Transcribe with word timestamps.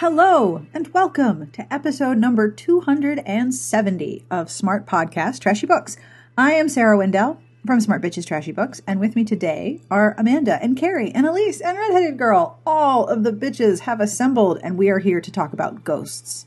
Hello 0.00 0.64
and 0.72 0.86
welcome 0.94 1.50
to 1.50 1.74
episode 1.74 2.18
number 2.18 2.48
270 2.48 4.24
of 4.30 4.48
Smart 4.48 4.86
Podcast 4.86 5.40
Trashy 5.40 5.66
Books. 5.66 5.96
I 6.36 6.52
am 6.52 6.68
Sarah 6.68 6.96
Wendell 6.96 7.40
from 7.66 7.80
Smart 7.80 8.00
Bitches 8.00 8.24
Trashy 8.24 8.52
Books, 8.52 8.80
and 8.86 9.00
with 9.00 9.16
me 9.16 9.24
today 9.24 9.80
are 9.90 10.14
Amanda 10.16 10.62
and 10.62 10.76
Carrie 10.76 11.10
and 11.10 11.26
Elyse 11.26 11.60
and 11.64 11.76
Redheaded 11.76 12.16
Girl. 12.16 12.60
All 12.64 13.08
of 13.08 13.24
the 13.24 13.32
bitches 13.32 13.80
have 13.80 14.00
assembled, 14.00 14.60
and 14.62 14.78
we 14.78 14.88
are 14.88 15.00
here 15.00 15.20
to 15.20 15.32
talk 15.32 15.52
about 15.52 15.82
ghosts. 15.82 16.46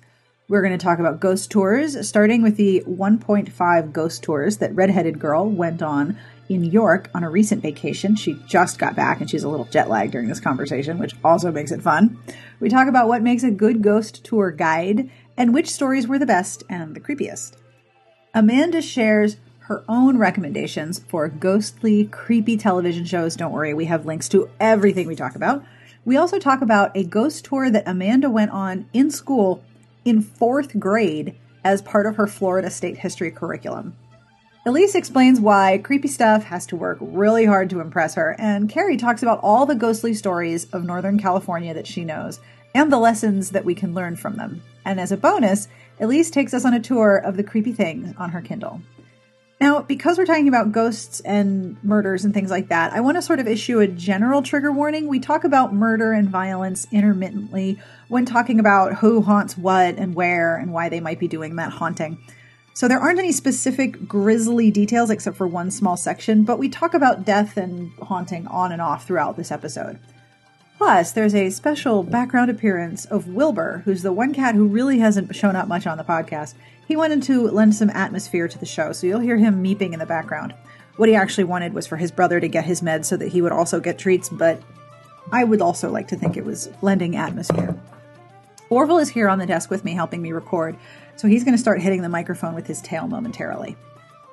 We're 0.52 0.62
going 0.62 0.78
to 0.78 0.84
talk 0.84 1.00
about 1.00 1.22
ghost 1.22 1.50
tours, 1.50 2.06
starting 2.06 2.42
with 2.42 2.58
the 2.58 2.84
1.5 2.86 3.94
ghost 3.94 4.22
tours 4.22 4.58
that 4.58 4.76
Redheaded 4.76 5.18
Girl 5.18 5.50
went 5.50 5.82
on 5.82 6.20
in 6.50 6.66
York 6.66 7.10
on 7.16 7.24
a 7.24 7.30
recent 7.30 7.62
vacation. 7.62 8.18
She 8.18 8.34
just 8.48 8.78
got 8.78 8.94
back 8.94 9.22
and 9.22 9.30
she's 9.30 9.46
a 9.46 9.48
little 9.48 9.64
jet 9.68 9.90
lagged 9.90 10.12
during 10.12 10.28
this 10.28 10.42
conversation, 10.42 11.00
which 11.00 11.16
also 11.24 11.54
makes 11.54 11.72
it 11.72 11.82
fun. 11.82 12.20
We 12.60 12.68
talk 12.68 12.90
about 12.90 13.08
what 13.08 13.22
makes 13.22 13.44
a 13.44 13.50
good 13.50 13.82
ghost 13.82 14.26
tour 14.26 14.52
guide 14.52 15.10
and 15.38 15.54
which 15.54 15.72
stories 15.72 16.06
were 16.06 16.20
the 16.20 16.26
best 16.26 16.66
and 16.70 16.98
the 16.98 17.00
creepiest. 17.00 17.54
Amanda 18.34 18.82
shares 18.82 19.38
her 19.60 19.86
own 19.88 20.18
recommendations 20.18 21.00
for 21.00 21.30
ghostly, 21.30 22.08
creepy 22.08 22.58
television 22.58 23.06
shows. 23.06 23.38
Don't 23.38 23.54
worry, 23.54 23.74
we 23.74 23.86
have 23.86 24.06
links 24.06 24.28
to 24.28 24.50
everything 24.60 25.08
we 25.08 25.16
talk 25.16 25.36
about. 25.36 25.64
We 26.04 26.18
also 26.18 26.40
talk 26.40 26.62
about 26.62 26.92
a 26.94 27.06
ghost 27.06 27.46
tour 27.46 27.70
that 27.70 27.88
Amanda 27.88 28.30
went 28.30 28.52
on 28.52 28.90
in 28.92 29.12
school 29.12 29.64
in 30.06 30.22
fourth 30.22 30.80
grade 30.80 31.36
as 31.64 31.82
part 31.82 32.06
of 32.06 32.16
her 32.16 32.28
Florida 32.28 32.70
State 32.70 32.98
history 32.98 33.32
curriculum. 33.32 33.96
Elyse 34.66 34.96
explains 34.96 35.40
why 35.40 35.80
creepy 35.80 36.08
stuff 36.08 36.44
has 36.44 36.68
to 36.68 36.76
work 36.76 36.98
really 37.02 37.46
hard 37.46 37.70
to 37.72 37.80
impress 37.80 38.14
her, 38.14 38.36
and 38.38 38.70
Carrie 38.70 38.98
talks 38.98 39.24
about 39.24 39.40
all 39.42 39.66
the 39.66 39.74
ghostly 39.74 40.14
stories 40.14 40.66
of 40.66 40.84
Northern 40.84 41.20
California 41.20 41.74
that 41.74 41.88
she 41.88 42.06
knows 42.06 42.40
and 42.76 42.92
the 42.92 43.00
lessons 43.00 43.52
that 43.52 43.66
we 43.66 43.74
can 43.74 43.94
learn 43.94 44.16
from 44.16 44.38
them. 44.38 44.62
And 44.86 45.00
as 45.00 45.12
a 45.12 45.18
bonus, 45.18 45.68
Elyse 46.00 46.32
takes 46.32 46.54
us 46.54 46.64
on 46.64 46.74
a 46.74 46.80
tour 46.80 47.18
of 47.18 47.38
the 47.38 47.44
creepy 47.44 47.74
things 47.74 48.14
on 48.18 48.30
her 48.30 48.42
Kindle. 48.42 48.82
Now, 49.62 49.84
because 49.84 50.18
we're 50.18 50.26
talking 50.26 50.48
about 50.48 50.72
ghosts 50.72 51.20
and 51.20 51.78
murders 51.84 52.26
and 52.26 52.34
things 52.34 52.50
like 52.50 52.70
that, 52.70 52.94
I 52.94 53.02
want 53.02 53.18
to 53.18 53.22
sort 53.22 53.40
of 53.40 53.48
issue 53.48 53.80
a 53.80 53.88
general 53.88 54.42
trigger 54.42 54.72
warning. 54.72 55.08
We 55.08 55.20
talk 55.20 55.44
about 55.44 55.72
murder 55.72 56.14
and 56.14 56.28
violence 56.28 56.88
intermittently 56.92 57.78
when 58.08 58.26
talking 58.26 58.60
about 58.60 58.96
who 58.96 59.22
haunts 59.22 59.56
what 59.56 59.98
and 59.98 60.16
where 60.16 60.56
and 60.56 60.74
why 60.74 60.90
they 60.90 61.00
might 61.00 61.20
be 61.20 61.28
doing 61.28 61.58
that 61.58 61.74
haunting. 61.74 62.18
So 62.74 62.88
there 62.88 63.00
aren't 63.00 63.20
any 63.20 63.32
specific 63.32 64.08
grisly 64.08 64.72
details 64.72 65.12
except 65.12 65.38
for 65.38 65.46
one 65.46 65.70
small 65.70 65.96
section, 65.96 66.44
but 66.44 66.58
we 66.58 66.68
talk 66.68 66.96
about 66.96 67.24
death 67.24 67.56
and 67.56 67.92
haunting 68.02 68.48
on 68.48 68.72
and 68.72 68.82
off 68.82 69.06
throughout 69.06 69.38
this 69.38 69.52
episode. 69.52 70.00
Plus, 70.80 71.12
there's 71.12 71.36
a 71.36 71.52
special 71.52 72.02
background 72.02 72.50
appearance 72.50 73.06
of 73.06 73.28
Wilbur, 73.28 73.84
who's 73.86 74.02
the 74.02 74.12
one 74.12 74.34
cat 74.34 74.56
who 74.56 74.66
really 74.66 74.98
hasn't 74.98 75.36
shown 75.36 75.56
up 75.56 75.68
much 75.68 75.86
on 75.86 76.00
the 76.00 76.04
podcast. 76.04 76.56
He 76.88 76.96
wanted 76.96 77.24
to 77.24 77.48
lend 77.48 77.76
some 77.76 77.90
atmosphere 77.90 78.48
to 78.48 78.58
the 78.58 78.66
show, 78.66 78.92
so 78.92 79.08
you'll 79.08 79.20
hear 79.20 79.38
him 79.38 79.64
meeping 79.64 79.94
in 79.94 80.00
the 80.00 80.06
background. 80.06 80.54
What 80.98 81.10
he 81.10 81.16
actually 81.16 81.46
wanted 81.46 81.74
was 81.74 81.88
for 81.88 81.98
his 81.98 82.12
brother 82.12 82.40
to 82.40 82.48
get 82.48 82.66
his 82.66 82.82
meds 82.82 83.06
so 83.06 83.18
that 83.18 83.30
he 83.30 83.42
would 83.42 83.52
also 83.52 83.80
get 83.80 83.98
treats, 83.98 84.30
but 84.30 84.62
I 85.32 85.44
would 85.44 85.62
also 85.62 85.90
like 85.90 86.10
to 86.10 86.16
think 86.16 86.36
it 86.36 86.46
was 86.46 86.70
lending 86.82 87.16
atmosphere. 87.16 87.78
Orville 88.70 89.00
is 89.00 89.10
here 89.10 89.30
on 89.30 89.40
the 89.40 89.46
desk 89.46 89.70
with 89.70 89.84
me 89.84 89.94
helping 89.94 90.22
me 90.22 90.32
record, 90.32 90.78
so 91.16 91.28
he's 91.28 91.44
going 91.44 91.56
to 91.56 91.62
start 91.62 91.82
hitting 91.82 92.02
the 92.02 92.10
microphone 92.10 92.56
with 92.56 92.68
his 92.68 92.82
tail 92.82 93.08
momentarily. 93.08 93.76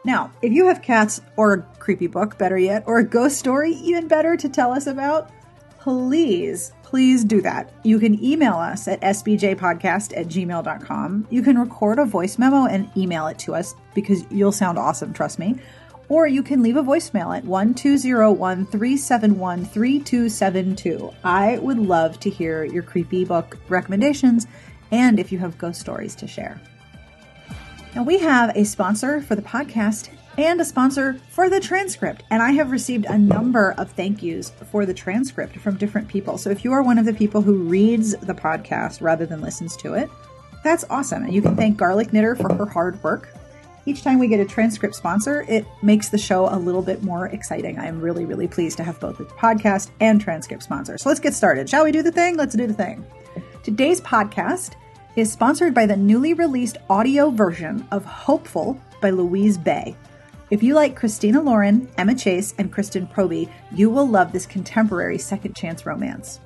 Now, 0.04 0.32
if 0.42 0.52
you 0.52 0.66
have 0.68 0.80
cats 0.80 1.20
or 1.36 1.52
a 1.52 1.62
creepy 1.80 2.06
book, 2.06 2.38
better 2.38 2.56
yet, 2.56 2.84
or 2.86 2.98
a 2.98 3.04
ghost 3.04 3.36
story, 3.36 3.72
even 3.72 4.08
better 4.08 4.36
to 4.36 4.48
tell 4.48 4.72
us 4.72 4.86
about, 4.86 5.30
please, 5.80 6.72
please 6.88 7.22
do 7.22 7.42
that. 7.42 7.70
You 7.82 7.98
can 7.98 8.24
email 8.24 8.54
us 8.54 8.88
at 8.88 8.98
sbjpodcast 9.02 10.16
at 10.16 10.28
gmail.com. 10.28 11.26
You 11.28 11.42
can 11.42 11.58
record 11.58 11.98
a 11.98 12.06
voice 12.06 12.38
memo 12.38 12.64
and 12.64 12.90
email 12.96 13.26
it 13.26 13.38
to 13.40 13.54
us 13.54 13.74
because 13.94 14.24
you'll 14.30 14.52
sound 14.52 14.78
awesome, 14.78 15.12
trust 15.12 15.38
me. 15.38 15.60
Or 16.08 16.26
you 16.26 16.42
can 16.42 16.62
leave 16.62 16.78
a 16.78 16.82
voicemail 16.82 17.36
at 17.36 17.44
1201 17.44 18.66
371 18.68 19.66
3272. 19.66 21.12
I 21.22 21.58
would 21.58 21.78
love 21.78 22.18
to 22.20 22.30
hear 22.30 22.64
your 22.64 22.82
creepy 22.82 23.26
book 23.26 23.58
recommendations 23.68 24.46
and 24.90 25.20
if 25.20 25.30
you 25.30 25.36
have 25.40 25.58
ghost 25.58 25.82
stories 25.82 26.14
to 26.16 26.26
share. 26.26 26.58
Now, 27.94 28.02
we 28.02 28.18
have 28.18 28.56
a 28.56 28.64
sponsor 28.64 29.20
for 29.20 29.34
the 29.34 29.42
podcast 29.42 30.08
and 30.38 30.60
a 30.60 30.64
sponsor 30.64 31.20
for 31.28 31.50
the 31.50 31.60
transcript. 31.60 32.22
And 32.30 32.40
I 32.40 32.52
have 32.52 32.70
received 32.70 33.06
a 33.06 33.18
number 33.18 33.72
of 33.72 33.90
thank 33.90 34.22
yous 34.22 34.50
for 34.70 34.86
the 34.86 34.94
transcript 34.94 35.56
from 35.56 35.76
different 35.76 36.08
people. 36.08 36.38
So 36.38 36.48
if 36.48 36.64
you 36.64 36.72
are 36.72 36.82
one 36.82 36.96
of 36.96 37.04
the 37.04 37.12
people 37.12 37.42
who 37.42 37.64
reads 37.64 38.12
the 38.12 38.34
podcast 38.34 39.02
rather 39.02 39.26
than 39.26 39.40
listens 39.40 39.76
to 39.78 39.94
it, 39.94 40.08
that's 40.62 40.84
awesome. 40.90 41.24
And 41.24 41.34
you 41.34 41.42
can 41.42 41.56
thank 41.56 41.76
Garlic 41.76 42.12
Knitter 42.12 42.36
for 42.36 42.54
her 42.54 42.66
hard 42.66 43.02
work. 43.02 43.34
Each 43.84 44.02
time 44.02 44.18
we 44.18 44.28
get 44.28 44.38
a 44.38 44.44
transcript 44.44 44.94
sponsor, 44.94 45.44
it 45.48 45.66
makes 45.82 46.10
the 46.10 46.18
show 46.18 46.48
a 46.48 46.58
little 46.58 46.82
bit 46.82 47.02
more 47.02 47.26
exciting. 47.26 47.78
I 47.78 47.86
am 47.86 48.00
really, 48.00 48.24
really 48.24 48.46
pleased 48.46 48.76
to 48.76 48.84
have 48.84 49.00
both 49.00 49.18
the 49.18 49.24
podcast 49.24 49.90
and 50.00 50.20
transcript 50.20 50.62
sponsors. 50.62 51.02
So 51.02 51.08
let's 51.08 51.20
get 51.20 51.34
started. 51.34 51.68
Shall 51.68 51.84
we 51.84 51.90
do 51.90 52.02
the 52.02 52.12
thing? 52.12 52.36
Let's 52.36 52.54
do 52.54 52.66
the 52.66 52.74
thing. 52.74 53.04
Today's 53.64 54.00
podcast 54.02 54.74
is 55.16 55.32
sponsored 55.32 55.74
by 55.74 55.86
the 55.86 55.96
newly 55.96 56.34
released 56.34 56.76
audio 56.88 57.30
version 57.30 57.88
of 57.90 58.04
Hopeful 58.04 58.80
by 59.00 59.10
Louise 59.10 59.58
Bay. 59.58 59.96
If 60.50 60.62
you 60.62 60.74
like 60.74 60.96
Christina 60.96 61.42
Lauren, 61.42 61.90
Emma 61.98 62.14
Chase, 62.14 62.54
and 62.56 62.72
Kristen 62.72 63.06
Proby, 63.06 63.50
you 63.70 63.90
will 63.90 64.08
love 64.08 64.32
this 64.32 64.46
contemporary 64.46 65.18
second 65.18 65.54
chance 65.54 65.84
romance. 65.84 66.40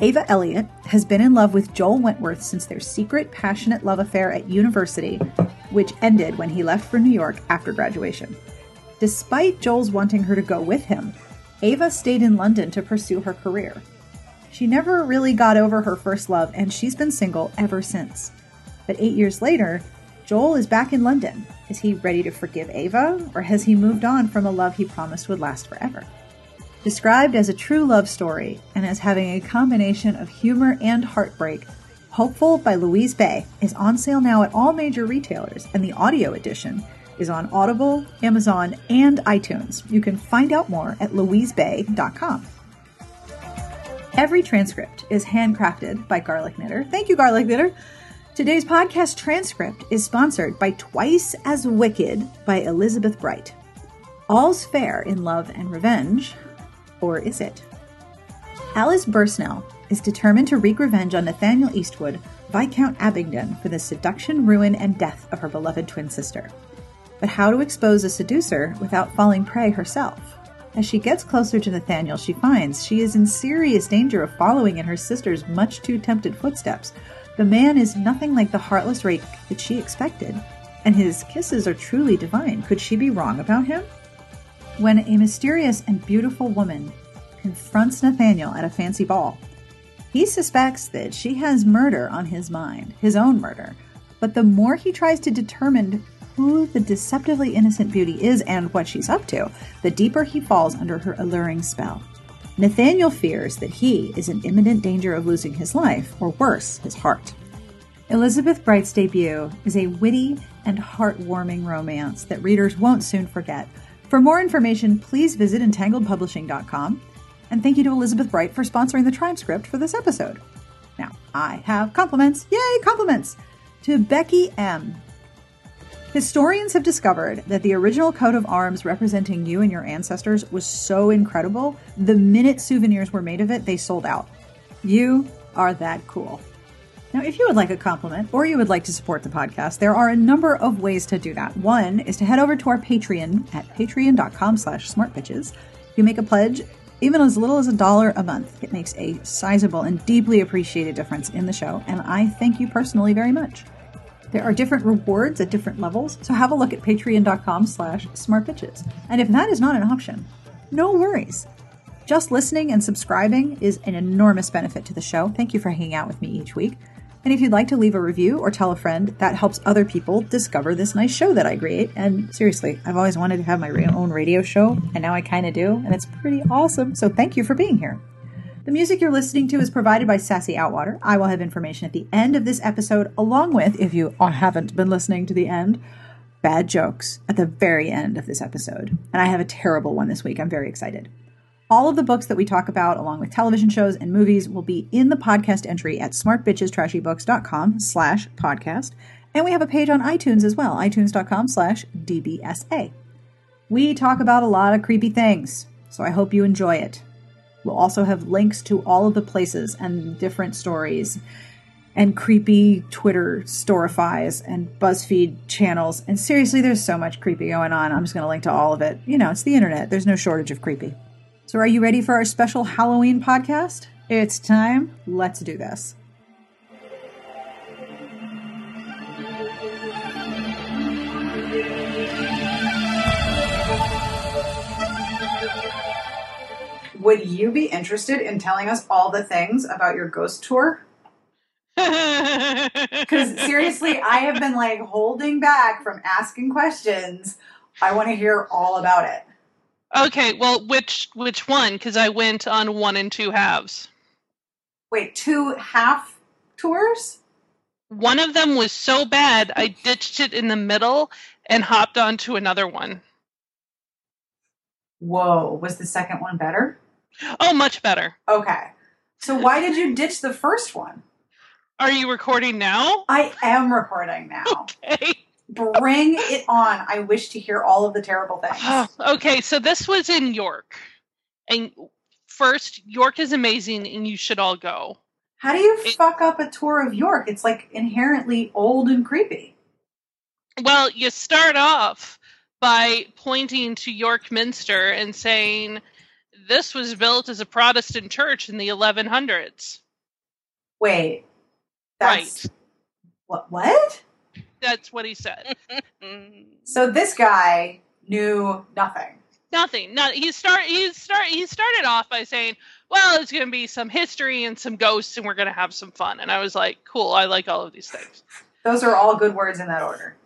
Ava 0.00 0.24
Elliott 0.30 0.66
has 0.84 1.04
been 1.04 1.20
in 1.20 1.34
love 1.34 1.52
with 1.52 1.74
Joel 1.74 1.98
Wentworth 1.98 2.42
since 2.42 2.66
their 2.66 2.78
secret, 2.78 3.32
passionate 3.32 3.84
love 3.84 3.98
affair 3.98 4.32
at 4.32 4.48
university, 4.48 5.16
which 5.70 5.92
ended 6.00 6.38
when 6.38 6.48
he 6.48 6.62
left 6.62 6.88
for 6.88 7.00
New 7.00 7.10
York 7.10 7.36
after 7.48 7.72
graduation. 7.72 8.36
Despite 9.00 9.60
Joel's 9.60 9.90
wanting 9.90 10.22
her 10.22 10.36
to 10.36 10.42
go 10.42 10.60
with 10.60 10.84
him, 10.84 11.12
Ava 11.60 11.90
stayed 11.90 12.22
in 12.22 12.36
London 12.36 12.70
to 12.70 12.82
pursue 12.82 13.20
her 13.20 13.34
career. 13.34 13.82
She 14.52 14.68
never 14.68 15.02
really 15.02 15.32
got 15.32 15.56
over 15.56 15.82
her 15.82 15.96
first 15.96 16.30
love, 16.30 16.52
and 16.54 16.72
she's 16.72 16.94
been 16.94 17.10
single 17.10 17.50
ever 17.58 17.82
since. 17.82 18.30
But 18.86 18.96
eight 19.00 19.16
years 19.16 19.42
later, 19.42 19.82
Joel 20.26 20.54
is 20.54 20.66
back 20.66 20.92
in 20.92 21.04
London. 21.04 21.46
Is 21.68 21.78
he 21.78 21.94
ready 21.94 22.22
to 22.22 22.30
forgive 22.30 22.70
Ava, 22.70 23.30
or 23.34 23.42
has 23.42 23.64
he 23.64 23.74
moved 23.74 24.04
on 24.04 24.28
from 24.28 24.46
a 24.46 24.50
love 24.50 24.76
he 24.76 24.84
promised 24.84 25.28
would 25.28 25.40
last 25.40 25.68
forever? 25.68 26.06
Described 26.82 27.34
as 27.34 27.48
a 27.48 27.54
true 27.54 27.84
love 27.84 28.08
story 28.08 28.60
and 28.74 28.86
as 28.86 28.98
having 28.98 29.30
a 29.30 29.40
combination 29.40 30.16
of 30.16 30.28
humor 30.28 30.78
and 30.80 31.04
heartbreak, 31.04 31.66
Hopeful 32.14 32.58
by 32.58 32.76
Louise 32.76 33.12
Bay 33.12 33.44
is 33.60 33.74
on 33.74 33.98
sale 33.98 34.20
now 34.20 34.44
at 34.44 34.54
all 34.54 34.72
major 34.72 35.04
retailers, 35.04 35.66
and 35.74 35.82
the 35.82 35.90
audio 35.94 36.32
edition 36.32 36.84
is 37.18 37.28
on 37.28 37.50
Audible, 37.50 38.06
Amazon, 38.22 38.76
and 38.88 39.18
iTunes. 39.24 39.82
You 39.90 40.00
can 40.00 40.16
find 40.16 40.52
out 40.52 40.68
more 40.68 40.96
at 41.00 41.10
louisebay.com. 41.10 42.46
Every 44.12 44.44
transcript 44.44 45.04
is 45.10 45.24
handcrafted 45.24 46.06
by 46.06 46.20
Garlic 46.20 46.56
Knitter. 46.56 46.84
Thank 46.84 47.08
you, 47.08 47.16
Garlic 47.16 47.46
Knitter. 47.46 47.74
Today's 48.34 48.64
podcast 48.64 49.16
transcript 49.16 49.84
is 49.90 50.04
sponsored 50.04 50.58
by 50.58 50.72
Twice 50.72 51.36
as 51.44 51.68
Wicked 51.68 52.28
by 52.44 52.62
Elizabeth 52.62 53.20
Bright. 53.20 53.54
All's 54.28 54.64
fair 54.64 55.02
in 55.02 55.22
love 55.22 55.52
and 55.54 55.70
revenge, 55.70 56.34
or 57.00 57.20
is 57.20 57.40
it? 57.40 57.62
Alice 58.74 59.04
Bursnell 59.04 59.62
is 59.88 60.00
determined 60.00 60.48
to 60.48 60.56
wreak 60.56 60.80
revenge 60.80 61.14
on 61.14 61.26
Nathaniel 61.26 61.70
Eastwood, 61.76 62.18
Viscount 62.50 62.96
Abingdon, 62.98 63.54
for 63.62 63.68
the 63.68 63.78
seduction, 63.78 64.46
ruin, 64.46 64.74
and 64.74 64.98
death 64.98 65.28
of 65.32 65.38
her 65.38 65.48
beloved 65.48 65.86
twin 65.86 66.10
sister. 66.10 66.50
But 67.20 67.28
how 67.28 67.52
to 67.52 67.60
expose 67.60 68.02
a 68.02 68.10
seducer 68.10 68.74
without 68.80 69.14
falling 69.14 69.44
prey 69.44 69.70
herself? 69.70 70.18
As 70.74 70.84
she 70.84 70.98
gets 70.98 71.22
closer 71.22 71.60
to 71.60 71.70
Nathaniel, 71.70 72.16
she 72.16 72.32
finds 72.32 72.84
she 72.84 73.00
is 73.00 73.14
in 73.14 73.28
serious 73.28 73.86
danger 73.86 74.24
of 74.24 74.36
following 74.36 74.78
in 74.78 74.86
her 74.86 74.96
sister's 74.96 75.46
much 75.46 75.82
too 75.82 76.00
tempted 76.00 76.36
footsteps. 76.36 76.92
The 77.36 77.44
man 77.44 77.76
is 77.78 77.96
nothing 77.96 78.34
like 78.34 78.52
the 78.52 78.58
heartless 78.58 79.04
rake 79.04 79.22
that 79.48 79.60
she 79.60 79.78
expected, 79.78 80.40
and 80.84 80.94
his 80.94 81.24
kisses 81.24 81.66
are 81.66 81.74
truly 81.74 82.16
divine. 82.16 82.62
Could 82.62 82.80
she 82.80 82.94
be 82.94 83.10
wrong 83.10 83.40
about 83.40 83.66
him? 83.66 83.82
When 84.78 85.00
a 85.00 85.16
mysterious 85.16 85.82
and 85.86 86.04
beautiful 86.06 86.48
woman 86.48 86.92
confronts 87.42 88.02
Nathaniel 88.02 88.54
at 88.54 88.64
a 88.64 88.70
fancy 88.70 89.04
ball, 89.04 89.38
he 90.12 90.26
suspects 90.26 90.86
that 90.88 91.12
she 91.12 91.34
has 91.34 91.64
murder 91.64 92.08
on 92.08 92.26
his 92.26 92.50
mind, 92.50 92.94
his 93.00 93.16
own 93.16 93.40
murder. 93.40 93.74
But 94.20 94.34
the 94.34 94.44
more 94.44 94.76
he 94.76 94.92
tries 94.92 95.18
to 95.20 95.30
determine 95.32 96.04
who 96.36 96.66
the 96.66 96.80
deceptively 96.80 97.54
innocent 97.54 97.92
beauty 97.92 98.22
is 98.22 98.42
and 98.42 98.72
what 98.72 98.86
she's 98.86 99.08
up 99.08 99.26
to, 99.26 99.50
the 99.82 99.90
deeper 99.90 100.22
he 100.22 100.40
falls 100.40 100.76
under 100.76 100.98
her 100.98 101.16
alluring 101.18 101.62
spell. 101.62 102.00
Nathaniel 102.56 103.10
fears 103.10 103.56
that 103.56 103.70
he 103.70 104.12
is 104.16 104.28
in 104.28 104.40
imminent 104.44 104.82
danger 104.82 105.12
of 105.14 105.26
losing 105.26 105.54
his 105.54 105.74
life, 105.74 106.14
or 106.20 106.30
worse, 106.30 106.78
his 106.78 106.94
heart. 106.94 107.34
Elizabeth 108.10 108.64
Bright's 108.64 108.92
debut 108.92 109.50
is 109.64 109.76
a 109.76 109.88
witty 109.88 110.38
and 110.64 110.78
heartwarming 110.78 111.66
romance 111.66 112.24
that 112.24 112.42
readers 112.42 112.78
won't 112.78 113.02
soon 113.02 113.26
forget. 113.26 113.68
For 114.08 114.20
more 114.20 114.40
information, 114.40 114.98
please 114.98 115.34
visit 115.34 115.62
entangledpublishing.com. 115.62 117.00
And 117.50 117.62
thank 117.62 117.76
you 117.76 117.84
to 117.84 117.90
Elizabeth 117.90 118.30
Bright 118.30 118.54
for 118.54 118.62
sponsoring 118.62 119.04
the 119.04 119.10
transcript 119.10 119.66
for 119.66 119.78
this 119.78 119.94
episode. 119.94 120.40
Now, 120.98 121.10
I 121.34 121.56
have 121.64 121.92
compliments. 121.92 122.46
Yay, 122.50 122.78
compliments! 122.82 123.36
To 123.82 123.98
Becky 123.98 124.50
M. 124.56 124.94
Historians 126.14 126.72
have 126.72 126.84
discovered 126.84 127.42
that 127.48 127.64
the 127.64 127.74
original 127.74 128.12
coat 128.12 128.36
of 128.36 128.46
arms 128.46 128.84
representing 128.84 129.44
you 129.44 129.62
and 129.62 129.72
your 129.72 129.82
ancestors 129.82 130.48
was 130.52 130.64
so 130.64 131.10
incredible, 131.10 131.76
the 131.96 132.14
minute 132.14 132.60
souvenirs 132.60 133.12
were 133.12 133.20
made 133.20 133.40
of 133.40 133.50
it, 133.50 133.64
they 133.64 133.76
sold 133.76 134.06
out. 134.06 134.28
You 134.84 135.26
are 135.56 135.74
that 135.74 136.06
cool. 136.06 136.40
Now, 137.12 137.22
if 137.22 137.36
you 137.36 137.48
would 137.48 137.56
like 137.56 137.70
a 137.70 137.76
compliment 137.76 138.28
or 138.30 138.46
you 138.46 138.56
would 138.58 138.68
like 138.68 138.84
to 138.84 138.92
support 138.92 139.24
the 139.24 139.28
podcast, 139.28 139.80
there 139.80 139.96
are 139.96 140.08
a 140.08 140.14
number 140.14 140.54
of 140.54 140.78
ways 140.78 141.04
to 141.06 141.18
do 141.18 141.34
that. 141.34 141.56
One 141.56 141.98
is 141.98 142.16
to 142.18 142.24
head 142.24 142.38
over 142.38 142.54
to 142.54 142.70
our 142.70 142.78
Patreon 142.78 143.52
at 143.52 143.66
patreon.com 143.76 144.56
slash 144.56 144.88
smartbitches. 144.88 145.52
If 145.90 145.98
you 145.98 146.04
make 146.04 146.18
a 146.18 146.22
pledge, 146.22 146.62
even 147.00 147.22
as 147.22 147.36
little 147.36 147.58
as 147.58 147.66
a 147.66 147.72
dollar 147.72 148.12
a 148.14 148.22
month, 148.22 148.62
it 148.62 148.72
makes 148.72 148.94
a 148.98 149.18
sizable 149.24 149.80
and 149.80 150.06
deeply 150.06 150.42
appreciated 150.42 150.94
difference 150.94 151.30
in 151.30 151.46
the 151.46 151.52
show, 151.52 151.82
and 151.88 152.00
I 152.02 152.28
thank 152.28 152.60
you 152.60 152.68
personally 152.68 153.14
very 153.14 153.32
much. 153.32 153.64
There 154.34 154.42
are 154.42 154.52
different 154.52 154.84
rewards 154.84 155.40
at 155.40 155.50
different 155.50 155.78
levels, 155.78 156.18
so 156.20 156.34
have 156.34 156.50
a 156.50 156.56
look 156.56 156.72
at 156.72 156.82
patreon.com 156.82 157.68
slash 157.68 158.08
smartbitches. 158.08 158.84
And 159.08 159.20
if 159.20 159.28
that 159.28 159.48
is 159.48 159.60
not 159.60 159.76
an 159.76 159.84
option, 159.84 160.26
no 160.72 160.92
worries. 160.92 161.46
Just 162.04 162.32
listening 162.32 162.72
and 162.72 162.82
subscribing 162.82 163.58
is 163.60 163.78
an 163.84 163.94
enormous 163.94 164.50
benefit 164.50 164.84
to 164.86 164.92
the 164.92 165.00
show. 165.00 165.28
Thank 165.28 165.54
you 165.54 165.60
for 165.60 165.70
hanging 165.70 165.94
out 165.94 166.08
with 166.08 166.20
me 166.20 166.30
each 166.30 166.56
week. 166.56 166.76
And 167.24 167.32
if 167.32 167.40
you'd 167.40 167.52
like 167.52 167.68
to 167.68 167.76
leave 167.76 167.94
a 167.94 168.00
review 168.00 168.40
or 168.40 168.50
tell 168.50 168.72
a 168.72 168.76
friend, 168.76 169.10
that 169.20 169.36
helps 169.36 169.60
other 169.64 169.84
people 169.84 170.20
discover 170.20 170.74
this 170.74 170.96
nice 170.96 171.14
show 171.14 171.32
that 171.32 171.46
I 171.46 171.56
create. 171.56 171.92
And 171.94 172.34
seriously, 172.34 172.80
I've 172.84 172.96
always 172.96 173.16
wanted 173.16 173.36
to 173.36 173.44
have 173.44 173.60
my 173.60 173.70
own 173.70 174.10
radio 174.10 174.42
show, 174.42 174.76
and 174.94 175.02
now 175.02 175.14
I 175.14 175.20
kind 175.20 175.46
of 175.46 175.54
do, 175.54 175.76
and 175.76 175.94
it's 175.94 176.06
pretty 176.06 176.42
awesome. 176.50 176.96
So 176.96 177.08
thank 177.08 177.36
you 177.36 177.44
for 177.44 177.54
being 177.54 177.78
here. 177.78 178.00
The 178.64 178.72
music 178.72 179.02
you're 179.02 179.12
listening 179.12 179.46
to 179.48 179.60
is 179.60 179.68
provided 179.68 180.08
by 180.08 180.16
Sassy 180.16 180.54
Outwater. 180.54 180.98
I 181.02 181.18
will 181.18 181.26
have 181.26 181.42
information 181.42 181.84
at 181.84 181.92
the 181.92 182.06
end 182.10 182.34
of 182.34 182.46
this 182.46 182.62
episode, 182.62 183.12
along 183.18 183.52
with, 183.52 183.78
if 183.78 183.92
you 183.92 184.14
haven't 184.18 184.74
been 184.74 184.88
listening 184.88 185.26
to 185.26 185.34
the 185.34 185.48
end, 185.48 185.82
bad 186.40 186.66
jokes 186.66 187.20
at 187.28 187.36
the 187.36 187.44
very 187.44 187.90
end 187.90 188.16
of 188.16 188.24
this 188.24 188.40
episode. 188.40 188.96
And 189.12 189.20
I 189.20 189.26
have 189.26 189.40
a 189.40 189.44
terrible 189.44 189.94
one 189.94 190.08
this 190.08 190.24
week. 190.24 190.40
I'm 190.40 190.48
very 190.48 190.66
excited. 190.66 191.10
All 191.68 191.90
of 191.90 191.96
the 191.96 192.02
books 192.02 192.24
that 192.24 192.38
we 192.38 192.46
talk 192.46 192.70
about, 192.70 192.96
along 192.96 193.20
with 193.20 193.30
television 193.30 193.68
shows 193.68 193.96
and 193.96 194.10
movies, 194.10 194.48
will 194.48 194.62
be 194.62 194.88
in 194.90 195.10
the 195.10 195.16
podcast 195.16 195.66
entry 195.66 196.00
at 196.00 196.12
smartbitchestrashybooks.com 196.12 197.80
slash 197.80 198.28
podcast. 198.30 198.92
And 199.34 199.44
we 199.44 199.52
have 199.52 199.62
a 199.62 199.66
page 199.66 199.90
on 199.90 200.00
iTunes 200.00 200.42
as 200.42 200.56
well, 200.56 200.76
itunes.com 200.76 201.48
slash 201.48 201.84
DBSA. 201.94 202.92
We 203.68 203.92
talk 203.92 204.20
about 204.20 204.42
a 204.42 204.46
lot 204.46 204.72
of 204.72 204.80
creepy 204.80 205.10
things, 205.10 205.66
so 205.90 206.02
I 206.02 206.10
hope 206.10 206.32
you 206.32 206.44
enjoy 206.44 206.76
it. 206.76 207.02
We'll 207.64 207.76
also 207.76 208.04
have 208.04 208.28
links 208.28 208.62
to 208.62 208.80
all 208.82 209.06
of 209.06 209.14
the 209.14 209.22
places 209.22 209.74
and 209.78 210.18
different 210.18 210.54
stories 210.54 211.18
and 211.96 212.16
creepy 212.16 212.84
Twitter 212.90 213.42
storifies 213.46 214.42
and 214.46 214.68
BuzzFeed 214.78 215.36
channels. 215.46 216.02
And 216.06 216.18
seriously, 216.18 216.60
there's 216.60 216.84
so 216.84 216.98
much 216.98 217.20
creepy 217.20 217.48
going 217.48 217.72
on. 217.72 217.92
I'm 217.92 218.02
just 218.02 218.14
going 218.14 218.22
to 218.24 218.28
link 218.28 218.42
to 218.44 218.52
all 218.52 218.72
of 218.72 218.82
it. 218.82 218.98
You 219.06 219.18
know, 219.18 219.30
it's 219.30 219.44
the 219.44 219.54
internet, 219.54 219.90
there's 219.90 220.06
no 220.06 220.16
shortage 220.16 220.50
of 220.50 220.60
creepy. 220.60 220.94
So, 221.46 221.58
are 221.58 221.66
you 221.66 221.80
ready 221.80 222.00
for 222.00 222.14
our 222.14 222.24
special 222.24 222.64
Halloween 222.64 223.22
podcast? 223.22 223.86
It's 224.08 224.38
time. 224.38 224.96
Let's 225.06 225.40
do 225.40 225.56
this. 225.56 225.94
Would 237.04 237.26
you 237.28 237.50
be 237.50 237.66
interested 237.66 238.22
in 238.22 238.38
telling 238.38 238.70
us 238.70 238.86
all 238.88 239.10
the 239.10 239.22
things 239.22 239.66
about 239.66 239.94
your 239.94 240.08
ghost 240.08 240.42
tour? 240.42 240.80
Because 242.90 243.38
seriously, 243.40 244.00
I 244.00 244.18
have 244.18 244.40
been 244.40 244.54
like 244.54 244.80
holding 244.80 245.38
back 245.38 245.82
from 245.82 246.00
asking 246.02 246.50
questions. 246.50 247.36
I 247.82 247.92
want 247.92 248.08
to 248.08 248.14
hear 248.14 248.48
all 248.50 248.78
about 248.78 249.04
it. 249.04 249.22
Okay, 250.06 250.32
well, 250.32 250.66
which 250.66 251.10
which 251.14 251.46
one? 251.46 251.74
Because 251.74 251.96
I 251.96 252.08
went 252.08 252.48
on 252.48 252.74
one 252.74 252.96
and 252.96 253.12
two 253.12 253.30
halves. 253.30 253.88
Wait, 254.90 255.14
two 255.14 255.54
half 255.56 256.18
tours? 256.56 257.18
One 257.88 258.18
of 258.18 258.32
them 258.32 258.56
was 258.56 258.72
so 258.72 259.04
bad 259.04 259.52
I 259.54 259.68
ditched 259.68 260.20
it 260.20 260.32
in 260.32 260.48
the 260.48 260.56
middle 260.56 261.10
and 261.46 261.62
hopped 261.62 261.98
onto 261.98 262.36
another 262.36 262.66
one. 262.66 263.02
Whoa, 265.00 265.52
was 265.60 265.76
the 265.76 265.86
second 265.86 266.20
one 266.20 266.38
better? 266.38 266.78
Oh, 267.40 267.52
much 267.54 267.82
better. 267.82 268.16
Okay. 268.28 268.68
So 269.20 269.34
why 269.36 269.60
did 269.60 269.76
you 269.76 269.94
ditch 269.94 270.20
the 270.20 270.32
first 270.34 270.74
one? 270.74 271.02
Are 271.80 271.90
you 271.90 272.10
recording 272.10 272.58
now? 272.58 273.04
I 273.08 273.32
am 273.42 273.72
recording 273.72 274.28
now. 274.28 274.44
Okay. 274.86 275.14
Bring 275.50 276.14
it 276.16 276.44
on. 276.48 276.84
I 276.88 277.00
wish 277.00 277.28
to 277.30 277.38
hear 277.38 277.62
all 277.62 277.84
of 277.84 277.92
the 277.92 278.00
terrible 278.00 278.38
things. 278.38 278.56
Oh, 278.62 278.88
okay, 279.14 279.40
so 279.42 279.58
this 279.58 279.86
was 279.86 280.08
in 280.08 280.32
York. 280.32 280.76
And 281.50 281.70
first, 282.26 282.80
York 282.86 283.18
is 283.18 283.32
amazing 283.32 283.86
and 283.86 284.08
you 284.08 284.16
should 284.16 284.38
all 284.38 284.56
go. 284.56 284.96
How 285.36 285.52
do 285.52 285.58
you 285.58 285.78
It- 285.84 285.96
fuck 285.96 286.22
up 286.22 286.40
a 286.40 286.48
tour 286.48 286.84
of 286.86 286.94
York? 286.94 287.28
It's 287.28 287.44
like 287.44 287.68
inherently 287.72 288.50
old 288.54 288.88
and 288.88 289.04
creepy. 289.04 289.54
Well, 290.62 290.88
you 290.90 291.10
start 291.10 291.56
off 291.56 292.18
by 292.60 293.06
pointing 293.16 293.74
to 293.76 293.92
York 293.92 294.32
Minster 294.32 294.90
and 294.90 295.14
saying 295.14 295.80
this 296.48 296.74
was 296.74 296.94
built 296.94 297.28
as 297.28 297.40
a 297.40 297.46
Protestant 297.46 298.10
church 298.10 298.48
in 298.48 298.58
the 298.58 298.68
1100s. 298.68 299.80
Wait. 300.80 301.24
That's 302.00 302.44
Right. 302.44 302.52
what 303.26 303.50
what? 303.50 304.02
That's 304.60 304.92
what 304.92 305.04
he 305.04 305.14
said. 305.14 305.56
So 306.64 306.90
this 306.90 307.14
guy 307.14 307.80
knew 308.08 308.64
nothing. 308.76 309.18
Nothing. 309.52 309.94
Not 309.94 310.12
he 310.12 310.32
start 310.32 310.62
he 310.62 310.92
start 310.92 311.26
he 311.26 311.46
started 311.46 311.84
off 311.86 312.08
by 312.10 312.24
saying, 312.24 312.56
"Well, 312.90 313.20
it's 313.22 313.30
going 313.32 313.44
to 313.44 313.50
be 313.50 313.66
some 313.66 313.88
history 313.88 314.44
and 314.44 314.58
some 314.58 314.76
ghosts 314.76 315.16
and 315.16 315.24
we're 315.24 315.34
going 315.34 315.46
to 315.48 315.52
have 315.52 315.72
some 315.72 315.92
fun." 315.92 316.20
And 316.20 316.30
I 316.30 316.40
was 316.40 316.54
like, 316.54 316.78
"Cool, 316.84 317.12
I 317.12 317.24
like 317.26 317.48
all 317.48 317.62
of 317.62 317.72
these 317.72 317.88
things." 317.90 318.22
Those 318.64 318.82
are 318.82 318.94
all 318.96 319.16
good 319.16 319.34
words 319.34 319.60
in 319.60 319.66
that 319.68 319.82
order. 319.82 320.16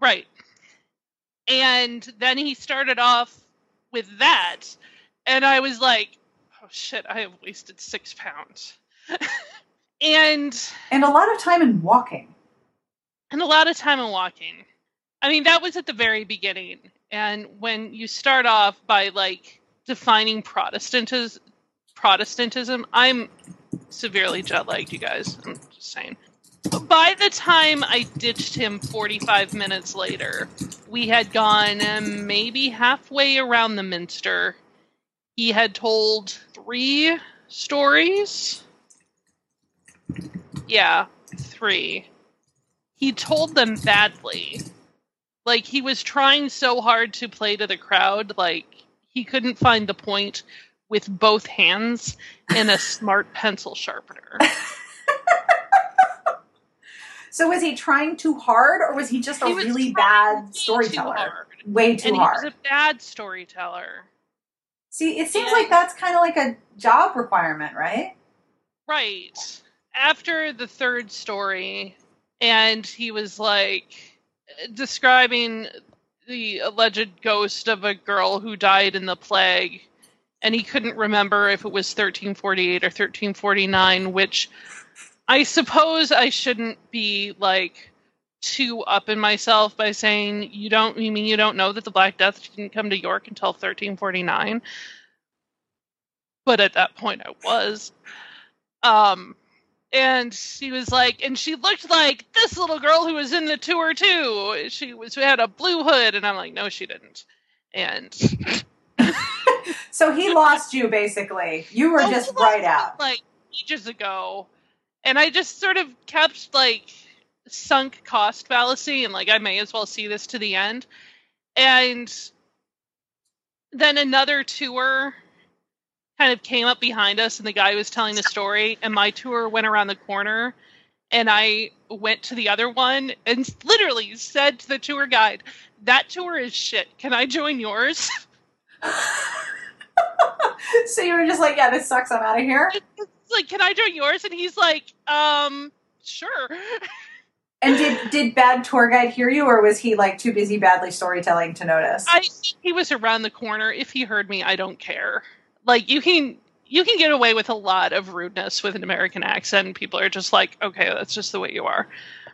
Right. 0.00 0.26
And 1.48 2.02
then 2.18 2.38
he 2.38 2.54
started 2.54 2.98
off 2.98 3.36
with 3.92 4.18
that 4.18 4.60
and 5.28 5.44
I 5.44 5.60
was 5.60 5.80
like, 5.80 6.08
"Oh 6.62 6.66
shit, 6.70 7.06
I 7.08 7.20
have 7.20 7.32
wasted 7.42 7.80
6 7.80 8.14
pounds." 8.14 8.74
and 10.00 10.70
And 10.90 11.04
a 11.04 11.08
lot 11.10 11.32
of 11.34 11.40
time 11.40 11.62
in 11.62 11.82
walking. 11.82 12.34
and 13.30 13.42
a 13.42 13.46
lot 13.46 13.68
of 13.68 13.76
time 13.76 13.98
in 14.00 14.10
walking. 14.10 14.64
I 15.22 15.28
mean, 15.28 15.44
that 15.44 15.62
was 15.62 15.76
at 15.76 15.86
the 15.86 15.92
very 15.92 16.24
beginning. 16.24 16.78
And 17.10 17.46
when 17.58 17.94
you 17.94 18.06
start 18.06 18.46
off 18.46 18.76
by 18.86 19.08
like 19.08 19.60
defining 19.86 20.42
Protestantism, 20.42 21.42
Protestantism, 21.94 22.86
I'm 22.92 23.28
severely 23.90 24.42
jet 24.42 24.68
lagged, 24.68 24.92
you 24.92 24.98
guys. 24.98 25.36
I'm 25.44 25.56
just 25.74 25.92
saying. 25.92 26.16
By 26.82 27.14
the 27.18 27.30
time 27.30 27.82
I 27.82 28.06
ditched 28.18 28.54
him 28.54 28.78
45 28.78 29.54
minutes 29.54 29.94
later, 29.94 30.48
we 30.86 31.08
had 31.08 31.32
gone 31.32 31.80
maybe 32.26 32.68
halfway 32.68 33.38
around 33.38 33.76
the 33.76 33.82
Minster. 33.82 34.54
He 35.38 35.52
had 35.52 35.72
told 35.72 36.30
three 36.52 37.16
stories. 37.46 38.60
Yeah, 40.66 41.06
three 41.36 42.08
he 42.98 43.12
told 43.12 43.54
them 43.54 43.76
badly. 43.76 44.60
Like 45.46 45.64
he 45.64 45.80
was 45.80 46.02
trying 46.02 46.48
so 46.48 46.80
hard 46.80 47.14
to 47.14 47.28
play 47.28 47.56
to 47.56 47.66
the 47.66 47.76
crowd, 47.76 48.34
like 48.36 48.66
he 49.06 49.24
couldn't 49.24 49.56
find 49.56 49.86
the 49.86 49.94
point 49.94 50.42
with 50.88 51.08
both 51.08 51.46
hands 51.46 52.16
and 52.48 52.70
a 52.70 52.78
smart 52.78 53.32
pencil 53.32 53.74
sharpener. 53.74 54.38
So 57.30 57.50
was 57.50 57.62
he 57.62 57.76
trying 57.76 58.16
too 58.16 58.36
hard 58.36 58.80
or 58.80 58.96
was 58.96 59.10
he 59.10 59.20
just 59.20 59.42
a 59.42 59.46
He 59.46 59.54
was 59.54 59.66
really 59.66 59.92
bad 59.92 60.46
too 60.46 60.58
storyteller? 60.58 61.14
hard. 61.14 61.46
Way 61.66 61.94
too 61.94 62.08
and 62.08 62.16
he 62.16 62.20
was 62.20 62.42
a 62.42 62.54
bad 62.64 63.00
storyteller. 63.00 64.06
See, 64.98 65.20
it 65.20 65.28
seems 65.30 65.46
Yeah. 65.46 65.52
like 65.52 65.70
that's 65.70 65.94
kind 65.94 66.16
of 66.16 66.22
like 66.22 66.36
a 66.36 66.56
job 66.76 67.14
requirement, 67.14 67.76
right? 67.76 68.16
Right. 68.88 69.62
After 69.94 70.52
the 70.52 70.66
third 70.66 71.12
story, 71.12 71.96
and 72.40 72.84
he 72.84 73.12
was 73.12 73.38
like 73.38 73.94
describing 74.74 75.68
the 76.26 76.58
alleged 76.58 77.22
ghost 77.22 77.68
of 77.68 77.84
a 77.84 77.94
girl 77.94 78.40
who 78.40 78.56
died 78.56 78.96
in 78.96 79.06
the 79.06 79.14
plague, 79.14 79.82
and 80.42 80.52
he 80.52 80.64
couldn't 80.64 80.96
remember 80.96 81.48
if 81.48 81.64
it 81.64 81.70
was 81.70 81.88
1348 81.88 82.82
or 82.82 82.88
1349, 82.88 84.12
which 84.12 84.50
I 85.28 85.44
suppose 85.44 86.10
I 86.10 86.30
shouldn't 86.30 86.90
be 86.90 87.36
like 87.38 87.92
too 88.40 88.82
up 88.82 89.08
in 89.08 89.18
myself 89.18 89.76
by 89.76 89.92
saying 89.92 90.50
you 90.52 90.70
don't 90.70 90.96
you 90.98 91.10
mean 91.10 91.24
you 91.24 91.36
don't 91.36 91.56
know 91.56 91.72
that 91.72 91.84
the 91.84 91.90
Black 91.90 92.16
Death 92.16 92.54
didn't 92.54 92.72
come 92.72 92.90
to 92.90 93.00
York 93.00 93.28
until 93.28 93.48
1349 93.48 94.62
but 96.44 96.60
at 96.60 96.74
that 96.74 96.94
point 96.94 97.22
I 97.24 97.32
was 97.44 97.92
um 98.82 99.34
and 99.90 100.34
she 100.34 100.70
was 100.70 100.90
like, 100.90 101.24
and 101.24 101.38
she 101.38 101.54
looked 101.54 101.88
like 101.88 102.30
this 102.34 102.58
little 102.58 102.78
girl 102.78 103.06
who 103.06 103.14
was 103.14 103.32
in 103.32 103.46
the 103.46 103.56
tour 103.56 103.94
too. 103.94 104.66
She 104.68 104.92
was 104.92 105.14
who 105.14 105.22
had 105.22 105.40
a 105.40 105.48
blue 105.48 105.82
hood, 105.82 106.14
and 106.14 106.26
I'm 106.26 106.36
like, 106.36 106.52
no, 106.52 106.68
she 106.68 106.84
didn't. 106.84 107.24
And 107.72 108.14
So 109.90 110.12
he 110.12 110.32
lost 110.32 110.74
you 110.74 110.88
basically. 110.88 111.66
You 111.70 111.92
were 111.92 112.00
just 112.00 112.32
right 112.38 112.64
out. 112.64 113.00
like 113.00 113.20
ages 113.52 113.86
ago, 113.86 114.46
and 115.04 115.18
I 115.18 115.30
just 115.30 115.60
sort 115.60 115.76
of 115.76 115.88
kept 116.06 116.54
like 116.54 116.90
sunk 117.52 118.02
cost 118.04 118.46
fallacy, 118.46 119.04
and 119.04 119.12
like 119.12 119.28
I 119.28 119.38
may 119.38 119.58
as 119.58 119.72
well 119.72 119.86
see 119.86 120.06
this 120.06 120.26
to 120.28 120.38
the 120.38 120.54
end. 120.54 120.86
And 121.56 122.12
then 123.72 123.98
another 123.98 124.44
tour 124.44 125.14
kind 126.18 126.32
of 126.32 126.42
came 126.42 126.66
up 126.66 126.80
behind 126.80 127.20
us, 127.20 127.38
and 127.38 127.46
the 127.46 127.52
guy 127.52 127.74
was 127.74 127.90
telling 127.90 128.14
the 128.14 128.22
story, 128.22 128.78
and 128.82 128.92
my 128.92 129.10
tour 129.10 129.48
went 129.48 129.66
around 129.66 129.86
the 129.88 129.96
corner. 129.96 130.54
And 131.10 131.30
I 131.30 131.70
went 131.88 132.22
to 132.24 132.34
the 132.34 132.50
other 132.50 132.68
one 132.68 133.12
and 133.24 133.48
literally 133.64 134.14
said 134.16 134.58
to 134.58 134.68
the 134.68 134.78
tour 134.78 135.06
guide, 135.06 135.42
"That 135.84 136.10
tour 136.10 136.36
is 136.36 136.54
shit. 136.54 136.86
Can 136.98 137.14
I 137.14 137.24
join 137.24 137.60
yours?" 137.60 138.10
so 140.86 141.02
you 141.02 141.14
were 141.14 141.26
just 141.26 141.40
like, 141.40 141.56
yeah, 141.56 141.70
this 141.70 141.86
sucks. 141.86 142.10
I'm 142.10 142.22
out 142.22 142.38
of 142.38 142.44
here. 142.44 142.70
It's 142.74 143.32
like, 143.32 143.48
"Can 143.48 143.60
I 143.60 143.72
join 143.72 143.94
yours?" 143.94 144.24
And 144.24 144.32
he's 144.32 144.56
like, 144.56 144.84
"Um, 145.06 145.72
sure." 146.02 146.48
And 147.60 147.76
did 147.76 148.10
did 148.10 148.34
bad 148.34 148.62
tour 148.62 148.88
guide 148.88 149.10
hear 149.10 149.28
you, 149.28 149.44
or 149.44 149.60
was 149.60 149.78
he 149.78 149.96
like 149.96 150.18
too 150.18 150.32
busy 150.32 150.58
badly 150.58 150.92
storytelling 150.92 151.54
to 151.54 151.64
notice? 151.64 152.06
I 152.08 152.20
think 152.20 152.56
he 152.62 152.72
was 152.72 152.92
around 152.92 153.22
the 153.22 153.30
corner. 153.30 153.72
If 153.72 153.90
he 153.90 154.04
heard 154.04 154.28
me, 154.28 154.44
I 154.44 154.54
don't 154.54 154.78
care. 154.78 155.24
Like 155.66 155.90
you 155.90 156.00
can 156.00 156.36
you 156.66 156.84
can 156.84 156.98
get 156.98 157.10
away 157.10 157.34
with 157.34 157.48
a 157.48 157.54
lot 157.54 157.92
of 157.92 158.14
rudeness 158.14 158.62
with 158.62 158.76
an 158.76 158.84
American 158.84 159.22
accent. 159.22 159.74
People 159.74 159.98
are 159.98 160.08
just 160.08 160.32
like, 160.32 160.56
okay, 160.62 160.84
that's 160.84 161.14
just 161.14 161.32
the 161.32 161.40
way 161.40 161.52
you 161.52 161.64
are. 161.64 161.88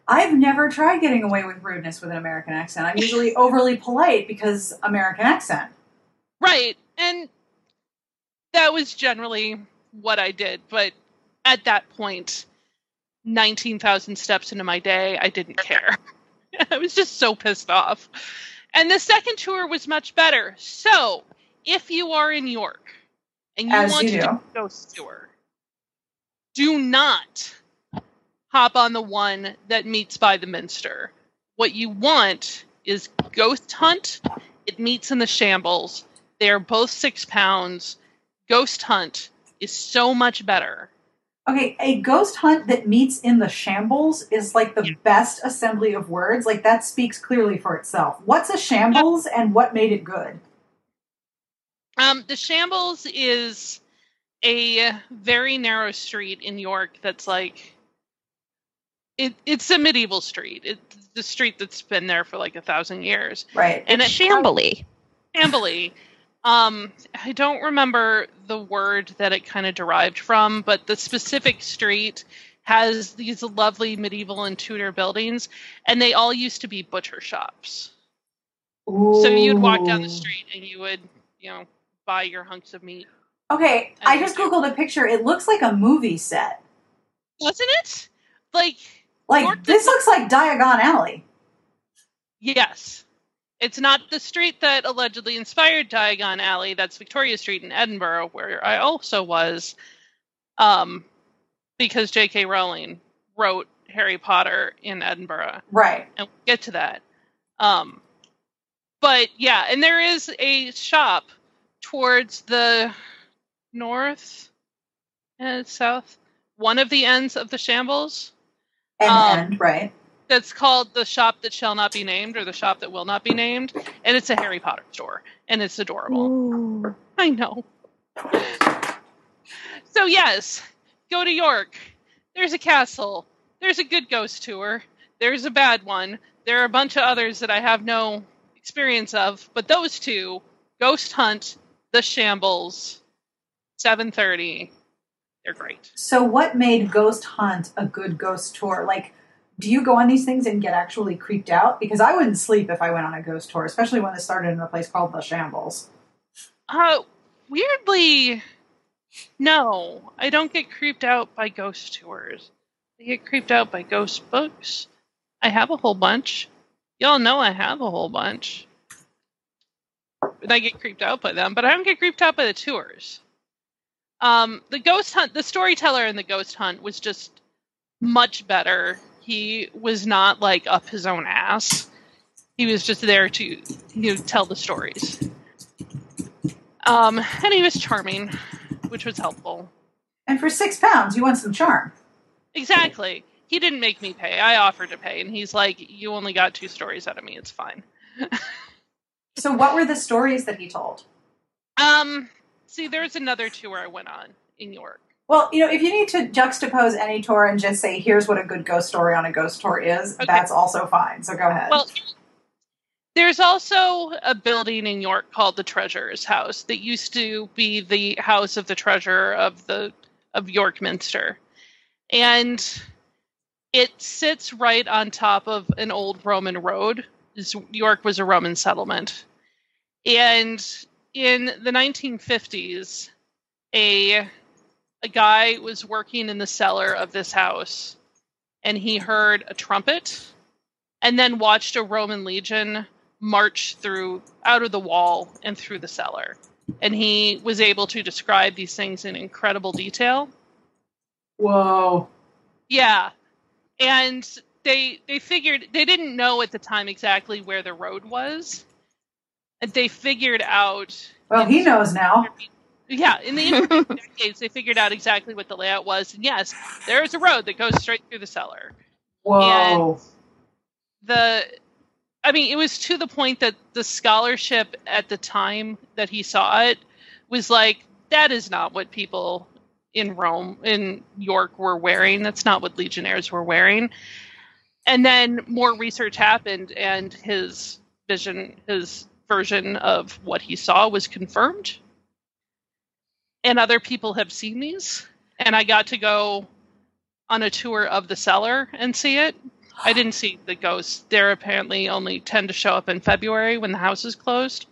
I've 0.06 0.34
never 0.34 0.68
tried 0.68 1.00
getting 1.00 1.22
away 1.22 1.44
with 1.44 1.62
rudeness 1.62 2.02
with 2.02 2.10
an 2.10 2.16
American 2.16 2.52
accent. 2.52 2.86
I'm 2.86 2.98
usually 2.98 3.34
overly 3.36 3.76
polite 3.76 4.28
because 4.28 4.74
American 4.82 5.24
accent. 5.24 5.70
Right. 6.40 6.76
And 6.98 7.28
that 8.52 8.72
was 8.72 8.92
generally 8.92 9.60
what 10.02 10.18
I 10.18 10.32
did. 10.32 10.60
But 10.68 10.92
at 11.44 11.64
that 11.64 11.88
point, 11.96 12.44
19,000 13.24 14.16
steps 14.16 14.52
into 14.52 14.64
my 14.64 14.78
day, 14.78 15.18
I 15.18 15.28
didn't 15.28 15.56
care. 15.56 15.96
I 16.70 16.78
was 16.78 16.94
just 16.94 17.18
so 17.18 17.34
pissed 17.34 17.70
off. 17.70 18.08
And 18.72 18.90
the 18.90 18.98
second 18.98 19.36
tour 19.38 19.66
was 19.66 19.88
much 19.88 20.14
better. 20.14 20.54
So, 20.58 21.24
if 21.64 21.90
you 21.90 22.12
are 22.12 22.30
in 22.30 22.46
York 22.46 22.92
and 23.56 23.68
you 23.68 23.74
As 23.74 23.90
want 23.90 24.04
you 24.04 24.10
to 24.12 24.16
do. 24.18 24.22
do 24.22 24.28
a 24.28 24.40
ghost 24.54 24.94
tour, 24.94 25.28
do 26.54 26.78
not 26.78 27.54
hop 28.48 28.76
on 28.76 28.92
the 28.92 29.02
one 29.02 29.56
that 29.68 29.86
meets 29.86 30.16
by 30.16 30.36
the 30.36 30.46
Minster. 30.46 31.10
What 31.56 31.74
you 31.74 31.88
want 31.88 32.64
is 32.84 33.08
Ghost 33.32 33.70
Hunt. 33.72 34.20
It 34.66 34.78
meets 34.78 35.10
in 35.10 35.18
the 35.18 35.26
Shambles. 35.26 36.04
They 36.38 36.50
are 36.50 36.58
both 36.60 36.90
six 36.90 37.24
pounds. 37.24 37.96
Ghost 38.48 38.82
Hunt 38.82 39.30
is 39.60 39.72
so 39.72 40.14
much 40.14 40.44
better. 40.44 40.90
Okay, 41.48 41.76
a 41.78 42.00
ghost 42.00 42.36
hunt 42.36 42.68
that 42.68 42.88
meets 42.88 43.20
in 43.20 43.38
the 43.38 43.48
shambles 43.48 44.22
is 44.30 44.54
like 44.54 44.74
the 44.74 44.84
Yeah. 44.86 44.94
best 45.02 45.40
assembly 45.44 45.92
of 45.92 46.08
words. 46.08 46.46
Like 46.46 46.62
that 46.62 46.84
speaks 46.84 47.18
clearly 47.18 47.58
for 47.58 47.76
itself. 47.76 48.18
What's 48.24 48.48
a 48.48 48.56
shambles 48.56 49.26
and 49.26 49.54
what 49.54 49.74
made 49.74 49.92
it 49.92 50.04
good? 50.04 50.40
Um, 51.96 52.24
the 52.26 52.34
Shambles 52.36 53.06
is 53.06 53.80
a 54.44 54.92
very 55.10 55.58
narrow 55.58 55.92
street 55.92 56.40
in 56.42 56.58
York 56.58 56.98
that's 57.02 57.26
like 57.28 57.72
it, 59.16 59.34
it's 59.46 59.70
a 59.70 59.78
medieval 59.78 60.20
street. 60.20 60.62
It's 60.64 61.08
the 61.14 61.22
street 61.22 61.58
that's 61.58 61.82
been 61.82 62.08
there 62.08 62.24
for 62.24 62.36
like 62.36 62.56
a 62.56 62.60
thousand 62.60 63.02
years. 63.02 63.46
Right. 63.54 63.84
And 63.86 64.02
it's 64.02 64.18
it 64.18 64.24
shambly. 64.28 64.84
Shambly. 65.36 65.92
Um, 66.44 66.92
I 67.24 67.32
don't 67.32 67.62
remember 67.62 68.26
the 68.46 68.58
word 68.58 69.14
that 69.18 69.32
it 69.32 69.46
kind 69.46 69.66
of 69.66 69.74
derived 69.74 70.18
from, 70.18 70.62
but 70.62 70.86
the 70.86 70.96
specific 70.96 71.62
street 71.62 72.24
has 72.62 73.12
these 73.12 73.42
lovely 73.42 73.96
medieval 73.96 74.44
and 74.44 74.58
Tudor 74.58 74.92
buildings, 74.92 75.48
and 75.86 76.00
they 76.00 76.12
all 76.14 76.32
used 76.32 76.60
to 76.62 76.68
be 76.68 76.82
butcher 76.82 77.20
shops. 77.20 77.90
So 78.86 79.28
you'd 79.28 79.58
walk 79.58 79.86
down 79.86 80.02
the 80.02 80.10
street 80.10 80.44
and 80.54 80.62
you 80.62 80.80
would, 80.80 81.00
you 81.40 81.50
know, 81.50 81.64
buy 82.06 82.24
your 82.24 82.44
hunks 82.44 82.74
of 82.74 82.82
meat. 82.82 83.06
Okay, 83.50 83.94
I 84.04 84.18
just 84.18 84.36
googled 84.36 84.70
a 84.70 84.74
picture. 84.74 85.06
It 85.06 85.24
looks 85.24 85.48
like 85.48 85.62
a 85.62 85.72
movie 85.72 86.18
set. 86.18 86.62
Wasn't 87.40 87.70
it? 87.80 88.08
Like, 88.52 88.76
Like 89.28 89.64
this 89.64 89.86
looks 89.86 90.06
like 90.06 90.28
Diagon 90.28 90.80
Alley. 90.80 91.24
yes. 92.40 93.03
It's 93.64 93.80
not 93.80 94.10
the 94.10 94.20
street 94.20 94.60
that 94.60 94.84
allegedly 94.84 95.38
inspired 95.38 95.88
Diagon 95.88 96.38
Alley. 96.38 96.74
That's 96.74 96.98
Victoria 96.98 97.38
Street 97.38 97.62
in 97.62 97.72
Edinburgh, 97.72 98.28
where 98.32 98.64
I 98.64 98.76
also 98.76 99.22
was, 99.22 99.74
um, 100.58 101.02
because 101.78 102.10
J.K. 102.10 102.44
Rowling 102.44 103.00
wrote 103.38 103.66
Harry 103.88 104.18
Potter 104.18 104.74
in 104.82 105.02
Edinburgh. 105.02 105.62
Right. 105.72 106.06
and 106.18 106.28
we'll 106.28 106.44
get 106.44 106.60
to 106.62 106.72
that. 106.72 107.00
Um, 107.58 108.02
but 109.00 109.28
yeah, 109.38 109.64
and 109.70 109.82
there 109.82 110.00
is 110.00 110.30
a 110.38 110.70
shop 110.72 111.24
towards 111.80 112.42
the 112.42 112.92
north 113.72 114.50
and 115.38 115.66
south, 115.66 116.18
one 116.56 116.78
of 116.78 116.90
the 116.90 117.06
ends 117.06 117.34
of 117.36 117.48
the 117.48 117.58
shambles. 117.58 118.32
And 119.00 119.10
Um, 119.10 119.38
end, 119.38 119.60
right. 119.60 119.92
That's 120.34 120.52
called 120.52 120.94
the 120.94 121.04
shop 121.04 121.42
that 121.42 121.52
shall 121.52 121.76
not 121.76 121.92
be 121.92 122.02
named, 122.02 122.36
or 122.36 122.44
the 122.44 122.52
shop 122.52 122.80
that 122.80 122.90
will 122.90 123.04
not 123.04 123.22
be 123.22 123.34
named, 123.34 123.72
and 124.04 124.16
it's 124.16 124.30
a 124.30 124.34
Harry 124.34 124.58
Potter 124.58 124.82
store, 124.90 125.22
and 125.46 125.62
it's 125.62 125.78
adorable. 125.78 126.26
Ooh. 126.26 126.94
I 127.16 127.30
know. 127.30 127.64
So 129.92 130.06
yes, 130.06 130.60
go 131.08 131.22
to 131.22 131.30
York. 131.30 131.78
There's 132.34 132.52
a 132.52 132.58
castle. 132.58 133.26
There's 133.60 133.78
a 133.78 133.84
good 133.84 134.10
ghost 134.10 134.42
tour. 134.42 134.82
There's 135.20 135.44
a 135.44 135.52
bad 135.52 135.84
one. 135.84 136.18
There 136.46 136.62
are 136.62 136.64
a 136.64 136.68
bunch 136.68 136.96
of 136.96 137.04
others 137.04 137.38
that 137.38 137.50
I 137.50 137.60
have 137.60 137.84
no 137.84 138.24
experience 138.56 139.14
of, 139.14 139.48
but 139.54 139.68
those 139.68 140.00
two, 140.00 140.42
Ghost 140.80 141.12
Hunt, 141.12 141.56
The 141.92 142.02
Shambles, 142.02 143.00
7:30, 143.78 144.72
they're 145.44 145.54
great. 145.54 145.92
So 145.94 146.24
what 146.24 146.56
made 146.56 146.90
Ghost 146.90 147.24
Hunt 147.24 147.70
a 147.76 147.86
good 147.86 148.18
ghost 148.18 148.56
tour? 148.56 148.84
Like 148.84 149.14
do 149.58 149.70
you 149.70 149.82
go 149.82 149.98
on 149.98 150.08
these 150.08 150.24
things 150.24 150.46
and 150.46 150.60
get 150.60 150.74
actually 150.74 151.16
creeped 151.16 151.50
out? 151.50 151.80
Because 151.80 152.00
I 152.00 152.14
wouldn't 152.14 152.38
sleep 152.38 152.70
if 152.70 152.82
I 152.82 152.90
went 152.90 153.06
on 153.06 153.14
a 153.14 153.22
ghost 153.22 153.50
tour, 153.50 153.64
especially 153.64 154.00
when 154.00 154.14
it 154.14 154.20
started 154.20 154.50
in 154.50 154.60
a 154.60 154.66
place 154.66 154.88
called 154.88 155.12
the 155.12 155.20
Shambles. 155.20 155.90
Uh 156.68 157.02
weirdly 157.48 158.42
no, 159.38 160.12
I 160.18 160.30
don't 160.30 160.52
get 160.52 160.70
creeped 160.70 161.04
out 161.04 161.34
by 161.34 161.48
ghost 161.48 161.94
tours. 161.94 162.50
I 163.00 163.04
get 163.04 163.26
creeped 163.26 163.50
out 163.50 163.70
by 163.70 163.82
ghost 163.82 164.28
books. 164.30 164.86
I 165.42 165.48
have 165.48 165.70
a 165.70 165.76
whole 165.76 165.94
bunch. 165.94 166.48
Y'all 166.98 167.18
know 167.18 167.38
I 167.38 167.50
have 167.50 167.80
a 167.80 167.90
whole 167.90 168.08
bunch. 168.08 168.66
And 170.42 170.52
I 170.52 170.58
get 170.58 170.80
creeped 170.80 171.02
out 171.02 171.20
by 171.20 171.32
them, 171.32 171.54
but 171.54 171.64
I 171.64 171.72
don't 171.72 171.84
get 171.84 171.98
creeped 171.98 172.22
out 172.22 172.36
by 172.36 172.46
the 172.46 172.54
tours. 172.54 173.20
Um, 174.20 174.62
the 174.70 174.78
ghost 174.78 175.12
hunt, 175.12 175.34
the 175.34 175.42
storyteller 175.42 176.06
in 176.06 176.16
the 176.16 176.22
ghost 176.22 176.54
hunt 176.54 176.82
was 176.82 177.00
just 177.00 177.30
much 178.00 178.46
better. 178.46 178.98
He 179.24 179.70
was 179.72 180.06
not 180.06 180.40
like 180.40 180.66
up 180.66 180.88
his 180.88 181.06
own 181.06 181.24
ass. 181.26 181.88
He 182.56 182.66
was 182.66 182.84
just 182.84 183.00
there 183.00 183.28
to 183.28 183.44
you 183.94 184.14
know, 184.14 184.16
tell 184.16 184.44
the 184.44 184.56
stories. 184.56 185.30
Um, 186.86 187.18
and 187.18 187.54
he 187.54 187.62
was 187.62 187.74
charming, 187.74 188.28
which 188.88 189.06
was 189.06 189.16
helpful. 189.16 189.70
And 190.26 190.38
for 190.38 190.50
six 190.50 190.78
pounds, 190.78 191.16
you 191.16 191.22
want 191.22 191.38
some 191.38 191.52
charm. 191.52 191.92
Exactly. 192.54 193.24
He 193.46 193.58
didn't 193.58 193.80
make 193.80 194.02
me 194.02 194.12
pay. 194.12 194.38
I 194.40 194.56
offered 194.56 194.90
to 194.90 194.98
pay, 194.98 195.20
and 195.20 195.30
he's 195.30 195.54
like, 195.54 195.76
"You 195.78 196.12
only 196.12 196.32
got 196.32 196.54
two 196.54 196.68
stories 196.68 197.06
out 197.06 197.18
of 197.18 197.24
me. 197.24 197.36
It's 197.36 197.50
fine." 197.50 197.82
So 199.36 199.52
what 199.52 199.74
were 199.74 199.84
the 199.84 199.96
stories 199.96 200.44
that 200.44 200.58
he 200.58 200.68
told? 200.68 201.02
Um, 201.76 202.28
see, 202.66 202.86
there's 202.86 203.16
another 203.16 203.48
tour 203.48 203.78
I 203.78 203.88
went 203.88 204.08
on 204.08 204.28
in 204.58 204.72
York. 204.72 205.00
Well, 205.28 205.48
you 205.52 205.60
know, 205.60 205.72
if 205.72 205.80
you 205.80 205.90
need 205.90 206.08
to 206.08 206.28
juxtapose 206.28 206.96
any 206.96 207.22
tour 207.22 207.46
and 207.46 207.58
just 207.58 207.80
say, 207.80 207.98
here's 207.98 208.28
what 208.28 208.38
a 208.38 208.44
good 208.44 208.66
ghost 208.66 208.88
story 208.88 209.14
on 209.14 209.24
a 209.24 209.32
ghost 209.32 209.60
tour 209.60 209.78
is, 209.80 210.14
Okay. 210.14 210.26
that's 210.26 210.50
also 210.50 210.86
fine. 210.86 211.22
So 211.22 211.34
go 211.34 211.48
ahead. 211.48 211.70
Well, 211.70 211.88
there's 213.14 213.40
also 213.40 214.10
a 214.22 214.34
building 214.34 214.86
in 214.86 215.00
York 215.00 215.32
called 215.32 215.56
the 215.56 215.62
Treasurer's 215.62 216.24
House 216.24 216.64
that 216.64 216.80
used 216.82 217.14
to 217.14 217.48
be 217.54 217.80
the 217.80 218.16
house 218.18 218.56
of 218.56 218.66
the 218.66 218.74
treasurer 218.74 219.34
of 219.34 219.66
the 219.66 219.92
of 220.34 220.50
York 220.50 220.82
Minster, 220.82 221.38
and 222.10 222.82
it 223.72 223.90
sits 224.02 224.52
right 224.52 224.86
on 224.88 225.12
top 225.12 225.46
of 225.46 225.70
an 225.78 225.92
old 225.92 226.18
Roman 226.24 226.58
road. 226.58 227.04
York 227.70 228.04
was 228.04 228.18
a 228.18 228.24
Roman 228.24 228.56
settlement, 228.56 229.24
and 230.04 230.66
in 231.14 231.44
the 231.62 231.70
1950s, 231.70 233.10
a 233.72 234.28
a 235.04 235.08
guy 235.08 235.58
was 235.58 235.84
working 235.84 236.30
in 236.30 236.38
the 236.38 236.46
cellar 236.46 236.96
of 236.96 237.12
this 237.12 237.30
house 237.30 237.94
and 238.62 238.76
he 238.76 238.96
heard 238.96 239.44
a 239.46 239.54
trumpet 239.54 240.26
and 241.02 241.18
then 241.18 241.38
watched 241.38 241.76
a 241.76 241.82
Roman 241.82 242.24
legion 242.24 242.86
march 243.20 243.76
through 243.76 244.22
out 244.42 244.62
of 244.62 244.72
the 244.72 244.80
wall 244.80 245.28
and 245.42 245.56
through 245.56 245.78
the 245.78 245.88
cellar. 245.88 246.36
And 246.80 246.94
he 246.94 247.38
was 247.44 247.60
able 247.60 247.86
to 247.88 248.02
describe 248.02 248.54
these 248.54 248.74
things 248.74 249.04
in 249.04 249.14
incredible 249.14 249.72
detail. 249.72 250.30
Whoa. 251.36 252.08
Yeah. 252.70 253.10
And 253.78 254.26
they 254.62 255.00
they 255.06 255.18
figured 255.18 255.66
they 255.74 255.84
didn't 255.84 256.16
know 256.16 256.40
at 256.40 256.50
the 256.50 256.58
time 256.58 256.88
exactly 256.88 257.42
where 257.42 257.62
the 257.62 257.74
road 257.74 258.06
was. 258.06 258.64
And 259.60 259.70
they 259.70 259.88
figured 259.88 260.42
out 260.42 261.10
Well, 261.28 261.44
he 261.44 261.62
knows 261.62 261.92
now. 261.92 262.26
Yeah, 262.88 263.20
in 263.20 263.34
the 263.34 263.48
intervening 263.48 263.84
decades, 263.96 264.40
they 264.40 264.48
figured 264.48 264.78
out 264.78 264.92
exactly 264.92 265.34
what 265.34 265.48
the 265.48 265.56
layout 265.56 265.84
was, 265.84 266.14
and 266.14 266.24
yes, 266.24 266.54
there 266.86 267.02
is 267.02 267.14
a 267.14 267.18
road 267.18 267.46
that 267.46 267.58
goes 267.58 267.80
straight 267.80 268.02
through 268.08 268.18
the 268.18 268.26
cellar. 268.26 268.72
Whoa. 269.22 270.00
The, 271.02 271.44
I 272.22 272.32
mean, 272.32 272.50
it 272.50 272.56
was 272.56 272.78
to 272.80 272.96
the 272.96 273.06
point 273.06 273.40
that 273.40 273.54
the 273.72 273.84
scholarship 273.84 274.76
at 274.86 275.08
the 275.08 275.16
time 275.16 275.78
that 275.96 276.10
he 276.10 276.22
saw 276.22 276.62
it 276.64 276.78
was 277.28 277.50
like, 277.50 277.84
that 278.10 278.30
is 278.30 278.50
not 278.50 278.72
what 278.72 278.90
people 278.90 279.48
in 279.92 280.16
Rome, 280.16 280.58
in 280.62 281.02
York, 281.16 281.58
were 281.58 281.76
wearing. 281.76 282.22
That's 282.22 282.44
not 282.44 282.62
what 282.62 282.76
legionnaires 282.76 283.30
were 283.30 283.44
wearing. 283.44 283.90
And 284.86 285.04
then 285.04 285.40
more 285.46 285.76
research 285.76 286.16
happened, 286.16 286.72
and 286.72 287.12
his 287.12 287.80
vision, 288.08 288.60
his 288.66 289.08
version 289.28 289.76
of 289.76 290.18
what 290.24 290.42
he 290.42 290.56
saw 290.56 290.88
was 290.88 291.06
confirmed 291.06 291.78
and 293.44 293.58
other 293.58 293.78
people 293.78 294.14
have 294.14 294.32
seen 294.32 294.58
these 294.58 295.06
and 295.38 295.54
i 295.54 295.62
got 295.62 295.86
to 295.86 295.98
go 295.98 296.46
on 297.30 297.42
a 297.42 297.50
tour 297.50 297.86
of 297.86 298.08
the 298.08 298.16
cellar 298.16 298.68
and 298.74 298.94
see 298.94 299.16
it. 299.16 299.34
I 299.82 299.94
didn't 299.94 300.12
see 300.12 300.38
the 300.44 300.54
ghosts. 300.54 301.04
They're 301.08 301.32
apparently 301.32 301.88
only 301.88 302.20
tend 302.20 302.48
to 302.48 302.54
show 302.54 302.74
up 302.74 302.88
in 302.88 303.00
february 303.00 303.58
when 303.58 303.72
the 303.72 303.78
house 303.78 304.04
is 304.04 304.14
closed 304.14 304.66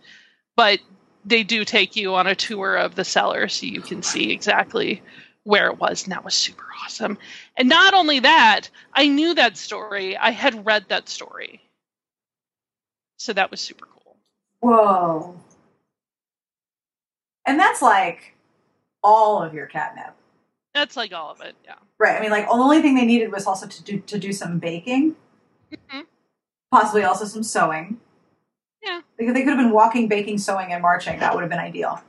but 0.55 0.79
they 1.25 1.43
do 1.43 1.63
take 1.63 1.95
you 1.95 2.15
on 2.15 2.27
a 2.27 2.35
tour 2.35 2.75
of 2.75 2.95
the 2.95 3.05
cellar 3.05 3.47
so 3.47 3.65
you 3.65 3.81
can 3.81 4.03
see 4.03 4.31
exactly 4.31 5.01
where 5.43 5.67
it 5.67 5.79
was 5.79 6.03
and 6.03 6.11
that 6.11 6.23
was 6.23 6.33
super 6.33 6.65
awesome. 6.83 7.17
And 7.57 7.69
not 7.69 7.93
only 7.93 8.19
that 8.19 8.69
i 8.93 9.07
knew 9.07 9.33
that 9.33 9.57
story. 9.57 10.17
I 10.17 10.31
had 10.31 10.65
read 10.65 10.85
that 10.89 11.09
story. 11.09 11.61
So 13.17 13.33
that 13.33 13.51
was 13.51 13.61
super 13.61 13.85
cool. 13.85 14.17
Whoa. 14.59 15.39
And 17.45 17.59
that's 17.59 17.81
like 17.81 18.32
all 19.03 19.41
of 19.43 19.53
your 19.53 19.65
catnip. 19.67 20.13
that's 20.73 20.95
like 20.97 21.13
all 21.13 21.29
of 21.31 21.41
it 21.41 21.55
yeah 21.65 21.75
Right. 21.99 22.17
I 22.17 22.21
mean, 22.21 22.31
like, 22.31 22.45
the 22.47 22.51
only 22.51 22.81
thing 22.81 22.95
they 22.95 23.05
needed 23.05 23.31
was 23.31 23.45
also 23.45 23.65
to 23.65 23.83
do 23.83 23.99
to 23.99 24.19
do 24.19 24.33
some 24.33 24.59
baking, 24.59 25.15
Mhm. 25.71 26.05
possibly 26.71 27.03
also 27.03 27.23
some 27.25 27.43
sewing. 27.43 27.99
Yeah. 28.81 29.01
They 29.17 29.25
could, 29.25 29.35
they 29.35 29.41
could 29.43 29.49
have 29.53 29.57
been 29.57 29.71
walking, 29.71 30.09
baking, 30.09 30.39
sewing, 30.39 30.73
and 30.73 30.81
marching. 30.81 31.17
That 31.19 31.33
would 31.33 31.41
have 31.41 31.49
been 31.49 31.59
ideal. 31.59 32.01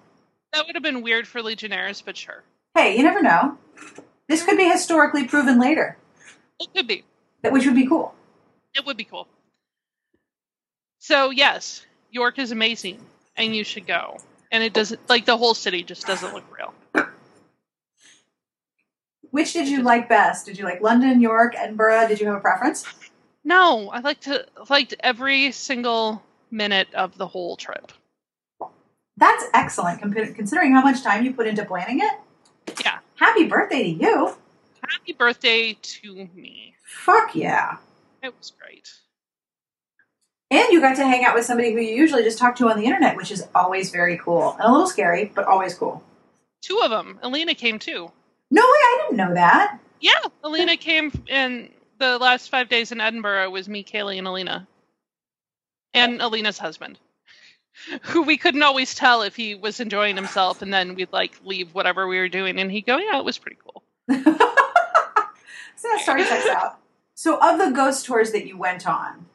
that 0.53 0.67
would 0.67 0.75
have 0.75 0.83
been 0.83 1.03
weird 1.03 1.29
for 1.29 1.43
legionnaires 1.43 2.01
but 2.03 2.17
sure 2.17 2.43
Hey, 2.75 2.97
you 2.97 3.03
never 3.05 3.23
know. 3.23 3.57
This 4.29 4.45
could 4.45 4.57
be 4.57 4.65
historically 4.69 5.25
proven 5.29 5.61
later, 5.61 5.97
it 6.59 6.69
could 6.75 6.87
be 6.89 7.05
that 7.43 7.53
which 7.53 7.67
would 7.67 7.75
be 7.77 7.87
cool. 7.87 8.15
It 8.75 8.85
would 8.87 8.97
be 8.97 9.05
cool. 9.05 9.29
So 10.99 11.31
yes, 11.31 11.85
York 12.11 12.39
is 12.39 12.51
amazing, 12.51 12.99
and 13.37 13.55
you 13.55 13.63
should 13.65 13.87
go. 13.87 14.19
And 14.51 14.65
it 14.65 14.73
doesn't 14.73 15.09
like 15.09 15.25
the 15.27 15.37
whole 15.37 15.55
city 15.55 15.83
just 15.85 16.07
doesn't 16.07 16.33
look 16.35 16.45
real. 16.57 16.73
Which 19.35 19.53
did 19.53 19.67
you 19.67 19.83
like 19.83 20.09
best? 20.09 20.47
Did 20.47 20.61
you 20.61 20.65
like 20.65 20.81
London, 20.81 21.21
York, 21.21 21.55
Edinburgh? 21.57 22.07
Did 22.07 22.21
you 22.21 22.27
have 22.29 22.37
a 22.37 22.41
preference? 22.41 22.85
No, 23.43 23.91
I 23.91 23.99
liked 23.99 24.23
to 24.23 24.47
liked 24.71 24.95
every 25.01 25.51
single 25.51 26.23
minute 26.53 26.87
of 26.95 27.19
the 27.19 27.27
whole 27.27 27.57
trip. 27.57 27.91
That's 29.17 29.45
excellent, 29.53 30.03
considering 30.37 30.73
how 30.73 30.83
much 30.83 31.03
time 31.03 31.25
you 31.25 31.35
put 31.35 31.49
into 31.49 31.65
planning 31.65 31.99
it. 31.99 32.77
Yeah. 32.85 32.99
Happy 33.17 33.47
birthday 33.47 33.83
to 33.83 33.89
you. 33.89 34.37
Happy 34.89 35.13
birthday 35.15 35.77
to 35.83 36.29
me. 36.33 36.77
Fuck 36.85 37.35
yeah. 37.35 37.79
It 38.23 38.33
was 38.39 38.53
great. 38.57 38.89
And 40.53 40.69
you 40.71 40.81
got 40.81 40.95
to 40.95 41.09
hang 41.09 41.25
out 41.25 41.35
with 41.35 41.45
somebody 41.45 41.73
who 41.73 41.81
you 41.81 41.93
usually 41.93 42.23
just 42.23 42.39
talk 42.39 42.55
to 42.59 42.71
on 42.71 42.79
the 42.79 42.85
internet, 42.85 43.17
which 43.17 43.33
is 43.33 43.49
always 43.53 43.91
very 43.91 44.17
cool. 44.17 44.53
And 44.53 44.61
a 44.61 44.71
little 44.71 44.87
scary, 44.87 45.33
but 45.35 45.45
always 45.45 45.75
cool. 45.75 46.05
Two 46.63 46.81
of 46.85 46.91
them. 46.91 47.19
Alina 47.21 47.57
came 47.57 47.81
too. 47.81 48.13
No 48.51 48.63
way, 48.63 48.67
I 48.67 48.99
didn't 49.03 49.17
know 49.17 49.35
that. 49.35 49.79
Yeah, 50.01 50.21
Alina 50.43 50.77
came 50.77 51.11
in 51.29 51.71
the 51.99 52.19
last 52.19 52.51
five 52.51 52.69
days 52.69 52.93
in 52.93 53.01
Edinburgh 53.01 53.51
was 53.51 53.69
me, 53.69 53.85
Kaylee, 53.85 54.19
and 54.19 54.27
Alina. 54.27 54.67
And 55.93 56.21
Alina's 56.21 56.59
husband. 56.59 56.99
Who 58.03 58.23
we 58.23 58.37
couldn't 58.37 58.63
always 58.63 58.95
tell 58.95 59.23
if 59.23 59.35
he 59.35 59.55
was 59.55 59.81
enjoying 59.81 60.17
himself 60.17 60.63
and 60.63 60.73
then 60.73 60.95
we'd 60.95 61.13
like 61.13 61.33
leave 61.45 61.75
whatever 61.75 62.07
we 62.07 62.19
were 62.19 62.29
doing 62.29 62.59
and 62.59 62.71
he'd 62.71 62.87
go, 62.87 62.99
Yeah, 62.99 63.19
it 63.19 63.25
was 63.25 63.39
pretty 63.39 63.59
cool. 63.65 63.83
so 64.11 64.23
that 65.83 66.01
story 66.03 66.23
checks 66.25 66.47
out. 66.47 66.79
So, 67.17 67.39
of 67.41 67.59
the 67.59 67.71
ghost 67.71 68.07
tours 68.07 68.33
that 68.33 68.47
you 68.47 68.59
went 68.59 68.87
on, 68.87 69.27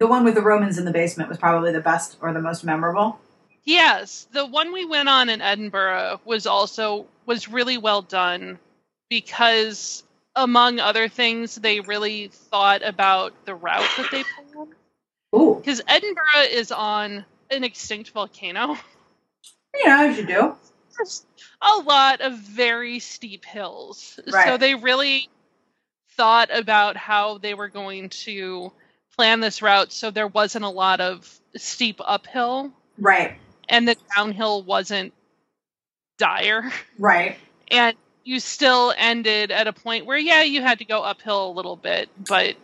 the 0.00 0.06
one 0.06 0.24
with 0.24 0.34
the 0.34 0.42
Romans 0.42 0.78
in 0.78 0.84
the 0.84 0.92
basement 0.92 1.28
was 1.28 1.38
probably 1.38 1.72
the 1.72 1.80
best 1.80 2.16
or 2.20 2.32
the 2.32 2.40
most 2.40 2.64
memorable. 2.64 3.20
Yes. 3.64 4.28
The 4.32 4.44
one 4.44 4.72
we 4.72 4.84
went 4.84 5.08
on 5.08 5.28
in 5.28 5.40
Edinburgh 5.40 6.20
was 6.24 6.46
also 6.46 7.06
was 7.26 7.48
really 7.48 7.78
well 7.78 8.02
done 8.02 8.58
because 9.08 10.02
among 10.36 10.80
other 10.80 11.08
things, 11.08 11.54
they 11.54 11.80
really 11.80 12.28
thought 12.28 12.82
about 12.82 13.32
the 13.46 13.54
route 13.54 13.88
that 13.96 14.10
they 14.10 14.24
planned. 14.24 14.74
Because 15.56 15.80
Edinburgh 15.88 16.50
is 16.50 16.70
on 16.70 17.24
an 17.50 17.64
extinct 17.64 18.10
volcano. 18.10 18.76
you 19.74 19.86
know, 19.86 20.08
as 20.08 20.18
you 20.18 20.26
do. 20.26 20.56
A 21.60 21.82
lot 21.82 22.20
of 22.20 22.34
very 22.34 22.98
steep 22.98 23.44
hills. 23.44 24.20
Right. 24.30 24.46
So 24.46 24.56
they 24.58 24.74
really 24.74 25.28
thought 26.12 26.50
about 26.56 26.96
how 26.96 27.38
they 27.38 27.54
were 27.54 27.68
going 27.68 28.10
to 28.10 28.72
plan 29.16 29.40
this 29.40 29.62
route 29.62 29.92
so 29.92 30.10
there 30.10 30.28
wasn't 30.28 30.64
a 30.64 30.68
lot 30.68 31.00
of 31.00 31.40
steep 31.56 32.00
uphill 32.04 32.72
Right, 32.98 33.36
and 33.68 33.88
the 33.88 33.96
downhill 34.16 34.62
wasn't 34.62 35.12
dire. 36.18 36.70
right. 36.98 37.36
And 37.70 37.96
you 38.24 38.40
still 38.40 38.94
ended 38.96 39.50
at 39.50 39.66
a 39.66 39.72
point 39.72 40.06
where, 40.06 40.18
yeah, 40.18 40.42
you 40.42 40.62
had 40.62 40.78
to 40.78 40.84
go 40.84 41.02
uphill 41.02 41.50
a 41.50 41.52
little 41.52 41.76
bit, 41.76 42.08
but 42.28 42.56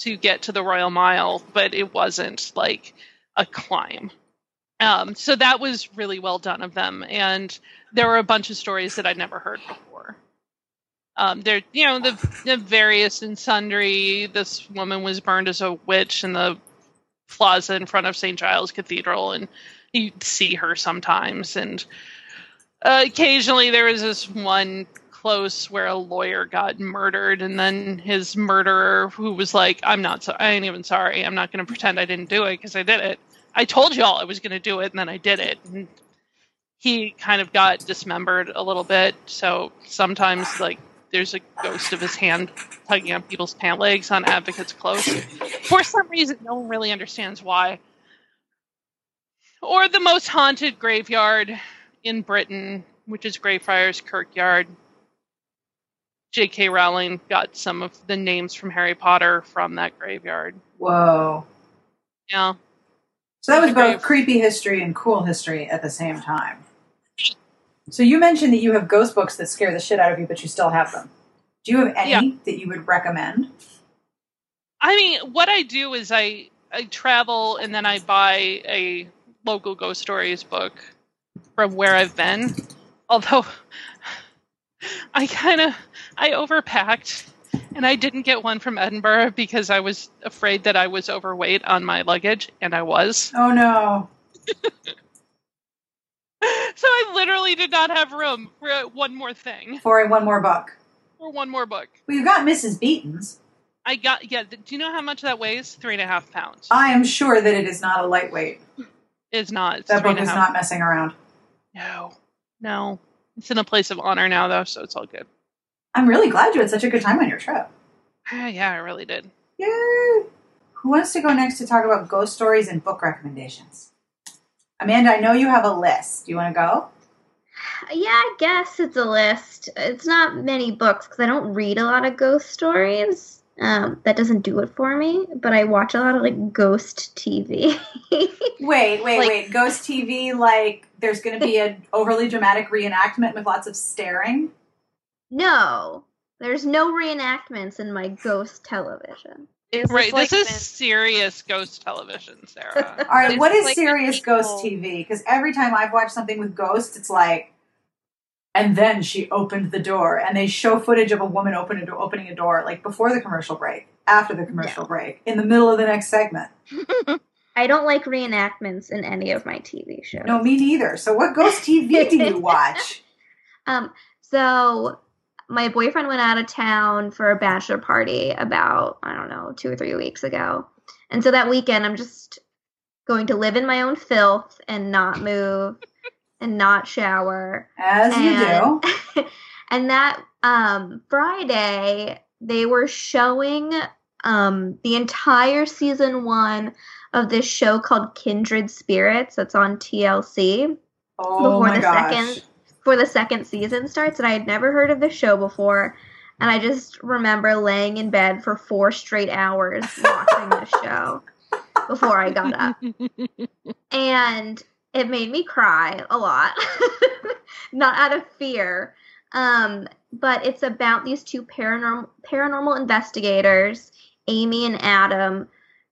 to 0.00 0.16
get 0.16 0.42
to 0.42 0.52
the 0.52 0.62
Royal 0.62 0.90
Mile, 0.90 1.42
but 1.52 1.74
it 1.74 1.94
wasn't 1.94 2.52
like 2.54 2.94
a 3.36 3.46
climb. 3.46 4.10
Um, 4.80 5.14
so 5.14 5.34
that 5.36 5.60
was 5.60 5.88
really 5.96 6.18
well 6.18 6.38
done 6.38 6.62
of 6.62 6.74
them, 6.74 7.04
and 7.08 7.56
there 7.92 8.08
were 8.08 8.18
a 8.18 8.22
bunch 8.22 8.50
of 8.50 8.56
stories 8.56 8.96
that 8.96 9.06
I'd 9.06 9.16
never 9.16 9.38
heard 9.38 9.60
before. 9.66 10.16
Um, 11.16 11.40
there, 11.40 11.62
you 11.72 11.86
know, 11.86 11.98
the, 11.98 12.42
the 12.44 12.56
various 12.58 13.22
and 13.22 13.38
sundry. 13.38 14.26
This 14.26 14.68
woman 14.68 15.02
was 15.02 15.20
burned 15.20 15.48
as 15.48 15.62
a 15.62 15.72
witch 15.86 16.24
in 16.24 16.34
the 16.34 16.58
plaza 17.28 17.74
in 17.74 17.86
front 17.86 18.06
of 18.06 18.16
St. 18.16 18.38
Giles 18.38 18.70
Cathedral, 18.70 19.32
and 19.32 19.48
you 19.96 20.12
see 20.20 20.54
her 20.54 20.76
sometimes. 20.76 21.56
And 21.56 21.84
uh, 22.82 23.04
occasionally 23.06 23.70
there 23.70 23.86
was 23.86 24.02
this 24.02 24.28
one 24.28 24.86
close 25.10 25.68
where 25.70 25.86
a 25.86 25.94
lawyer 25.96 26.44
got 26.44 26.78
murdered, 26.78 27.42
and 27.42 27.58
then 27.58 27.98
his 27.98 28.36
murderer, 28.36 29.08
who 29.08 29.32
was 29.32 29.52
like, 29.54 29.80
"I'm 29.82 30.00
not, 30.02 30.22
so- 30.22 30.36
I 30.38 30.50
ain't 30.50 30.64
even 30.64 30.84
sorry. 30.84 31.24
I'm 31.24 31.34
not 31.34 31.50
going 31.50 31.64
to 31.64 31.68
pretend 31.68 31.98
I 31.98 32.04
didn't 32.04 32.28
do 32.28 32.44
it 32.44 32.58
because 32.58 32.76
I 32.76 32.84
did 32.84 33.00
it. 33.00 33.18
I 33.54 33.64
told 33.64 33.96
y'all 33.96 34.18
I 34.18 34.24
was 34.24 34.38
going 34.38 34.52
to 34.52 34.60
do 34.60 34.80
it, 34.80 34.92
and 34.92 34.98
then 34.98 35.08
I 35.08 35.16
did 35.16 35.40
it." 35.40 35.58
And 35.64 35.88
he 36.78 37.10
kind 37.10 37.40
of 37.40 37.52
got 37.52 37.80
dismembered 37.80 38.52
a 38.54 38.62
little 38.62 38.84
bit. 38.84 39.16
So 39.26 39.72
sometimes, 39.86 40.60
like, 40.60 40.78
there's 41.10 41.34
a 41.34 41.40
ghost 41.62 41.92
of 41.92 42.00
his 42.00 42.14
hand 42.14 42.50
tugging 42.86 43.12
on 43.12 43.22
people's 43.22 43.54
pant 43.54 43.80
legs 43.80 44.10
on 44.10 44.24
Advocates 44.26 44.74
Close. 44.74 45.08
For 45.68 45.82
some 45.82 46.08
reason, 46.08 46.38
no 46.42 46.54
one 46.54 46.68
really 46.68 46.92
understands 46.92 47.42
why. 47.42 47.80
Or 49.62 49.88
the 49.88 50.00
most 50.00 50.28
haunted 50.28 50.78
graveyard 50.78 51.58
in 52.04 52.22
Britain, 52.22 52.84
which 53.06 53.24
is 53.24 53.38
Greyfriars 53.38 54.00
Kirkyard. 54.00 54.66
J.K. 56.32 56.68
Rowling 56.68 57.20
got 57.30 57.56
some 57.56 57.82
of 57.82 57.92
the 58.06 58.16
names 58.16 58.52
from 58.52 58.70
Harry 58.70 58.94
Potter 58.94 59.42
from 59.42 59.76
that 59.76 59.98
graveyard. 59.98 60.54
Whoa. 60.78 61.46
Yeah. 62.30 62.54
So 63.40 63.52
that 63.52 63.62
was 63.62 63.72
both 63.72 64.02
creepy 64.02 64.38
history 64.38 64.82
and 64.82 64.94
cool 64.94 65.22
history 65.22 65.66
at 65.68 65.82
the 65.82 65.88
same 65.90 66.20
time. 66.20 66.58
So 67.90 68.02
you 68.02 68.18
mentioned 68.18 68.52
that 68.52 68.58
you 68.58 68.72
have 68.72 68.88
ghost 68.88 69.14
books 69.14 69.36
that 69.36 69.46
scare 69.46 69.72
the 69.72 69.78
shit 69.78 70.00
out 70.00 70.12
of 70.12 70.18
you, 70.18 70.26
but 70.26 70.42
you 70.42 70.48
still 70.48 70.70
have 70.70 70.92
them. 70.92 71.08
Do 71.64 71.72
you 71.72 71.78
have 71.86 71.94
any 71.96 72.10
Yeah. 72.10 72.20
that 72.44 72.58
you 72.58 72.68
would 72.68 72.86
recommend? 72.86 73.50
I 74.80 74.96
mean, 74.96 75.32
what 75.32 75.48
I 75.48 75.62
do 75.62 75.94
is 75.94 76.10
I 76.12 76.50
I 76.72 76.82
travel 76.84 77.56
and 77.56 77.74
then 77.74 77.86
I 77.86 78.00
buy 78.00 78.34
a 78.66 79.08
local 79.46 79.74
ghost 79.74 80.02
stories 80.02 80.42
book 80.42 80.72
from 81.54 81.74
where 81.74 81.94
I've 81.94 82.16
been. 82.16 82.54
Although 83.08 83.46
I 85.14 85.26
kind 85.26 85.60
of 85.60 85.74
I 86.16 86.30
overpacked 86.30 87.30
and 87.74 87.86
I 87.86 87.96
didn't 87.96 88.22
get 88.22 88.42
one 88.42 88.58
from 88.58 88.78
Edinburgh 88.78 89.32
because 89.32 89.70
I 89.70 89.80
was 89.80 90.10
afraid 90.22 90.64
that 90.64 90.76
I 90.76 90.88
was 90.88 91.08
overweight 91.08 91.64
on 91.64 91.84
my 91.84 92.02
luggage 92.02 92.50
and 92.60 92.74
I 92.74 92.82
was. 92.82 93.32
Oh 93.34 93.52
no. 93.52 94.08
so 94.74 94.80
I 96.42 97.12
literally 97.14 97.54
did 97.54 97.70
not 97.70 97.90
have 97.90 98.12
room 98.12 98.50
for 98.58 98.70
one 98.92 99.14
more 99.14 99.34
thing. 99.34 99.80
For 99.82 100.06
one 100.08 100.24
more 100.24 100.40
book. 100.40 100.76
For 101.18 101.30
one 101.30 101.48
more 101.48 101.66
book. 101.66 101.88
Well, 102.06 102.16
you 102.16 102.24
got 102.24 102.46
Mrs. 102.46 102.78
Beeton's. 102.78 103.40
I 103.84 103.96
got 103.96 104.30
yeah. 104.30 104.42
Do 104.42 104.56
you 104.68 104.78
know 104.78 104.92
how 104.92 105.00
much 105.00 105.22
that 105.22 105.38
weighs? 105.38 105.74
Three 105.74 105.94
and 105.94 106.02
a 106.02 106.06
half 106.06 106.30
pounds. 106.32 106.66
I 106.70 106.90
am 106.90 107.04
sure 107.04 107.40
that 107.40 107.54
it 107.54 107.68
is 107.68 107.80
not 107.80 108.04
a 108.04 108.08
lightweight. 108.08 108.60
It's 109.38 109.52
not. 109.52 109.80
It's 109.80 109.88
that 109.88 110.00
three 110.02 110.10
book 110.10 110.18
and 110.18 110.20
a 110.20 110.22
is 110.22 110.28
half- 110.28 110.36
not 110.48 110.52
messing 110.52 110.82
around. 110.82 111.12
No, 111.74 112.12
no. 112.60 112.98
It's 113.36 113.50
in 113.50 113.58
a 113.58 113.64
place 113.64 113.90
of 113.90 114.00
honor 114.00 114.28
now, 114.28 114.48
though, 114.48 114.64
so 114.64 114.82
it's 114.82 114.96
all 114.96 115.04
good. 115.06 115.26
I'm 115.94 116.08
really 116.08 116.30
glad 116.30 116.54
you 116.54 116.60
had 116.60 116.70
such 116.70 116.84
a 116.84 116.88
good 116.90 117.02
time 117.02 117.18
on 117.18 117.28
your 117.28 117.38
trip. 117.38 117.68
Ah, 118.32 118.46
yeah, 118.58 118.72
I 118.72 118.76
really 118.76 119.04
did. 119.04 119.30
Yay! 119.58 120.22
Who 120.72 120.90
wants 120.90 121.12
to 121.14 121.20
go 121.20 121.32
next 121.32 121.58
to 121.58 121.66
talk 121.66 121.84
about 121.84 122.08
ghost 122.08 122.34
stories 122.34 122.68
and 122.68 122.82
book 122.82 123.02
recommendations? 123.02 123.92
Amanda, 124.80 125.10
I 125.10 125.20
know 125.20 125.32
you 125.32 125.48
have 125.48 125.64
a 125.64 125.72
list. 125.72 126.26
Do 126.26 126.32
you 126.32 126.36
want 126.36 126.54
to 126.54 126.58
go? 126.60 126.88
Yeah, 127.92 128.10
I 128.10 128.34
guess 128.38 128.80
it's 128.80 128.96
a 128.96 129.04
list. 129.04 129.68
It's 129.76 130.06
not 130.06 130.36
many 130.36 130.72
books 130.72 131.06
because 131.06 131.20
I 131.20 131.26
don't 131.26 131.54
read 131.54 131.78
a 131.78 131.84
lot 131.84 132.04
of 132.04 132.16
ghost 132.16 132.50
stories. 132.50 133.42
Um, 133.58 134.00
that 134.04 134.16
doesn't 134.16 134.42
do 134.42 134.58
it 134.58 134.68
for 134.76 134.96
me, 134.96 135.26
but 135.34 135.54
I 135.54 135.64
watch 135.64 135.94
a 135.94 136.00
lot 136.00 136.14
of 136.14 136.22
like 136.22 136.52
ghost 136.52 137.16
TV. 137.16 137.78
Wait, 138.60 139.02
wait, 139.02 139.18
Like- 139.18 139.28
wait. 139.28 139.50
Ghost 139.52 139.82
TV, 139.88 140.36
like 140.36 140.86
there's 140.98 141.20
going 141.20 141.38
to 141.38 141.44
be 141.46 141.58
an 141.58 141.82
overly 141.92 142.28
dramatic 142.28 142.68
reenactment 142.70 143.34
with 143.34 143.46
lots 143.46 143.66
of 143.66 143.76
staring. 143.76 144.50
no, 145.30 146.04
there's 146.38 146.66
no 146.66 146.92
reenactments 146.92 147.80
in 147.80 147.92
my 147.92 148.08
ghost 148.08 148.62
television. 148.64 149.48
Is 149.72 149.90
right, 149.90 150.12
like 150.12 150.28
this 150.30 150.42
is 150.42 150.48
this- 150.54 150.66
serious 150.66 151.42
ghost 151.42 151.82
television, 151.82 152.46
Sarah. 152.46 153.06
All 153.08 153.14
right, 153.16 153.32
It's 153.32 153.40
what 153.40 153.52
is 153.52 153.64
like 153.64 153.74
serious 153.74 154.20
ghost 154.20 154.62
TV? 154.64 154.98
Because 154.98 155.22
every 155.26 155.52
time 155.52 155.74
I've 155.74 155.92
watched 155.92 156.12
something 156.12 156.38
with 156.38 156.54
ghosts, 156.54 156.96
it's 156.96 157.10
like, 157.10 157.52
and 158.56 158.74
then 158.74 159.02
she 159.02 159.30
opened 159.30 159.70
the 159.70 159.78
door, 159.78 160.18
and 160.18 160.36
they 160.36 160.46
show 160.46 160.80
footage 160.80 161.12
of 161.12 161.20
a 161.20 161.26
woman 161.26 161.54
open 161.54 161.76
a 161.78 161.86
do- 161.86 161.96
opening 161.96 162.28
a 162.28 162.34
door, 162.34 162.62
like 162.64 162.82
before 162.82 163.12
the 163.12 163.20
commercial 163.20 163.54
break, 163.54 163.86
after 164.06 164.34
the 164.34 164.46
commercial 164.46 164.86
break, 164.86 165.20
in 165.26 165.36
the 165.36 165.44
middle 165.44 165.70
of 165.70 165.78
the 165.78 165.84
next 165.84 166.08
segment. 166.08 166.50
I 167.56 167.66
don't 167.66 167.84
like 167.84 168.04
reenactments 168.04 168.90
in 168.90 169.04
any 169.04 169.30
of 169.32 169.44
my 169.44 169.58
TV 169.58 170.04
shows. 170.04 170.24
No, 170.26 170.42
me 170.42 170.56
neither. 170.56 170.96
So, 170.96 171.12
what 171.12 171.34
ghost 171.34 171.62
TV 171.62 172.08
do 172.08 172.16
you 172.16 172.38
watch? 172.40 173.02
Um, 173.66 173.92
so 174.22 175.00
my 175.48 175.68
boyfriend 175.68 176.08
went 176.08 176.20
out 176.20 176.38
of 176.38 176.46
town 176.46 177.10
for 177.10 177.30
a 177.30 177.36
bachelor 177.36 177.78
party 177.78 178.30
about, 178.30 178.98
I 179.02 179.14
don't 179.14 179.28
know, 179.28 179.52
two 179.56 179.70
or 179.70 179.76
three 179.76 179.94
weeks 179.94 180.24
ago. 180.24 180.66
And 181.10 181.22
so 181.22 181.30
that 181.30 181.48
weekend 181.48 181.84
I'm 181.84 181.96
just 181.96 182.38
going 183.06 183.26
to 183.28 183.36
live 183.36 183.56
in 183.56 183.66
my 183.66 183.82
own 183.82 183.96
filth 183.96 184.60
and 184.66 184.90
not 184.90 185.20
move 185.20 185.76
and 186.40 186.58
not 186.58 186.86
shower. 186.86 187.68
As 187.78 188.16
you 188.16 188.36
do. 188.36 188.80
and, 189.16 189.26
and 189.70 189.90
that 189.90 190.20
um 190.42 191.02
Friday 191.08 192.20
they 192.40 192.66
were 192.66 192.86
showing 192.86 193.72
um 194.24 194.78
the 194.84 194.96
entire 194.96 195.66
season 195.66 196.24
1 196.24 196.72
of 197.12 197.28
this 197.28 197.46
show 197.46 197.78
called 197.78 198.14
Kindred 198.14 198.70
Spirits 198.70 199.36
that's 199.36 199.54
on 199.54 199.76
TLC 199.78 200.76
Oh 201.18 201.38
before 201.38 201.68
my 201.68 201.76
the 201.76 201.80
gosh. 201.80 202.12
second 202.12 202.42
before 202.78 202.96
the 202.96 203.06
second 203.06 203.46
season 203.46 203.88
starts 203.88 204.18
and 204.18 204.26
I 204.28 204.32
had 204.32 204.46
never 204.46 204.70
heard 204.72 204.90
of 204.90 205.00
the 205.00 205.10
show 205.10 205.36
before 205.36 205.96
and 206.38 206.50
I 206.50 206.58
just 206.58 207.02
remember 207.02 207.56
laying 207.56 207.96
in 207.96 208.10
bed 208.10 208.44
for 208.44 208.56
four 208.56 208.92
straight 208.92 209.30
hours 209.30 209.84
watching 210.04 210.50
this 210.50 210.68
show 210.84 211.22
before 211.88 212.20
I 212.20 212.30
got 212.30 212.52
up 212.54 212.76
and 213.90 214.62
it 214.96 215.08
made 215.08 215.30
me 215.30 215.44
cry 215.44 216.04
a 216.10 216.18
lot 216.18 216.52
not 217.72 217.96
out 217.96 218.16
of 218.16 218.26
fear 218.38 218.94
um 219.32 219.86
but 220.12 220.44
it's 220.46 220.62
about 220.62 221.04
these 221.04 221.22
two 221.22 221.42
paranormal 221.42 222.08
paranormal 222.24 222.76
investigators 222.78 223.92
Amy 224.28 224.66
and 224.66 224.82
Adam 224.82 225.48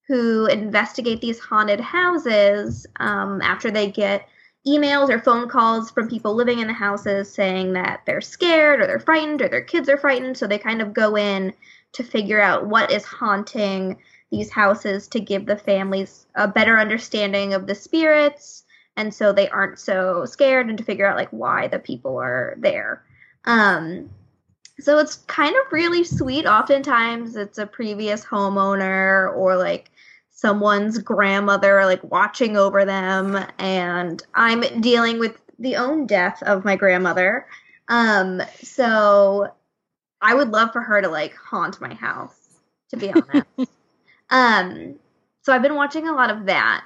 who 0.06 0.46
investigate 0.46 1.20
these 1.20 1.38
haunted 1.38 1.80
houses 1.80 2.86
um, 2.96 3.40
after 3.42 3.70
they 3.70 3.90
get 3.90 4.28
emails 4.66 5.08
or 5.08 5.20
phone 5.20 5.48
calls 5.48 5.90
from 5.90 6.08
people 6.08 6.34
living 6.34 6.58
in 6.58 6.66
the 6.66 6.72
houses 6.72 7.32
saying 7.32 7.72
that 7.72 8.02
they're 8.06 8.20
scared 8.20 8.80
or 8.80 8.86
they're 8.86 8.98
frightened 8.98 9.40
or 9.40 9.48
their 9.48 9.62
kids 9.62 9.88
are 9.88 9.96
frightened. 9.96 10.36
So 10.36 10.46
they 10.46 10.58
kind 10.58 10.82
of 10.82 10.92
go 10.92 11.16
in 11.16 11.52
to 11.92 12.02
figure 12.02 12.40
out 12.40 12.66
what 12.66 12.90
is 12.90 13.04
haunting 13.04 13.98
these 14.30 14.50
houses 14.50 15.06
to 15.08 15.20
give 15.20 15.46
the 15.46 15.56
families 15.56 16.26
a 16.34 16.48
better 16.48 16.78
understanding 16.78 17.54
of 17.54 17.66
the 17.66 17.74
spirits 17.74 18.63
and 18.96 19.12
so 19.12 19.32
they 19.32 19.48
aren't 19.48 19.78
so 19.78 20.24
scared 20.24 20.68
and 20.68 20.78
to 20.78 20.84
figure 20.84 21.06
out 21.06 21.16
like 21.16 21.30
why 21.30 21.68
the 21.68 21.78
people 21.78 22.16
are 22.18 22.54
there. 22.58 23.02
Um 23.44 24.10
so 24.80 24.98
it's 24.98 25.16
kind 25.26 25.54
of 25.54 25.72
really 25.72 26.04
sweet. 26.04 26.46
Oftentimes 26.46 27.36
it's 27.36 27.58
a 27.58 27.66
previous 27.66 28.24
homeowner 28.24 29.34
or 29.36 29.56
like 29.56 29.90
someone's 30.30 30.98
grandmother 30.98 31.84
like 31.84 32.02
watching 32.04 32.56
over 32.56 32.84
them 32.84 33.38
and 33.58 34.22
I'm 34.34 34.80
dealing 34.80 35.18
with 35.18 35.40
the 35.58 35.76
own 35.76 36.06
death 36.06 36.42
of 36.42 36.64
my 36.64 36.76
grandmother. 36.76 37.46
Um 37.88 38.42
so 38.62 39.52
I 40.20 40.34
would 40.34 40.50
love 40.50 40.72
for 40.72 40.80
her 40.80 41.02
to 41.02 41.08
like 41.08 41.34
haunt 41.36 41.80
my 41.80 41.94
house 41.94 42.60
to 42.90 42.96
be 42.96 43.12
honest. 43.12 43.46
um 44.30 44.96
so 45.42 45.52
I've 45.52 45.62
been 45.62 45.74
watching 45.74 46.08
a 46.08 46.14
lot 46.14 46.30
of 46.30 46.46
that 46.46 46.84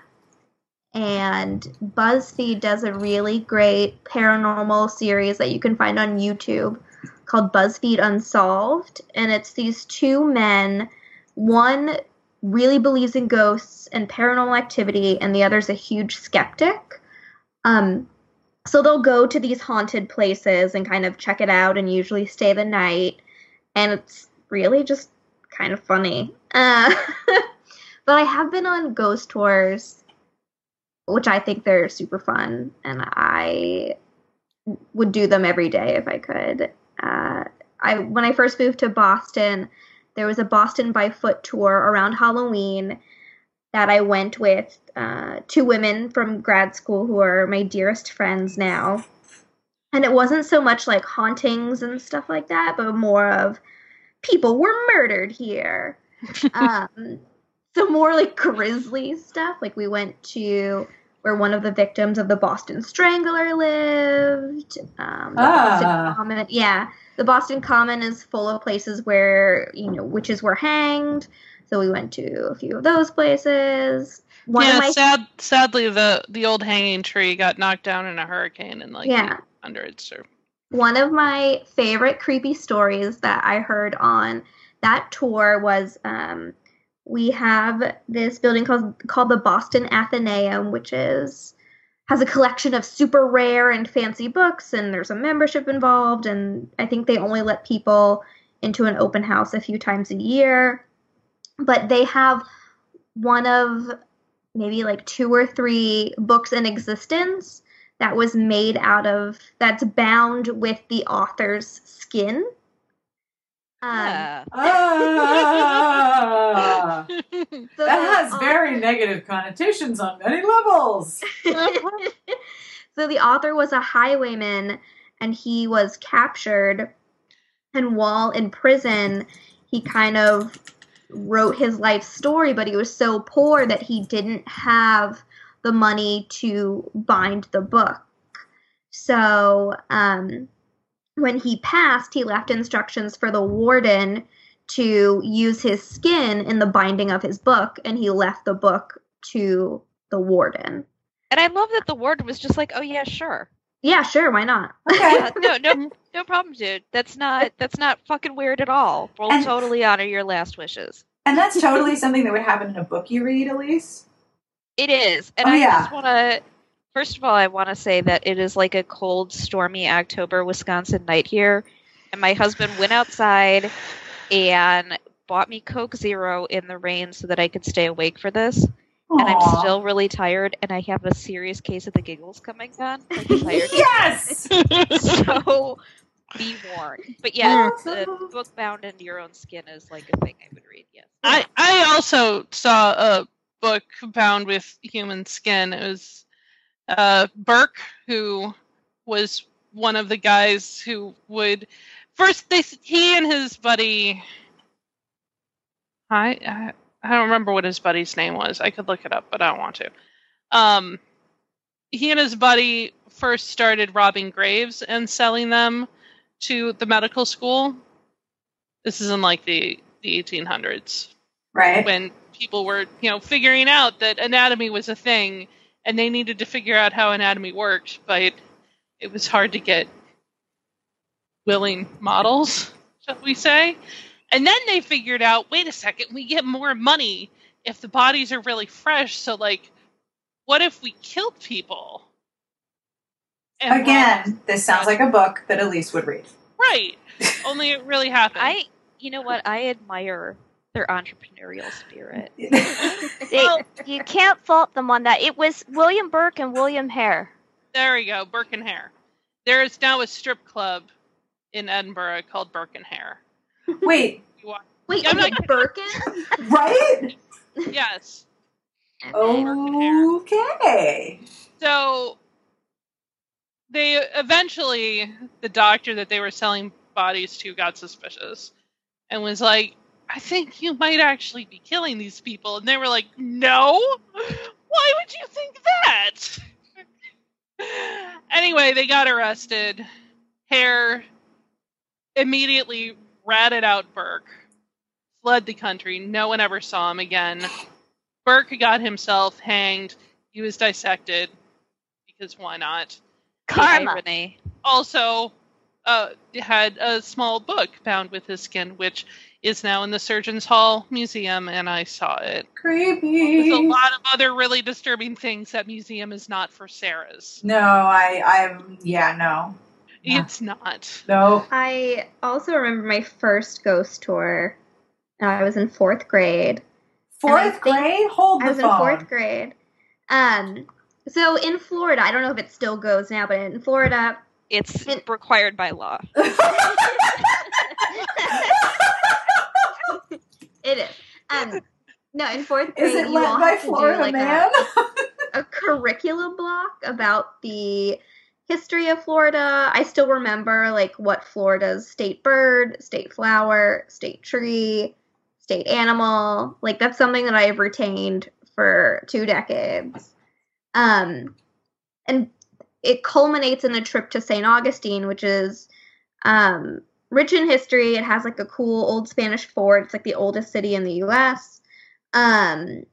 and 0.95 1.63
BuzzFeed 1.95 2.61
does 2.61 2.85
a 2.85 2.95
really 2.95 3.41
great 3.41 4.03
paranormal 4.05 4.91
series 4.91 5.39
that 5.39 5.51
you 5.51 5.61
can 5.61 5.77
find 5.77 5.99
on 5.99 6.19
YouTube 6.19 6.79
called 7.27 7.53
BuzzFeed 7.53 7.99
Unsolved 8.03 9.03
and 9.15 9.31
it's 9.31 9.53
these 9.53 9.85
two 9.85 10.25
men 10.25 10.89
one 11.35 11.97
really 12.43 12.79
believes 12.79 13.17
in 13.17 13.29
ghosts 13.29 13.87
and 13.89 14.09
paranormal 14.09 14.57
activity, 14.57 15.21
and 15.21 15.35
the 15.35 15.43
other's 15.43 15.69
a 15.69 15.75
huge 15.75 16.17
skeptic. 16.17 17.01
Um, 17.65 18.09
so 18.67 18.83
they'll 18.83 19.03
go 19.03 19.27
to 19.27 19.41
these 19.41 19.61
haunted 19.61 20.09
places 20.09 20.75
and 20.75 20.89
kind 20.89 21.07
of 21.07 21.19
check 21.19 21.41
it 21.41 21.49
out 21.49 21.79
and 21.79 21.93
usually 21.93 22.27
stay 22.27 22.53
the 22.53 22.65
night. 22.65 23.17
And 23.75 23.93
it's 23.93 24.29
really 24.51 24.85
just 24.85 25.11
kind 25.51 25.73
of 25.73 25.81
funny. 25.81 26.35
Uh, 26.55 26.95
but 28.07 28.17
I 28.17 28.23
have 28.23 28.51
been 28.51 28.67
on 28.67 28.95
ghost 28.95 29.31
tours, 29.31 30.05
which 31.09 31.27
I 31.27 31.39
think 31.39 31.65
they're 31.65 31.89
super 31.89 32.19
fun, 32.19 32.71
and 32.85 33.03
I 33.03 33.97
would 34.93 35.13
do 35.13 35.27
them 35.27 35.45
every 35.45 35.69
day 35.69 35.97
if 35.97 36.07
I 36.07 36.19
could. 36.19 36.71
Uh, 37.03 37.45
I 37.81 37.99
when 37.99 38.25
I 38.25 38.33
first 38.33 38.59
moved 38.59 38.79
to 38.81 38.89
Boston, 38.89 39.69
there 40.15 40.27
was 40.27 40.39
a 40.39 40.45
Boston 40.45 40.93
by 40.93 41.11
foot 41.11 41.43
tour 41.43 41.73
around 41.73 42.13
Halloween 42.13 42.99
that 43.73 43.91
I 43.91 44.01
went 44.01 44.39
with 44.39 44.79
uh, 44.97 45.41
two 45.47 45.65
women 45.65 46.11
from 46.11 46.41
grad 46.41 46.75
school 46.75 47.07
who 47.07 47.21
are 47.21 47.47
my 47.47 47.63
dearest 47.63 48.13
friends 48.13 48.57
now. 48.57 49.05
And 49.93 50.05
it 50.05 50.13
wasn't 50.13 50.45
so 50.45 50.61
much 50.61 50.87
like 50.87 51.05
hauntings 51.05 51.83
and 51.83 52.01
stuff 52.01 52.29
like 52.29 52.49
that, 52.49 52.75
but 52.77 52.95
more 52.95 53.31
of 53.31 53.61
people 54.23 54.59
were 54.59 54.75
murdered 54.93 55.33
here. 55.33 55.97
um, 56.55 57.21
so 57.75 57.89
more 57.89 58.15
like 58.15 58.37
grisly 58.37 59.17
stuff. 59.17 59.57
Like 59.63 59.77
we 59.77 59.87
went 59.87 60.21
to 60.25 60.89
where 61.23 61.37
one 61.37 61.53
of 61.53 61.63
the 61.63 61.73
victims 61.73 62.19
of 62.19 62.29
the 62.29 62.37
Boston 62.37 62.83
Strangler 62.83 63.55
lived. 63.55 64.79
Um, 64.99 65.35
the 65.35 65.43
Ah. 65.43 65.69
Boston 65.71 66.15
Common, 66.15 66.47
yeah, 66.49 66.89
the 67.17 67.25
Boston 67.25 67.61
Common 67.61 68.03
is 68.03 68.23
full 68.23 68.49
of 68.49 68.63
places 68.63 69.05
where 69.05 69.71
you 69.75 69.91
know 69.91 70.05
witches 70.05 70.43
were 70.43 70.55
hanged. 70.55 71.27
So 71.67 71.79
we 71.81 71.91
went 71.91 72.13
to 72.15 72.49
a 72.51 72.55
few 72.55 72.77
of 72.79 72.83
those 72.85 73.11
places. 73.11 74.23
One 74.47 74.65
yeah, 74.65 74.77
of 74.79 74.79
my 74.79 74.91
sad, 74.91 75.27
sadly, 75.39 75.91
the 75.91 76.23
the 76.29 76.47
old 76.47 76.63
hanging 76.63 77.03
tree 77.03 77.37
got 77.37 77.59
knocked 77.59 77.83
down 77.85 78.07
in 78.07 78.19
a 78.19 78.27
hurricane 78.27 78.81
in 78.81 78.93
like 78.93 79.09
Yeah. 79.09 79.37
the 79.37 79.43
hundreds. 79.63 80.11
Or 80.13 80.25
One 80.71 80.97
of 80.97 81.13
my 81.13 81.63
favorite 81.67 82.21
creepy 82.21 82.55
stories 82.55 83.19
that 83.19 83.45
I 83.45 83.59
heard 83.59 83.95
on 83.97 84.43
that 84.81 85.11
tour 85.11 85.59
was 85.59 85.99
um, 86.05 86.55
we 87.09 87.31
have 87.31 87.97
this 88.09 88.39
building 88.39 88.65
called 88.65 88.95
called 89.09 89.31
the 89.31 89.37
Boston 89.37 89.89
Athenaeum, 89.93 90.71
which 90.71 90.93
is 90.93 91.55
has 92.09 92.21
a 92.21 92.27
collection 92.27 92.75
of 92.75 92.85
super 92.85 93.27
rare 93.27 93.71
and 93.71 93.89
fancy 93.89 94.29
books, 94.29 94.73
and 94.73 94.95
there's 94.95 95.11
a 95.11 95.15
membership 95.15 95.69
involved, 95.69 96.27
and 96.27 96.71
I 96.79 96.87
think 96.87 97.07
they 97.07 97.19
only 97.19 97.43
let 97.43 97.67
people 97.67 98.23
into 98.63 98.87
an 98.87 98.97
open 98.97 99.23
house 99.23 99.55
a 99.55 99.61
few 99.61 99.79
times 99.79 100.11
a 100.11 100.17
year. 100.17 100.87
But 101.59 101.89
they 101.89 102.05
have 102.05 102.43
one 103.15 103.47
of 103.47 103.91
maybe 104.55 104.85
like 104.85 105.05
two 105.07 105.33
or 105.33 105.47
three 105.47 106.15
books 106.19 106.53
in 106.53 106.67
existence 106.67 107.63
that 107.99 108.17
was 108.17 108.35
made 108.35 108.77
out 108.79 109.07
of 109.07 109.39
that's 109.59 109.85
bound 109.85 110.49
with 110.49 110.81
the 110.89 111.05
author's 111.05 111.81
skin. 111.85 112.45
Um, 113.83 113.91
Yeah. 113.91 114.45
Ah, 116.61 117.07
so 117.09 117.85
that 117.85 118.15
has 118.17 118.33
au- 118.33 118.39
very 118.39 118.79
negative 118.81 119.27
connotations 119.27 120.01
on 120.01 120.19
many 120.19 120.45
levels. 120.45 121.23
so 122.95 123.07
the 123.07 123.19
author 123.25 123.55
was 123.55 123.73
a 123.73 123.81
highwayman 123.81 124.79
and 125.21 125.35
he 125.35 125.67
was 125.69 125.97
captured 125.99 126.93
and 127.75 127.97
while 127.97 128.31
in 128.31 128.51
prison 128.51 129.27
he 129.67 129.81
kind 129.81 130.17
of 130.17 130.59
wrote 131.11 131.57
his 131.57 131.79
life 131.79 132.03
story 132.03 132.53
but 132.53 132.67
he 132.67 132.77
was 132.77 132.95
so 132.95 133.21
poor 133.21 133.67
that 133.67 133.83
he 133.83 134.05
didn't 134.07 134.47
have 134.49 135.23
the 135.63 135.73
money 135.73 136.27
to 136.31 136.91
bind 136.95 137.45
the 137.53 137.61
book 137.61 138.01
so 138.91 139.75
um, 139.91 140.49
when 141.21 141.39
he 141.39 141.59
passed 141.61 142.15
he 142.15 142.25
left 142.25 142.51
instructions 142.51 143.17
for 143.17 143.31
the 143.31 143.43
warden 143.43 144.25
to 144.69 145.21
use 145.25 145.63
his 145.63 145.83
skin 145.83 146.41
in 146.43 146.59
the 146.59 146.67
binding 146.67 147.11
of 147.11 147.23
his 147.23 147.39
book 147.39 147.79
and 147.85 147.97
he 147.99 148.11
left 148.11 148.45
the 148.45 148.55
book 148.55 149.01
to 149.33 149.81
the 150.11 150.19
warden 150.21 150.85
And 151.31 151.41
I 151.41 151.47
love 151.49 151.69
that 151.73 151.87
the 151.87 151.95
warden 151.95 152.27
was 152.27 152.39
just 152.39 152.57
like, 152.57 152.73
"Oh 152.75 152.81
yeah, 152.83 153.05
sure. 153.05 153.49
Yeah, 153.83 154.03
sure, 154.03 154.31
why 154.33 154.45
not? 154.45 154.75
Yeah, 154.91 155.31
no, 155.39 155.57
no, 155.59 155.91
no 156.15 156.25
problem, 156.25 156.55
dude. 156.55 156.83
That's 156.93 157.17
not 157.17 157.53
that's 157.59 157.79
not 157.79 157.99
fucking 158.07 158.35
weird 158.35 158.61
at 158.61 158.69
all. 158.69 159.11
We'll 159.19 159.31
And- 159.33 159.45
totally 159.45 159.85
honor 159.85 160.05
your 160.05 160.25
last 160.25 160.57
wishes." 160.59 161.05
And 161.27 161.37
that's 161.37 161.61
totally 161.61 161.95
something 161.97 162.25
that 162.25 162.33
would 162.33 162.43
happen 162.43 162.71
in 162.71 162.77
a 162.77 162.85
book 162.85 163.11
you 163.11 163.23
read, 163.23 163.49
Elyse. 163.49 164.05
It 164.79 164.89
is, 164.89 165.31
and 165.37 165.47
Oh, 165.49 165.53
I 165.53 165.57
yeah. 165.57 165.79
just 165.81 165.93
want 165.93 166.07
to. 166.07 166.41
First 166.99 167.17
of 167.17 167.23
all, 167.23 167.33
I 167.33 167.47
want 167.47 167.69
to 167.69 167.77
say 167.77 168.01
that 168.01 168.27
it 168.27 168.41
is 168.41 168.57
like 168.57 168.75
a 168.75 168.83
cold, 168.83 169.33
stormy 169.33 169.89
October 169.89 170.45
Wisconsin 170.45 171.05
night 171.05 171.29
here, 171.29 171.63
and 172.11 172.21
my 172.21 172.33
husband 172.33 172.77
went 172.77 172.91
outside 172.91 173.71
and 174.33 174.99
bought 175.29 175.49
me 175.49 175.61
Coke 175.61 175.95
Zero 175.95 176.47
in 176.47 176.67
the 176.67 176.77
rain 176.77 177.13
so 177.13 177.29
that 177.29 177.39
I 177.39 177.47
could 177.47 177.65
stay 177.65 177.87
awake 177.87 178.19
for 178.19 178.33
this. 178.33 178.67
And 179.11 179.21
I'm 179.21 179.59
still 179.61 179.81
really 179.81 180.09
tired, 180.09 180.57
and 180.61 180.73
I 180.73 180.81
have 180.89 181.05
a 181.05 181.15
serious 181.15 181.61
case 181.61 181.87
of 181.87 181.93
the 181.93 182.03
giggles 182.03 182.41
coming 182.41 182.73
on. 182.81 183.01
Like 183.11 183.29
yes. 183.73 184.49
so 185.01 185.79
be 186.37 186.57
warned. 186.77 187.15
But 187.23 187.37
yeah, 187.37 187.71
the 187.85 188.29
book 188.33 188.57
bound 188.57 188.85
into 188.85 189.05
your 189.05 189.21
own 189.21 189.35
skin 189.35 189.69
is 189.69 189.89
like 189.93 190.11
a 190.13 190.17
thing 190.17 190.35
I 190.43 190.49
would 190.53 190.65
read. 190.69 190.87
Yes. 190.93 191.05
I 191.23 191.45
I 191.57 191.95
also 191.95 192.45
saw 192.51 192.91
a 192.91 193.29
book 193.61 193.85
bound 194.03 194.49
with 194.49 194.77
human 194.83 195.27
skin. 195.27 195.73
It 195.73 195.87
was 195.87 196.25
uh, 196.89 197.29
Burke, 197.37 197.79
who 198.07 198.55
was 199.07 199.45
one 199.73 199.97
of 199.97 200.09
the 200.09 200.17
guys 200.17 200.81
who 200.81 201.15
would 201.29 201.67
first 202.15 202.49
they 202.51 202.63
he 202.83 203.17
and 203.17 203.27
his 203.27 203.57
buddy. 203.57 204.23
I 206.11 206.39
I, 206.47 206.73
I 207.03 207.11
don't 207.11 207.25
remember 207.25 207.53
what 207.53 207.65
his 207.65 207.79
buddy's 207.79 208.17
name 208.17 208.35
was. 208.35 208.61
I 208.61 208.71
could 208.71 208.89
look 208.89 209.05
it 209.05 209.13
up, 209.13 209.27
but 209.31 209.43
I 209.43 209.49
don't 209.49 209.59
want 209.59 209.77
to. 209.77 209.91
Um, 210.51 210.99
he 211.93 212.11
and 212.11 212.21
his 212.21 212.35
buddy 212.35 212.93
first 213.11 213.51
started 213.51 213.95
robbing 213.95 214.31
graves 214.31 214.83
and 214.83 215.09
selling 215.09 215.51
them 215.51 215.89
to 216.41 216.73
the 216.75 216.87
medical 216.87 217.25
school. 217.25 217.75
This 218.85 219.01
is 219.01 219.11
in 219.11 219.21
like 219.23 219.45
the 219.45 219.81
the 220.03 220.23
1800s 220.23 221.09
Right. 221.55 221.85
when 221.85 222.13
people 222.33 222.65
were, 222.65 222.87
you 223.01 223.11
know, 223.11 223.19
figuring 223.19 223.69
out 223.69 223.99
that 224.01 224.19
anatomy 224.19 224.71
was 224.71 224.89
a 224.89 224.95
thing 224.95 225.49
and 225.89 225.99
they 225.99 226.11
needed 226.11 226.41
to 226.41 226.45
figure 226.45 226.77
out 226.77 226.93
how 226.93 227.13
anatomy 227.13 227.51
worked, 227.51 228.01
but 228.07 228.35
it 229.01 229.11
was 229.11 229.27
hard 229.27 229.53
to 229.53 229.59
get 229.59 229.89
willing 231.47 231.89
models, 231.99 232.71
shall 233.09 233.17
we 233.25 233.33
say. 233.33 233.75
And 234.31 234.47
then 234.47 234.59
they 234.67 234.83
figured 234.83 235.23
out, 235.23 235.51
wait 235.51 235.67
a 235.67 235.73
second, 235.73 236.09
we 236.13 236.27
get 236.27 236.45
more 236.45 236.75
money 236.75 237.31
if 237.65 237.81
the 237.81 237.89
bodies 237.89 238.33
are 238.33 238.41
really 238.43 238.67
fresh, 238.67 239.17
so 239.17 239.35
like 239.35 239.71
what 240.45 240.61
if 240.61 240.83
we 240.83 240.91
killed 241.03 241.41
people? 241.41 242.03
And 243.59 243.81
Again, 243.81 244.41
this 244.47 244.65
sounds 244.65 244.87
like 244.87 245.01
a 245.01 245.09
book 245.09 245.43
that 245.49 245.59
Elyse 245.59 245.93
would 245.95 246.07
read. 246.07 246.25
right. 246.61 246.97
Only 247.45 247.71
it 247.71 247.83
really 247.85 248.11
happened. 248.11 248.43
I, 248.45 248.65
you 249.01 249.11
know 249.11 249.23
what? 249.23 249.47
I 249.47 249.69
admire 249.69 250.37
their 250.79 250.87
entrepreneurial 250.87 251.71
spirit. 251.73 252.31
They, 252.39 253.37
Well- 253.37 253.61
you 253.85 254.03
can't 254.05 254.43
fault 254.47 254.73
them 254.75 254.91
on 254.91 255.03
that. 255.03 255.21
It 255.21 255.37
was 255.37 255.65
William 255.71 256.09
Burke 256.09 256.39
and 256.39 256.53
William 256.53 256.89
Hare. 256.89 257.31
There 257.75 257.95
we 257.95 258.07
go, 258.07 258.25
Burke 258.25 258.53
and 258.53 258.67
Hare. 258.67 258.91
There 259.45 259.63
is 259.63 259.81
now 259.81 260.01
a 260.01 260.07
strip 260.07 260.45
club 260.45 260.85
in 261.53 261.69
Edinburgh 261.69 262.23
called 262.31 262.53
Burke 262.53 262.75
and 262.77 262.85
Hare. 262.87 263.19
Wait, 263.83 264.23
Wait, 264.89 265.05
I'm 265.07 265.19
is 265.19 265.31
not 265.31 265.41
it 265.41 265.47
Birkin? 265.47 265.85
right? 266.49 267.17
Yes. 267.71 268.25
Okay. 269.15 271.21
So 271.61 272.17
they 273.71 273.97
eventually 273.97 275.13
the 275.43 275.49
doctor 275.51 275.97
that 275.97 276.09
they 276.09 276.21
were 276.21 276.31
selling 276.31 276.73
bodies 276.95 277.37
to 277.39 277.55
got 277.55 277.77
suspicious 277.77 278.53
and 279.11 279.23
was 279.23 279.41
like, 279.41 279.75
I 280.09 280.21
think 280.21 280.63
you 280.63 280.75
might 280.75 281.01
actually 281.01 281.45
be 281.45 281.61
killing 281.63 281.99
these 281.99 282.21
people. 282.21 282.57
And 282.57 282.67
they 282.67 282.77
were 282.77 282.89
like, 282.89 283.07
No? 283.17 283.81
Why 284.69 284.93
would 284.99 285.15
you 285.15 285.27
think 285.29 285.59
that? 285.85 286.39
anyway, 288.31 288.73
they 288.73 288.87
got 288.87 289.09
arrested. 289.09 289.85
Hare 290.47 291.05
immediately 292.17 292.97
ratted 293.25 293.65
out 293.65 293.95
Burke, 293.95 294.29
fled 295.23 295.47
the 295.47 295.55
country. 295.55 295.99
No 295.99 296.29
one 296.29 296.41
ever 296.41 296.61
saw 296.61 296.91
him 296.91 296.99
again. 296.99 297.43
Burke 298.25 298.59
got 298.59 298.81
himself 298.81 299.39
hanged. 299.39 299.95
He 300.33 300.43
was 300.43 300.57
dissected 300.57 301.31
because 302.07 302.39
why 302.39 302.57
not? 302.57 302.99
Karma. 303.47 304.03
Also, 304.65 305.33
uh, 305.87 306.11
had 306.35 306.77
a 306.79 307.01
small 307.01 307.41
book 307.41 307.71
bound 307.85 308.11
with 308.11 308.27
his 308.27 308.41
skin, 308.41 308.71
which 308.77 309.07
is 309.43 309.63
now 309.63 309.83
in 309.85 309.91
the 309.91 309.99
Surgeons 309.99 310.45
Hall 310.45 310.87
Museum, 310.91 311.49
and 311.49 311.69
I 311.69 311.85
saw 311.85 312.17
it. 312.17 312.47
Creepy. 312.55 313.51
With 313.51 313.53
a 313.61 313.69
lot 313.69 313.93
of 313.93 314.01
other 314.13 314.35
really 314.35 314.63
disturbing 314.63 315.15
things. 315.17 315.53
That 315.53 315.67
museum 315.67 316.13
is 316.13 316.29
not 316.29 316.53
for 316.53 316.67
Sarah's. 316.69 317.41
No, 317.45 317.59
I, 317.59 318.23
I'm, 318.25 318.79
yeah, 318.83 319.15
no. 319.17 319.55
Yeah. 320.03 320.23
It's 320.23 320.41
not. 320.41 321.03
No. 321.09 321.45
I 321.51 322.09
also 322.23 322.53
remember 322.55 322.87
my 322.89 323.03
first 323.03 323.63
ghost 323.65 324.03
tour. 324.03 324.57
I 325.21 325.43
was 325.43 325.57
in 325.57 325.69
fourth 325.69 326.09
grade. 326.09 326.63
Fourth 327.21 327.61
grade? 327.61 328.09
Hold 328.11 328.43
the 328.43 328.47
I 328.47 328.49
was 328.49 328.61
phone. 328.61 328.71
in 328.71 328.77
fourth 328.79 329.09
grade. 329.09 329.55
Um, 330.09 330.67
so 331.09 331.37
in 331.37 331.59
Florida, 331.59 332.03
I 332.03 332.13
don't 332.13 332.23
know 332.23 332.31
if 332.31 332.39
it 332.39 332.51
still 332.53 332.77
goes 332.77 333.11
now, 333.11 333.27
but 333.27 333.41
in 333.41 333.61
Florida, 333.61 334.17
It's 334.51 334.87
And- 334.87 335.03
required 335.09 335.57
by 335.57 335.71
law. 335.71 335.99
it 340.69 340.79
is. 340.79 340.91
Um, 341.31 341.61
no, 342.15 342.31
in 342.33 342.45
fourth 342.45 342.75
grade, 342.75 342.89
Is 342.89 342.95
it 342.95 343.09
you 343.09 343.15
led 343.15 343.39
by 343.39 343.51
have 343.51 343.61
Florida 343.61 343.99
like 344.01 344.13
Man? 344.13 344.51
a, 344.77 344.81
a 345.41 345.45
curriculum 345.45 346.37
block 346.37 346.71
about 346.85 347.41
the 347.43 347.99
history 348.49 348.89
of 348.89 349.03
Florida. 349.05 349.71
I 349.73 349.83
still 349.83 350.09
remember 350.09 350.71
like 350.71 350.95
what 350.99 351.25
Florida's 351.25 351.89
state 351.89 352.23
bird, 352.23 352.83
state 352.83 353.13
flower, 353.13 353.85
state 353.89 354.23
tree, 354.23 354.95
state 355.39 355.67
animal. 355.67 356.57
Like 356.63 356.79
that's 356.79 356.99
something 356.99 357.27
that 357.27 357.35
I've 357.35 357.59
retained 357.59 358.31
for 358.55 359.05
two 359.07 359.27
decades. 359.27 360.15
Um, 360.75 361.35
and 362.07 362.31
it 362.83 363.03
culminates 363.05 363.65
in 363.65 363.75
a 363.75 363.81
trip 363.81 364.11
to 364.11 364.21
St. 364.21 364.47
Augustine, 364.47 365.07
which 365.07 365.23
is 365.23 365.69
um, 366.25 366.81
rich 367.11 367.33
in 367.33 367.49
history. 367.49 367.97
It 367.97 368.05
has 368.05 368.25
like 368.25 368.39
a 368.39 368.45
cool 368.45 368.85
old 368.85 369.09
Spanish 369.09 369.47
fort. 369.47 369.85
It's 369.85 369.95
like 369.95 370.05
the 370.05 370.15
oldest 370.15 370.53
city 370.53 370.75
in 370.75 370.85
the 370.85 370.95
U.S. 370.95 371.61
Um, 372.13 372.85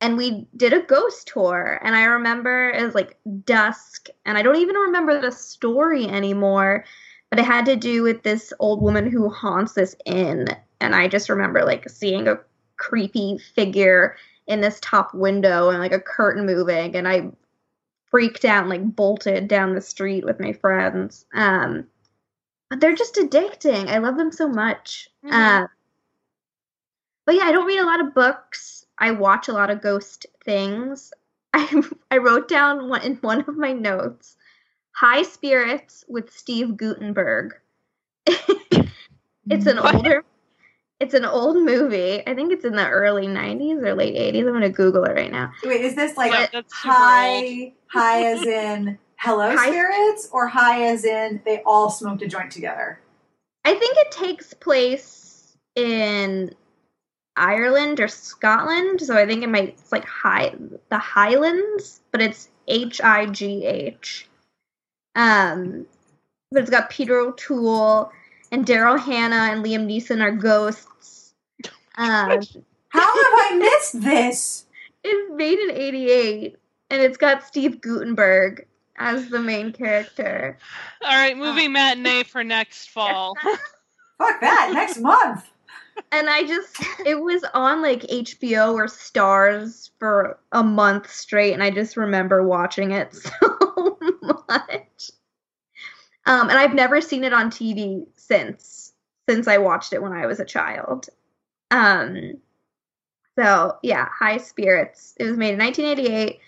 and 0.00 0.16
we 0.16 0.46
did 0.56 0.72
a 0.72 0.82
ghost 0.82 1.28
tour, 1.28 1.78
and 1.82 1.94
I 1.94 2.04
remember 2.04 2.70
it 2.70 2.82
was 2.82 2.94
like 2.94 3.18
dusk, 3.44 4.08
and 4.24 4.38
I 4.38 4.42
don't 4.42 4.56
even 4.56 4.76
remember 4.76 5.20
the 5.20 5.32
story 5.32 6.06
anymore. 6.06 6.84
But 7.28 7.38
it 7.38 7.44
had 7.44 7.66
to 7.66 7.76
do 7.76 8.02
with 8.02 8.24
this 8.24 8.52
old 8.58 8.82
woman 8.82 9.08
who 9.08 9.28
haunts 9.28 9.74
this 9.74 9.94
inn, 10.04 10.48
and 10.80 10.94
I 10.94 11.06
just 11.06 11.28
remember 11.28 11.64
like 11.64 11.88
seeing 11.88 12.26
a 12.26 12.40
creepy 12.76 13.38
figure 13.54 14.16
in 14.46 14.60
this 14.60 14.80
top 14.80 15.14
window 15.14 15.70
and 15.70 15.78
like 15.78 15.92
a 15.92 16.00
curtain 16.00 16.46
moving, 16.46 16.96
and 16.96 17.06
I 17.06 17.30
freaked 18.10 18.44
out 18.44 18.62
and 18.62 18.70
like 18.70 18.96
bolted 18.96 19.46
down 19.48 19.74
the 19.74 19.80
street 19.80 20.24
with 20.24 20.40
my 20.40 20.52
friends. 20.52 21.24
Um, 21.32 21.86
they're 22.78 22.94
just 22.94 23.16
addicting. 23.16 23.88
I 23.88 23.98
love 23.98 24.16
them 24.16 24.30
so 24.32 24.48
much. 24.48 25.08
Mhm. 25.24 25.32
Uh, 25.32 25.66
but 27.26 27.34
yeah, 27.34 27.44
I 27.44 27.52
don't 27.52 27.66
read 27.66 27.78
a 27.80 27.86
lot 27.86 28.00
of 28.00 28.14
books. 28.14 28.86
I 28.98 29.10
watch 29.12 29.48
a 29.48 29.52
lot 29.52 29.70
of 29.70 29.82
ghost 29.82 30.26
things. 30.44 31.12
I 31.54 31.82
I 32.10 32.18
wrote 32.18 32.48
down 32.48 32.88
one 32.88 33.02
in 33.02 33.16
one 33.16 33.40
of 33.40 33.56
my 33.56 33.72
notes. 33.72 34.36
High 34.92 35.22
spirits 35.22 36.04
with 36.08 36.32
Steve 36.32 36.76
Guttenberg. 36.76 37.54
it's 38.26 39.66
an 39.66 39.78
What? 39.78 39.94
older 39.94 40.24
it's 41.00 41.14
an 41.14 41.24
old 41.24 41.56
movie. 41.56 42.22
I 42.26 42.34
think 42.34 42.52
it's 42.52 42.64
in 42.66 42.76
the 42.76 42.86
early 42.86 43.26
90s 43.26 43.82
or 43.82 43.94
late 43.94 44.14
80s. 44.14 44.40
I'm 44.40 44.48
going 44.52 44.60
to 44.60 44.68
Google 44.68 45.04
it 45.04 45.14
right 45.14 45.32
now. 45.32 45.50
Wait, 45.64 45.80
is 45.80 45.94
this 45.94 46.14
like 46.18 46.30
Yeah, 46.30 46.46
that's 46.52 46.74
super 46.76 46.92
old. 46.94 47.00
high, 47.00 47.72
high 47.86 48.24
as 48.26 48.42
in 48.46 48.98
hello 49.20 49.54
High- 49.54 49.68
spirits, 49.68 50.28
or 50.32 50.46
high 50.48 50.84
as 50.86 51.04
in 51.04 51.40
they 51.44 51.62
all 51.64 51.90
smoked 51.90 52.22
a 52.22 52.26
joint 52.26 52.50
together? 52.50 53.00
I 53.64 53.74
think 53.74 53.96
it 53.98 54.10
takes 54.10 54.54
place 54.54 55.56
in 55.76 56.54
Ireland 57.36 58.00
or 58.00 58.08
Scotland, 58.08 59.00
so 59.00 59.16
I 59.16 59.26
think 59.26 59.42
it 59.42 59.48
might 59.48 59.68
it's 59.68 59.92
like 59.92 60.06
high 60.06 60.54
the 60.88 60.98
Highlands, 60.98 62.00
but 62.10 62.22
it's 62.22 62.48
H 62.66 63.00
I 63.00 63.26
G 63.26 63.64
H. 63.64 64.26
Um, 65.14 65.86
but 66.50 66.62
it's 66.62 66.70
got 66.70 66.90
Peter 66.90 67.18
O'Toole 67.18 68.10
and 68.50 68.66
Daryl 68.66 68.98
Hannah 68.98 69.52
and 69.52 69.64
Liam 69.64 69.86
Neeson 69.86 70.22
are 70.22 70.32
ghosts. 70.32 71.34
Um, 71.96 72.40
How 72.88 73.00
have 73.06 73.52
I 73.52 73.56
missed 73.58 74.02
this? 74.02 74.66
it's 75.04 75.32
made 75.34 75.58
in 75.58 75.70
'88, 75.70 76.56
and 76.90 77.02
it's 77.02 77.18
got 77.18 77.46
Steve 77.46 77.80
Guttenberg 77.80 78.66
as 79.00 79.28
the 79.30 79.40
main 79.40 79.72
character. 79.72 80.56
All 81.02 81.10
right, 81.16 81.36
movie 81.36 81.66
matinee 81.66 82.22
for 82.22 82.44
next 82.44 82.90
fall. 82.90 83.34
Fuck 84.18 84.40
that! 84.42 84.70
Next 84.74 84.98
month. 84.98 85.50
and 86.12 86.28
I 86.30 86.44
just 86.44 86.76
it 87.04 87.20
was 87.20 87.42
on 87.54 87.82
like 87.82 88.02
HBO 88.02 88.74
or 88.74 88.86
Starz 88.86 89.90
for 89.98 90.38
a 90.52 90.62
month 90.62 91.10
straight, 91.10 91.54
and 91.54 91.62
I 91.62 91.70
just 91.70 91.96
remember 91.96 92.46
watching 92.46 92.92
it 92.92 93.14
so 93.40 93.98
much. 94.22 95.10
Um, 96.26 96.48
and 96.50 96.58
I've 96.58 96.74
never 96.74 97.00
seen 97.00 97.24
it 97.24 97.32
on 97.32 97.50
TV 97.50 98.06
since 98.16 98.92
since 99.28 99.48
I 99.48 99.58
watched 99.58 99.92
it 99.92 100.02
when 100.02 100.12
I 100.12 100.26
was 100.26 100.38
a 100.40 100.44
child. 100.44 101.06
Um, 101.70 102.34
so 103.38 103.78
yeah, 103.82 104.06
High 104.16 104.36
Spirits. 104.36 105.14
It 105.18 105.24
was 105.24 105.38
made 105.38 105.54
in 105.54 105.58
1988. 105.58 106.40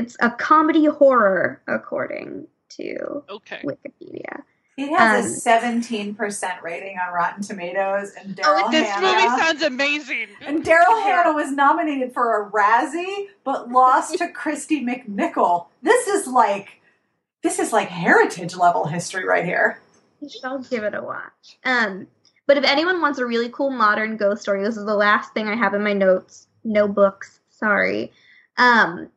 It's 0.00 0.16
a 0.20 0.30
comedy 0.30 0.86
horror, 0.86 1.60
according 1.68 2.46
to 2.70 3.22
Okay. 3.28 3.60
Wikipedia. 3.64 4.42
It 4.78 4.88
has 4.96 5.26
Um, 5.26 5.30
a 5.30 5.34
seventeen 5.34 6.14
percent 6.14 6.54
rating 6.62 6.96
on 6.98 7.12
Rotten 7.12 7.42
Tomatoes, 7.42 8.12
and 8.14 8.40
Oh, 8.42 8.64
Daryl 8.64 8.70
This 8.70 8.88
Hannah. 8.88 9.06
movie 9.28 9.42
sounds 9.42 9.62
amazing. 9.62 10.28
and 10.40 10.64
Daryl 10.64 11.02
Hannah 11.02 11.34
was 11.34 11.52
nominated 11.52 12.14
for 12.14 12.42
a 12.42 12.50
Razzie, 12.50 13.26
but 13.44 13.68
lost 13.70 14.16
to 14.18 14.28
Kristy 14.28 14.82
McNichol. 14.82 15.66
This 15.82 16.06
is 16.06 16.26
like, 16.26 16.80
this 17.42 17.58
is 17.58 17.74
like 17.74 17.88
heritage 17.88 18.56
level 18.56 18.86
history 18.86 19.26
right 19.26 19.44
here. 19.44 19.82
You 20.22 20.30
should 20.30 20.44
all 20.46 20.60
give 20.60 20.82
it 20.84 20.94
a 20.94 21.02
watch. 21.02 21.58
Um, 21.64 22.06
but 22.46 22.56
if 22.56 22.64
anyone 22.64 23.02
wants 23.02 23.18
a 23.18 23.26
really 23.26 23.50
cool 23.50 23.70
modern 23.70 24.16
ghost 24.16 24.40
story, 24.40 24.62
this 24.64 24.78
is 24.78 24.86
the 24.86 24.94
last 24.94 25.34
thing 25.34 25.46
I 25.46 25.56
have 25.56 25.74
in 25.74 25.82
my 25.84 25.92
notes. 25.92 26.46
No 26.64 26.88
books, 26.88 27.40
sorry. 27.50 28.12
Um, 28.56 29.10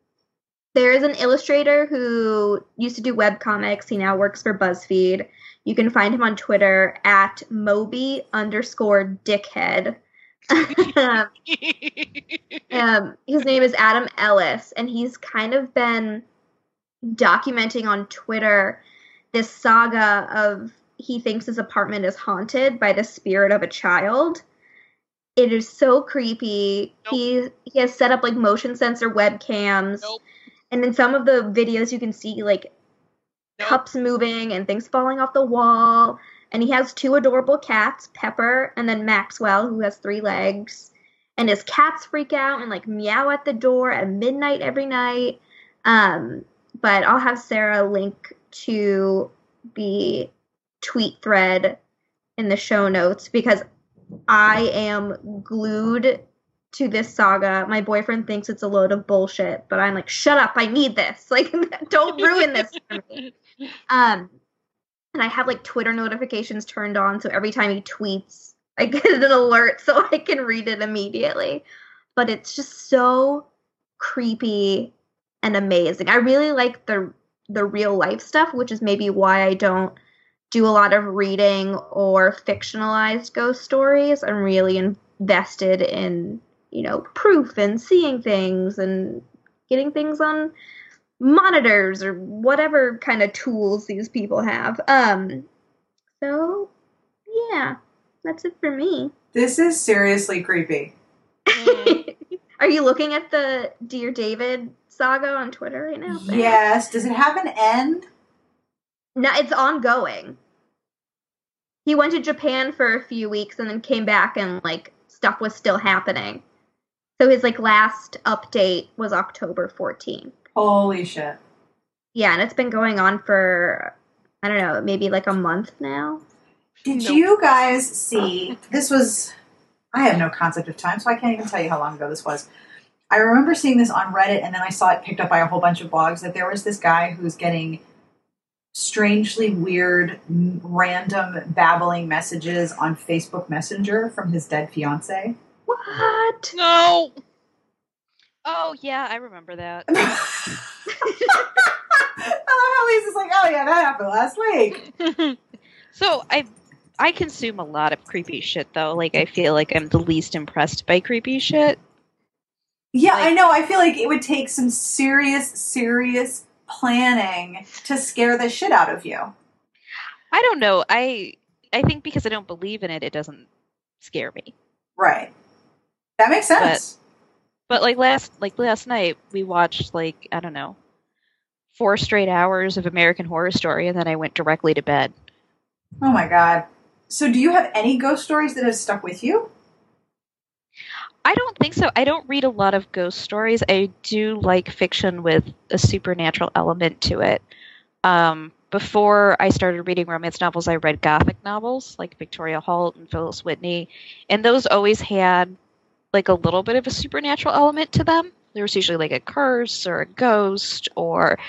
there 0.73 0.91
is 0.91 1.03
an 1.03 1.15
illustrator 1.15 1.85
who 1.85 2.63
used 2.77 2.95
to 2.95 3.01
do 3.01 3.15
webcomics. 3.15 3.89
He 3.89 3.97
now 3.97 4.15
works 4.15 4.41
for 4.41 4.57
BuzzFeed. 4.57 5.27
You 5.65 5.75
can 5.75 5.89
find 5.89 6.13
him 6.13 6.23
on 6.23 6.35
Twitter 6.35 6.97
at 7.03 7.43
Moby 7.49 8.23
underscore 8.33 9.17
dickhead. 9.23 9.95
Um, 10.49 11.27
um, 12.71 13.17
his 13.27 13.45
name 13.45 13.63
is 13.63 13.73
Adam 13.77 14.07
Ellis, 14.17 14.73
and 14.73 14.89
he's 14.89 15.15
kind 15.15 15.53
of 15.53 15.73
been 15.73 16.23
documenting 17.05 17.85
on 17.85 18.07
Twitter 18.07 18.81
this 19.31 19.49
saga 19.49 20.27
of 20.33 20.71
he 20.97 21.19
thinks 21.19 21.45
his 21.45 21.57
apartment 21.57 22.05
is 22.05 22.15
haunted 22.15 22.79
by 22.79 22.93
the 22.93 23.03
spirit 23.03 23.51
of 23.51 23.61
a 23.61 23.67
child. 23.67 24.41
It 25.35 25.51
is 25.51 25.67
so 25.67 26.01
creepy. 26.01 26.93
Nope. 27.05 27.13
He 27.13 27.49
he 27.65 27.79
has 27.79 27.93
set 27.93 28.11
up 28.11 28.23
like 28.23 28.35
motion 28.35 28.75
sensor 28.75 29.09
webcams, 29.09 30.01
Nope. 30.01 30.21
And 30.73 30.83
in 30.83 30.91
some 30.91 31.13
of 31.13 31.25
the 31.25 31.53
videos 31.53 31.91
you 31.91 31.99
can 31.99 32.11
see 32.11 32.41
like 32.41 32.71
cups 33.59 33.93
moving 33.93 34.51
and 34.53 34.65
things 34.65 34.87
falling 34.87 35.19
off 35.19 35.33
the 35.33 35.45
wall. 35.45 36.19
And 36.51 36.63
he 36.63 36.71
has 36.71 36.93
two 36.93 37.13
adorable 37.13 37.59
cats, 37.59 38.09
Pepper 38.13 38.73
and 38.75 38.89
then 38.89 39.05
Maxwell, 39.05 39.67
who 39.67 39.81
has 39.81 39.97
three 39.97 40.19
legs. 40.19 40.91
And 41.37 41.47
his 41.47 41.63
cats 41.63 42.05
freak 42.05 42.33
out 42.33 42.61
and 42.61 42.71
like 42.71 42.87
meow 42.87 43.29
at 43.29 43.45
the 43.45 43.53
door 43.53 43.91
at 43.91 44.09
midnight 44.09 44.61
every 44.61 44.87
night. 44.87 45.39
Um, 45.85 46.43
but 46.81 47.03
I'll 47.03 47.19
have 47.19 47.39
Sarah 47.39 47.87
link 47.87 48.33
to 48.51 49.29
the 49.75 50.29
tweet 50.81 51.21
thread 51.21 51.77
in 52.37 52.49
the 52.49 52.57
show 52.57 52.87
notes 52.87 53.29
because 53.29 53.63
I 54.27 54.71
am 54.73 55.41
glued 55.43 56.19
to 56.73 56.87
this 56.87 57.13
saga. 57.13 57.65
My 57.67 57.81
boyfriend 57.81 58.27
thinks 58.27 58.49
it's 58.49 58.63
a 58.63 58.67
load 58.67 58.91
of 58.91 59.07
bullshit, 59.07 59.65
but 59.69 59.79
I'm 59.79 59.93
like, 59.93 60.09
shut 60.09 60.37
up, 60.37 60.53
I 60.55 60.67
need 60.67 60.95
this. 60.95 61.27
Like, 61.31 61.51
don't 61.89 62.21
ruin 62.21 62.53
this 62.53 62.71
for 62.89 63.03
me. 63.09 63.33
Um, 63.89 64.29
and 65.13 65.21
I 65.21 65.27
have 65.27 65.45
like 65.45 65.63
Twitter 65.63 65.93
notifications 65.93 66.65
turned 66.65 66.97
on, 66.97 67.21
so 67.21 67.29
every 67.29 67.51
time 67.51 67.69
he 67.69 67.81
tweets, 67.81 68.53
I 68.79 68.87
get 68.87 69.05
an 69.05 69.31
alert 69.31 69.79
so 69.79 70.07
I 70.11 70.17
can 70.17 70.39
read 70.39 70.67
it 70.67 70.81
immediately. 70.81 71.63
But 72.15 72.31
it's 72.31 72.55
just 72.55 72.89
so 72.89 73.45
creepy 73.99 74.93
and 75.43 75.55
amazing. 75.55 76.09
I 76.09 76.15
really 76.15 76.51
like 76.51 76.87
the 76.87 77.13
the 77.49 77.65
real 77.65 77.95
life 77.95 78.21
stuff, 78.21 78.53
which 78.53 78.71
is 78.71 78.81
maybe 78.81 79.09
why 79.09 79.43
I 79.43 79.53
don't 79.53 79.93
do 80.49 80.65
a 80.65 80.69
lot 80.69 80.93
of 80.93 81.03
reading 81.03 81.75
or 81.75 82.35
fictionalized 82.45 83.33
ghost 83.33 83.63
stories. 83.63 84.23
I'm 84.23 84.43
really 84.43 84.77
invested 84.77 85.81
in, 85.81 86.41
you 86.73 86.81
know, 86.81 87.01
proof 87.13 87.57
and 87.57 87.79
seeing 87.79 88.21
things 88.21 88.79
and 88.79 89.21
getting 89.69 89.91
things 89.91 90.19
on 90.19 90.51
monitors 91.19 92.03
or 92.03 92.15
whatever 92.15 92.97
kind 92.97 93.21
of 93.21 93.31
tools 93.31 93.85
these 93.85 94.09
people 94.09 94.41
have. 94.41 94.81
Um 94.87 95.43
so 96.21 96.69
yeah, 97.51 97.75
that's 98.23 98.43
it 98.43 98.55
for 98.59 98.71
me. 98.71 99.11
This 99.33 99.59
is 99.59 99.79
seriously 99.79 100.41
creepy. 100.41 100.95
Are 102.59 102.69
you 102.69 102.83
looking 102.83 103.13
at 103.13 103.29
the 103.29 103.71
Dear 103.85 104.11
David 104.11 104.73
saga 104.87 105.33
on 105.35 105.51
Twitter 105.51 105.83
right 105.83 105.99
now? 105.99 106.19
Yes. 106.25 106.89
Does 106.89 107.05
it 107.05 107.11
have 107.11 107.37
an 107.37 107.53
end? 107.55 108.07
No, 109.15 109.29
it's 109.33 109.51
ongoing. 109.51 110.37
He 111.85 111.93
went 111.93 112.13
to 112.13 112.21
Japan 112.21 112.71
for 112.71 112.95
a 112.95 113.03
few 113.03 113.29
weeks 113.29 113.59
and 113.59 113.69
then 113.69 113.81
came 113.81 114.05
back 114.05 114.37
and 114.37 114.63
like 114.63 114.93
stuff 115.07 115.39
was 115.39 115.53
still 115.53 115.77
happening. 115.77 116.41
So 117.23 117.29
his 117.29 117.41
like 117.41 117.57
last 117.57 118.17
update 118.25 118.89
was 118.97 119.13
October 119.13 119.69
14th. 119.79 120.33
Holy 120.57 121.05
shit. 121.05 121.37
Yeah, 122.13 122.33
and 122.33 122.41
it's 122.41 122.53
been 122.53 122.69
going 122.69 122.99
on 122.99 123.19
for 123.19 123.95
I 124.43 124.49
don't 124.49 124.57
know, 124.57 124.81
maybe 124.81 125.09
like 125.09 125.25
a 125.25 125.31
month 125.31 125.71
now. 125.79 126.19
Did 126.83 127.01
Nope. 127.01 127.13
you 127.13 127.39
guys 127.39 127.89
see? 127.89 128.57
This 128.73 128.89
was. 128.89 129.31
I 129.93 130.03
have 130.03 130.17
no 130.17 130.29
concept 130.29 130.67
of 130.67 130.75
time, 130.75 130.99
so 130.99 131.09
I 131.09 131.15
can't 131.15 131.31
even 131.35 131.47
tell 131.47 131.61
you 131.61 131.69
how 131.69 131.79
long 131.79 131.95
ago 131.95 132.09
this 132.09 132.25
was. 132.25 132.49
I 133.09 133.15
remember 133.19 133.55
seeing 133.55 133.77
this 133.77 133.89
on 133.89 134.13
Reddit, 134.13 134.43
and 134.43 134.53
then 134.53 134.61
I 134.61 134.67
saw 134.67 134.89
it 134.89 135.03
picked 135.03 135.21
up 135.21 135.29
by 135.29 135.39
a 135.39 135.45
whole 135.45 135.61
bunch 135.61 135.79
of 135.79 135.89
blogs 135.89 136.19
that 136.23 136.33
there 136.33 136.49
was 136.49 136.65
this 136.65 136.77
guy 136.77 137.11
who's 137.11 137.37
getting 137.37 137.79
strangely 138.73 139.51
weird, 139.51 140.19
random 140.27 141.39
babbling 141.53 142.09
messages 142.09 142.73
on 142.73 142.97
Facebook 142.97 143.49
Messenger 143.49 144.09
from 144.09 144.33
his 144.33 144.45
dead 144.45 144.71
fiance. 144.73 145.35
What? 145.65 146.53
No. 146.55 147.11
Oh 148.45 148.75
yeah, 148.81 149.07
I 149.09 149.15
remember 149.15 149.55
that. 149.55 149.85
I 149.89 149.93
love 152.17 152.73
how 152.75 152.87
Lisa's 152.87 153.15
like, 153.15 153.31
oh 153.33 153.49
yeah, 153.49 153.65
that 153.65 153.83
happened 153.85 154.09
last 154.09 154.37
week. 154.37 154.93
So 155.95 156.23
I 156.31 156.43
I 156.97 157.11
consume 157.11 157.59
a 157.59 157.63
lot 157.63 157.93
of 157.93 158.03
creepy 158.05 158.41
shit 158.41 158.67
though. 158.73 158.95
Like 158.95 159.13
I 159.13 159.25
feel 159.25 159.53
like 159.53 159.75
I'm 159.75 159.89
the 159.89 159.99
least 159.99 160.33
impressed 160.33 160.87
by 160.87 160.99
creepy 160.99 161.37
shit. 161.37 161.77
Yeah, 162.93 163.13
Like- 163.13 163.25
I 163.29 163.33
know. 163.33 163.51
I 163.51 163.61
feel 163.63 163.77
like 163.77 163.95
it 163.97 164.07
would 164.07 164.23
take 164.23 164.49
some 164.49 164.71
serious, 164.71 165.51
serious 165.51 166.45
planning 166.67 167.67
to 167.85 167.97
scare 167.99 168.39
the 168.39 168.49
shit 168.49 168.71
out 168.71 168.89
of 168.91 169.05
you. 169.05 169.19
I 170.31 170.41
don't 170.41 170.57
know. 170.59 170.83
I 170.89 171.33
I 171.71 171.83
think 171.83 172.03
because 172.03 172.25
I 172.25 172.29
don't 172.29 172.47
believe 172.47 172.81
in 172.81 172.89
it, 172.89 173.03
it 173.03 173.13
doesn't 173.13 173.45
scare 173.99 174.31
me. 174.31 174.55
Right. 174.97 175.31
That 176.17 176.29
makes 176.29 176.47
sense. 176.47 176.97
But 177.69 177.81
like 177.81 177.97
last 177.97 178.39
like 178.41 178.59
last 178.59 178.87
night 178.87 179.17
we 179.31 179.43
watched 179.43 179.93
like 179.93 180.27
I 180.31 180.39
don't 180.39 180.53
know 180.53 180.75
four 181.73 181.97
straight 181.97 182.29
hours 182.29 182.77
of 182.77 182.85
American 182.85 183.25
Horror 183.25 183.51
Story 183.51 183.87
and 183.87 183.97
then 183.97 184.07
I 184.07 184.15
went 184.15 184.35
directly 184.35 184.73
to 184.73 184.81
bed. 184.81 185.13
oh 186.01 186.11
my 186.11 186.27
god. 186.27 186.65
So, 187.07 187.31
do 187.31 187.39
you 187.39 187.51
have 187.51 187.69
any 187.75 187.97
ghost 187.97 188.23
stories 188.23 188.55
that 188.55 188.63
have 188.63 188.75
stuck 188.75 189.03
with 189.03 189.23
you? 189.23 189.51
I 191.23 191.35
don't 191.35 191.57
think 191.59 191.75
so. 191.75 191.91
I 191.95 192.03
don't 192.03 192.27
read 192.27 192.43
a 192.43 192.49
lot 192.49 192.73
of 192.73 192.91
ghost 192.91 193.19
stories. 193.19 193.61
I 193.69 193.91
do 194.01 194.39
like 194.41 194.71
fiction 194.71 195.21
with 195.21 195.43
a 195.69 195.77
supernatural 195.77 196.51
element 196.55 197.01
to 197.01 197.19
it. 197.19 197.41
Um, 198.03 198.51
before 198.71 199.37
I 199.39 199.49
started 199.49 199.83
reading 199.83 200.07
romance 200.07 200.41
novels, 200.41 200.67
I 200.67 200.77
read 200.77 201.01
gothic 201.01 201.37
novels 201.45 201.95
like 201.99 202.17
Victoria 202.17 202.59
Holt 202.59 202.95
and 202.95 203.09
Phyllis 203.09 203.45
Whitney, 203.45 203.89
and 204.27 204.43
those 204.43 204.65
always 204.65 204.99
had 204.99 205.55
like 206.13 206.29
a 206.29 206.33
little 206.33 206.63
bit 206.63 206.75
of 206.75 206.87
a 206.87 206.91
supernatural 206.91 207.53
element 207.53 207.91
to 207.93 208.03
them. 208.03 208.31
There 208.53 208.63
was 208.63 208.75
usually 208.75 208.97
like 208.97 209.11
a 209.11 209.19
curse 209.19 209.87
or 209.87 210.01
a 210.01 210.05
ghost, 210.05 210.89
or 210.95 211.39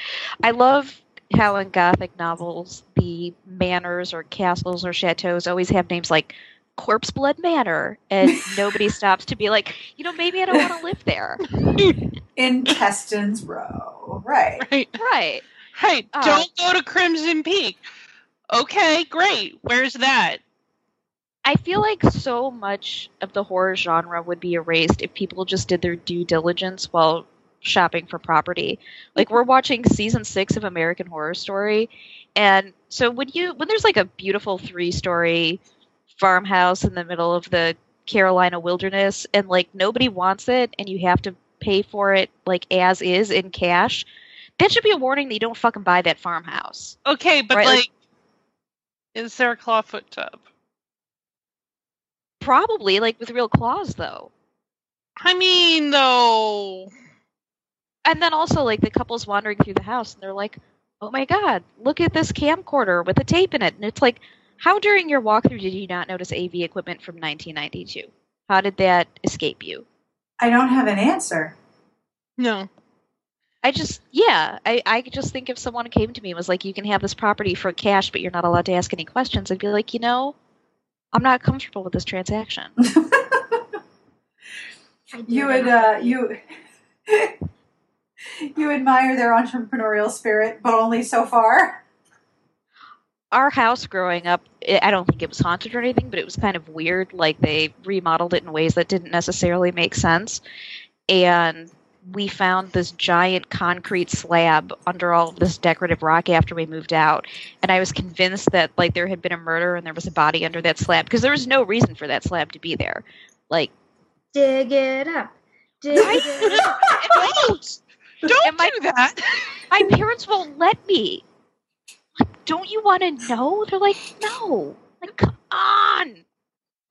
I 0.42 0.52
love 0.52 1.00
how 1.34 1.56
in 1.56 1.70
gothic 1.70 2.18
novels 2.18 2.82
the 2.96 3.34
manors 3.46 4.14
or 4.14 4.22
castles 4.22 4.84
or 4.84 4.92
chateaus 4.92 5.46
always 5.46 5.68
have 5.70 5.90
names 5.90 6.10
like 6.10 6.34
Corpse 6.76 7.10
Blood 7.10 7.38
Manor, 7.38 7.98
and 8.10 8.42
nobody 8.56 8.88
stops 8.88 9.26
to 9.26 9.36
be 9.36 9.50
like, 9.50 9.76
you 9.96 10.04
know, 10.04 10.12
maybe 10.12 10.42
I 10.42 10.46
don't 10.46 10.58
want 10.58 10.80
to 10.80 10.86
live 10.86 11.04
there. 11.04 11.38
In 12.36 12.64
Keston's 12.64 13.44
Row. 13.44 14.22
Right. 14.24 14.60
Right. 14.70 14.88
right. 14.98 15.42
Hey, 15.76 16.06
Uh, 16.12 16.24
don't 16.24 16.56
go 16.56 16.72
to 16.72 16.82
Crimson 16.82 17.42
Peak. 17.42 17.76
Okay, 18.52 19.04
great. 19.04 19.58
Where's 19.62 19.94
that? 19.94 20.38
I 21.45 21.57
feel 21.57 21.80
like 21.80 22.03
so 22.03 22.51
much 22.51 23.11
of 23.20 23.32
the 23.32 23.45
horror 23.45 23.76
genre 23.76 24.22
would 24.22 24.40
be 24.40 24.55
erased 24.55 25.03
if 25.03 25.12
people 25.14 25.45
just 25.45 25.68
did 25.68 25.82
their 25.82 25.97
due 25.97 26.24
diligence 26.24 26.92
while 26.92 27.26
shopping 27.61 28.07
for 28.07 28.18
property. 28.18 28.78
Like 29.14 29.30
we're 29.30 29.42
watching 29.42 29.84
season 29.84 30.24
6 30.24 30.57
of 30.57 30.64
American 30.64 31.07
Horror 31.07 31.34
Story 31.34 31.88
and 32.36 32.72
so 32.88 33.11
when 33.11 33.28
you 33.32 33.55
when 33.55 33.68
there's 33.68 33.84
like 33.84 33.97
a 33.97 34.05
beautiful 34.05 34.59
three-story 34.59 35.61
farmhouse 36.18 36.84
in 36.84 36.95
the 36.95 37.05
middle 37.05 37.34
of 37.34 37.49
the 37.51 37.76
Carolina 38.07 38.59
wilderness 38.61 39.26
and 39.32 39.49
like 39.49 39.68
nobody 39.74 40.09
wants 40.09 40.49
it 40.49 40.74
and 40.78 40.88
you 40.88 41.07
have 41.07 41.22
to 41.22 41.34
pay 41.61 41.82
for 41.82 42.14
it 42.14 42.30
like 42.47 42.66
as 42.72 43.01
is 43.03 43.30
in 43.30 43.51
cash, 43.51 44.05
that 44.59 44.70
should 44.72 44.82
be 44.84 44.90
a 44.90 44.97
warning 44.97 45.28
that 45.28 45.34
you 45.34 45.40
don't 45.40 45.57
fucking 45.57 45.82
buy 45.82 46.03
that 46.03 46.18
farmhouse. 46.18 46.99
Okay, 47.07 47.42
but 47.42 47.57
Right, 47.57 47.66
like, 47.66 47.76
like- 47.76 47.90
is 49.14 49.36
there 49.36 49.53
a 49.53 49.57
clawfoot 49.57 50.09
tub? 50.11 50.38
Probably 52.45 53.01
like 53.01 53.18
with 53.18 53.30
real 53.30 53.49
claws 53.49 53.95
though. 53.95 54.30
I 55.16 55.34
mean, 55.34 55.90
though. 55.90 56.88
and 58.05 58.20
then 58.20 58.34
also 58.34 58.62
like 58.62 58.80
the 58.80 58.90
couple's 58.90 59.26
wandering 59.26 59.59
through 59.59 59.74
the 59.74 59.82
house 59.82 60.14
and 60.14 60.22
they're 60.22 60.32
like 60.34 60.59
oh 61.01 61.11
my 61.11 61.24
god 61.24 61.62
look 61.80 62.01
at 62.01 62.12
this 62.12 62.32
camcorder 62.32 63.05
with 63.05 63.18
a 63.18 63.24
tape 63.24 63.55
in 63.55 63.62
it 63.62 63.74
and 63.74 63.84
it's 63.84 64.03
like 64.03 64.20
how 64.57 64.78
during 64.78 65.09
your 65.09 65.20
walkthrough 65.20 65.61
did 65.61 65.72
you 65.72 65.86
not 65.86 66.09
notice 66.09 66.32
av 66.32 66.55
equipment 66.55 67.03
from 67.03 67.16
1992 67.16 68.03
how 68.49 68.61
did 68.61 68.76
that 68.76 69.09
escape 69.24 69.62
you 69.62 69.84
I 70.40 70.51
don't 70.51 70.68
have 70.68 70.88
an 70.88 70.99
answer. 70.99 71.57
No. 72.36 72.68
i 73.62 73.70
just 73.72 74.01
yeah 74.11 74.59
i, 74.66 74.82
I 74.84 75.03
just 75.03 75.32
think 75.32 75.49
if 75.49 75.59
someone 75.59 75.88
came 75.90 76.12
to 76.12 76.22
me 76.22 76.30
and 76.30 76.36
was 76.36 76.49
like 76.49 76.64
you 76.64 76.74
can 76.74 76.84
have 76.86 77.01
this 77.01 77.14
property 77.14 77.55
for 77.55 77.72
cash 77.72 78.11
but 78.11 78.20
you're 78.20 78.30
not 78.30 78.45
allowed 78.45 78.66
to 78.66 78.72
ask 78.74 78.92
any 78.92 79.05
questions 79.05 79.51
i'd 79.51 79.59
be 79.59 79.68
like 79.68 79.95
you 79.95 80.01
know 80.01 80.34
i'm 81.14 81.22
not 81.22 81.42
comfortable 81.42 81.82
with 81.84 81.92
this 81.94 82.04
transaction 82.04 82.64
you 85.28 85.46
would 85.46 85.68
uh 85.68 85.98
you 86.02 86.36
you 88.56 88.70
admire 88.70 89.16
their 89.16 89.32
entrepreneurial 89.32 90.10
spirit, 90.10 90.60
but 90.62 90.74
only 90.74 91.02
so 91.02 91.24
far. 91.26 91.84
our 93.32 93.50
house 93.50 93.86
growing 93.86 94.26
up, 94.26 94.42
i 94.68 94.78
I 94.82 94.90
don't 94.90 95.06
think 95.06 95.22
it 95.22 95.28
was 95.28 95.38
haunted 95.38 95.74
or 95.74 95.80
anything, 95.80 96.10
but 96.10 96.18
it 96.18 96.24
was 96.24 96.36
kind 96.36 96.56
of 96.56 96.68
weird. 96.68 97.12
Like 97.12 97.40
they 97.40 97.74
remodeled 97.84 98.34
it 98.34 98.42
in 98.44 98.52
ways 98.52 98.74
that 98.74 98.88
didn't 98.88 99.10
necessarily 99.10 99.72
make 99.72 99.94
sense. 99.94 100.40
And 101.08 101.70
we 102.12 102.28
found 102.28 102.72
this 102.72 102.90
giant 102.92 103.48
concrete 103.50 104.11
slab 104.11 104.72
under 104.86 105.12
all 105.12 105.30
of 105.30 105.36
this 105.36 105.57
decorative 105.59 106.02
rock 106.02 106.28
after 106.28 106.55
we 106.55 106.66
moved 106.66 106.92
out. 106.92 107.26
And 107.62 107.72
I 107.72 107.78
was 107.78 107.92
convinced 107.92 108.50
that 108.50 108.70
like 108.76 108.94
there 108.94 109.07
had 109.07 109.22
been 109.22 109.32
a 109.32 109.38
murder 109.38 109.74
and 109.76 109.86
there 109.86 109.94
was 109.94 110.07
a 110.07 110.11
body 110.12 110.44
under 110.44 110.61
that 110.62 110.78
slab 110.78 111.07
because 111.07 111.22
there 111.22 111.30
was 111.32 111.46
no 111.46 111.62
reason 111.62 111.94
for 111.94 112.07
that 112.07 112.24
slab 112.24 112.52
to 112.52 112.59
be 112.59 112.74
there. 112.74 113.05
Like 113.48 113.70
dig 114.34 114.70
it 114.72 115.09
up. 115.09 115.32
Dig 115.80 115.96
it 115.98 116.61
up. 116.66 116.80
Don't! 117.46 117.78
Don't 118.20 118.46
Am 118.46 118.57
I- 118.59 118.70
do 118.70 118.80
that! 118.82 119.14
my 119.70 119.82
parents 119.90 120.26
won't 120.26 120.59
let 120.59 120.86
me. 120.86 121.24
Like, 122.20 122.44
don't 122.44 122.70
you 122.70 122.82
want 122.82 123.02
to 123.02 123.28
know? 123.34 123.64
They're 123.68 123.78
like, 123.78 123.96
no. 124.22 124.76
Like, 125.02 125.16
come 125.16 125.36
on. 125.50 126.16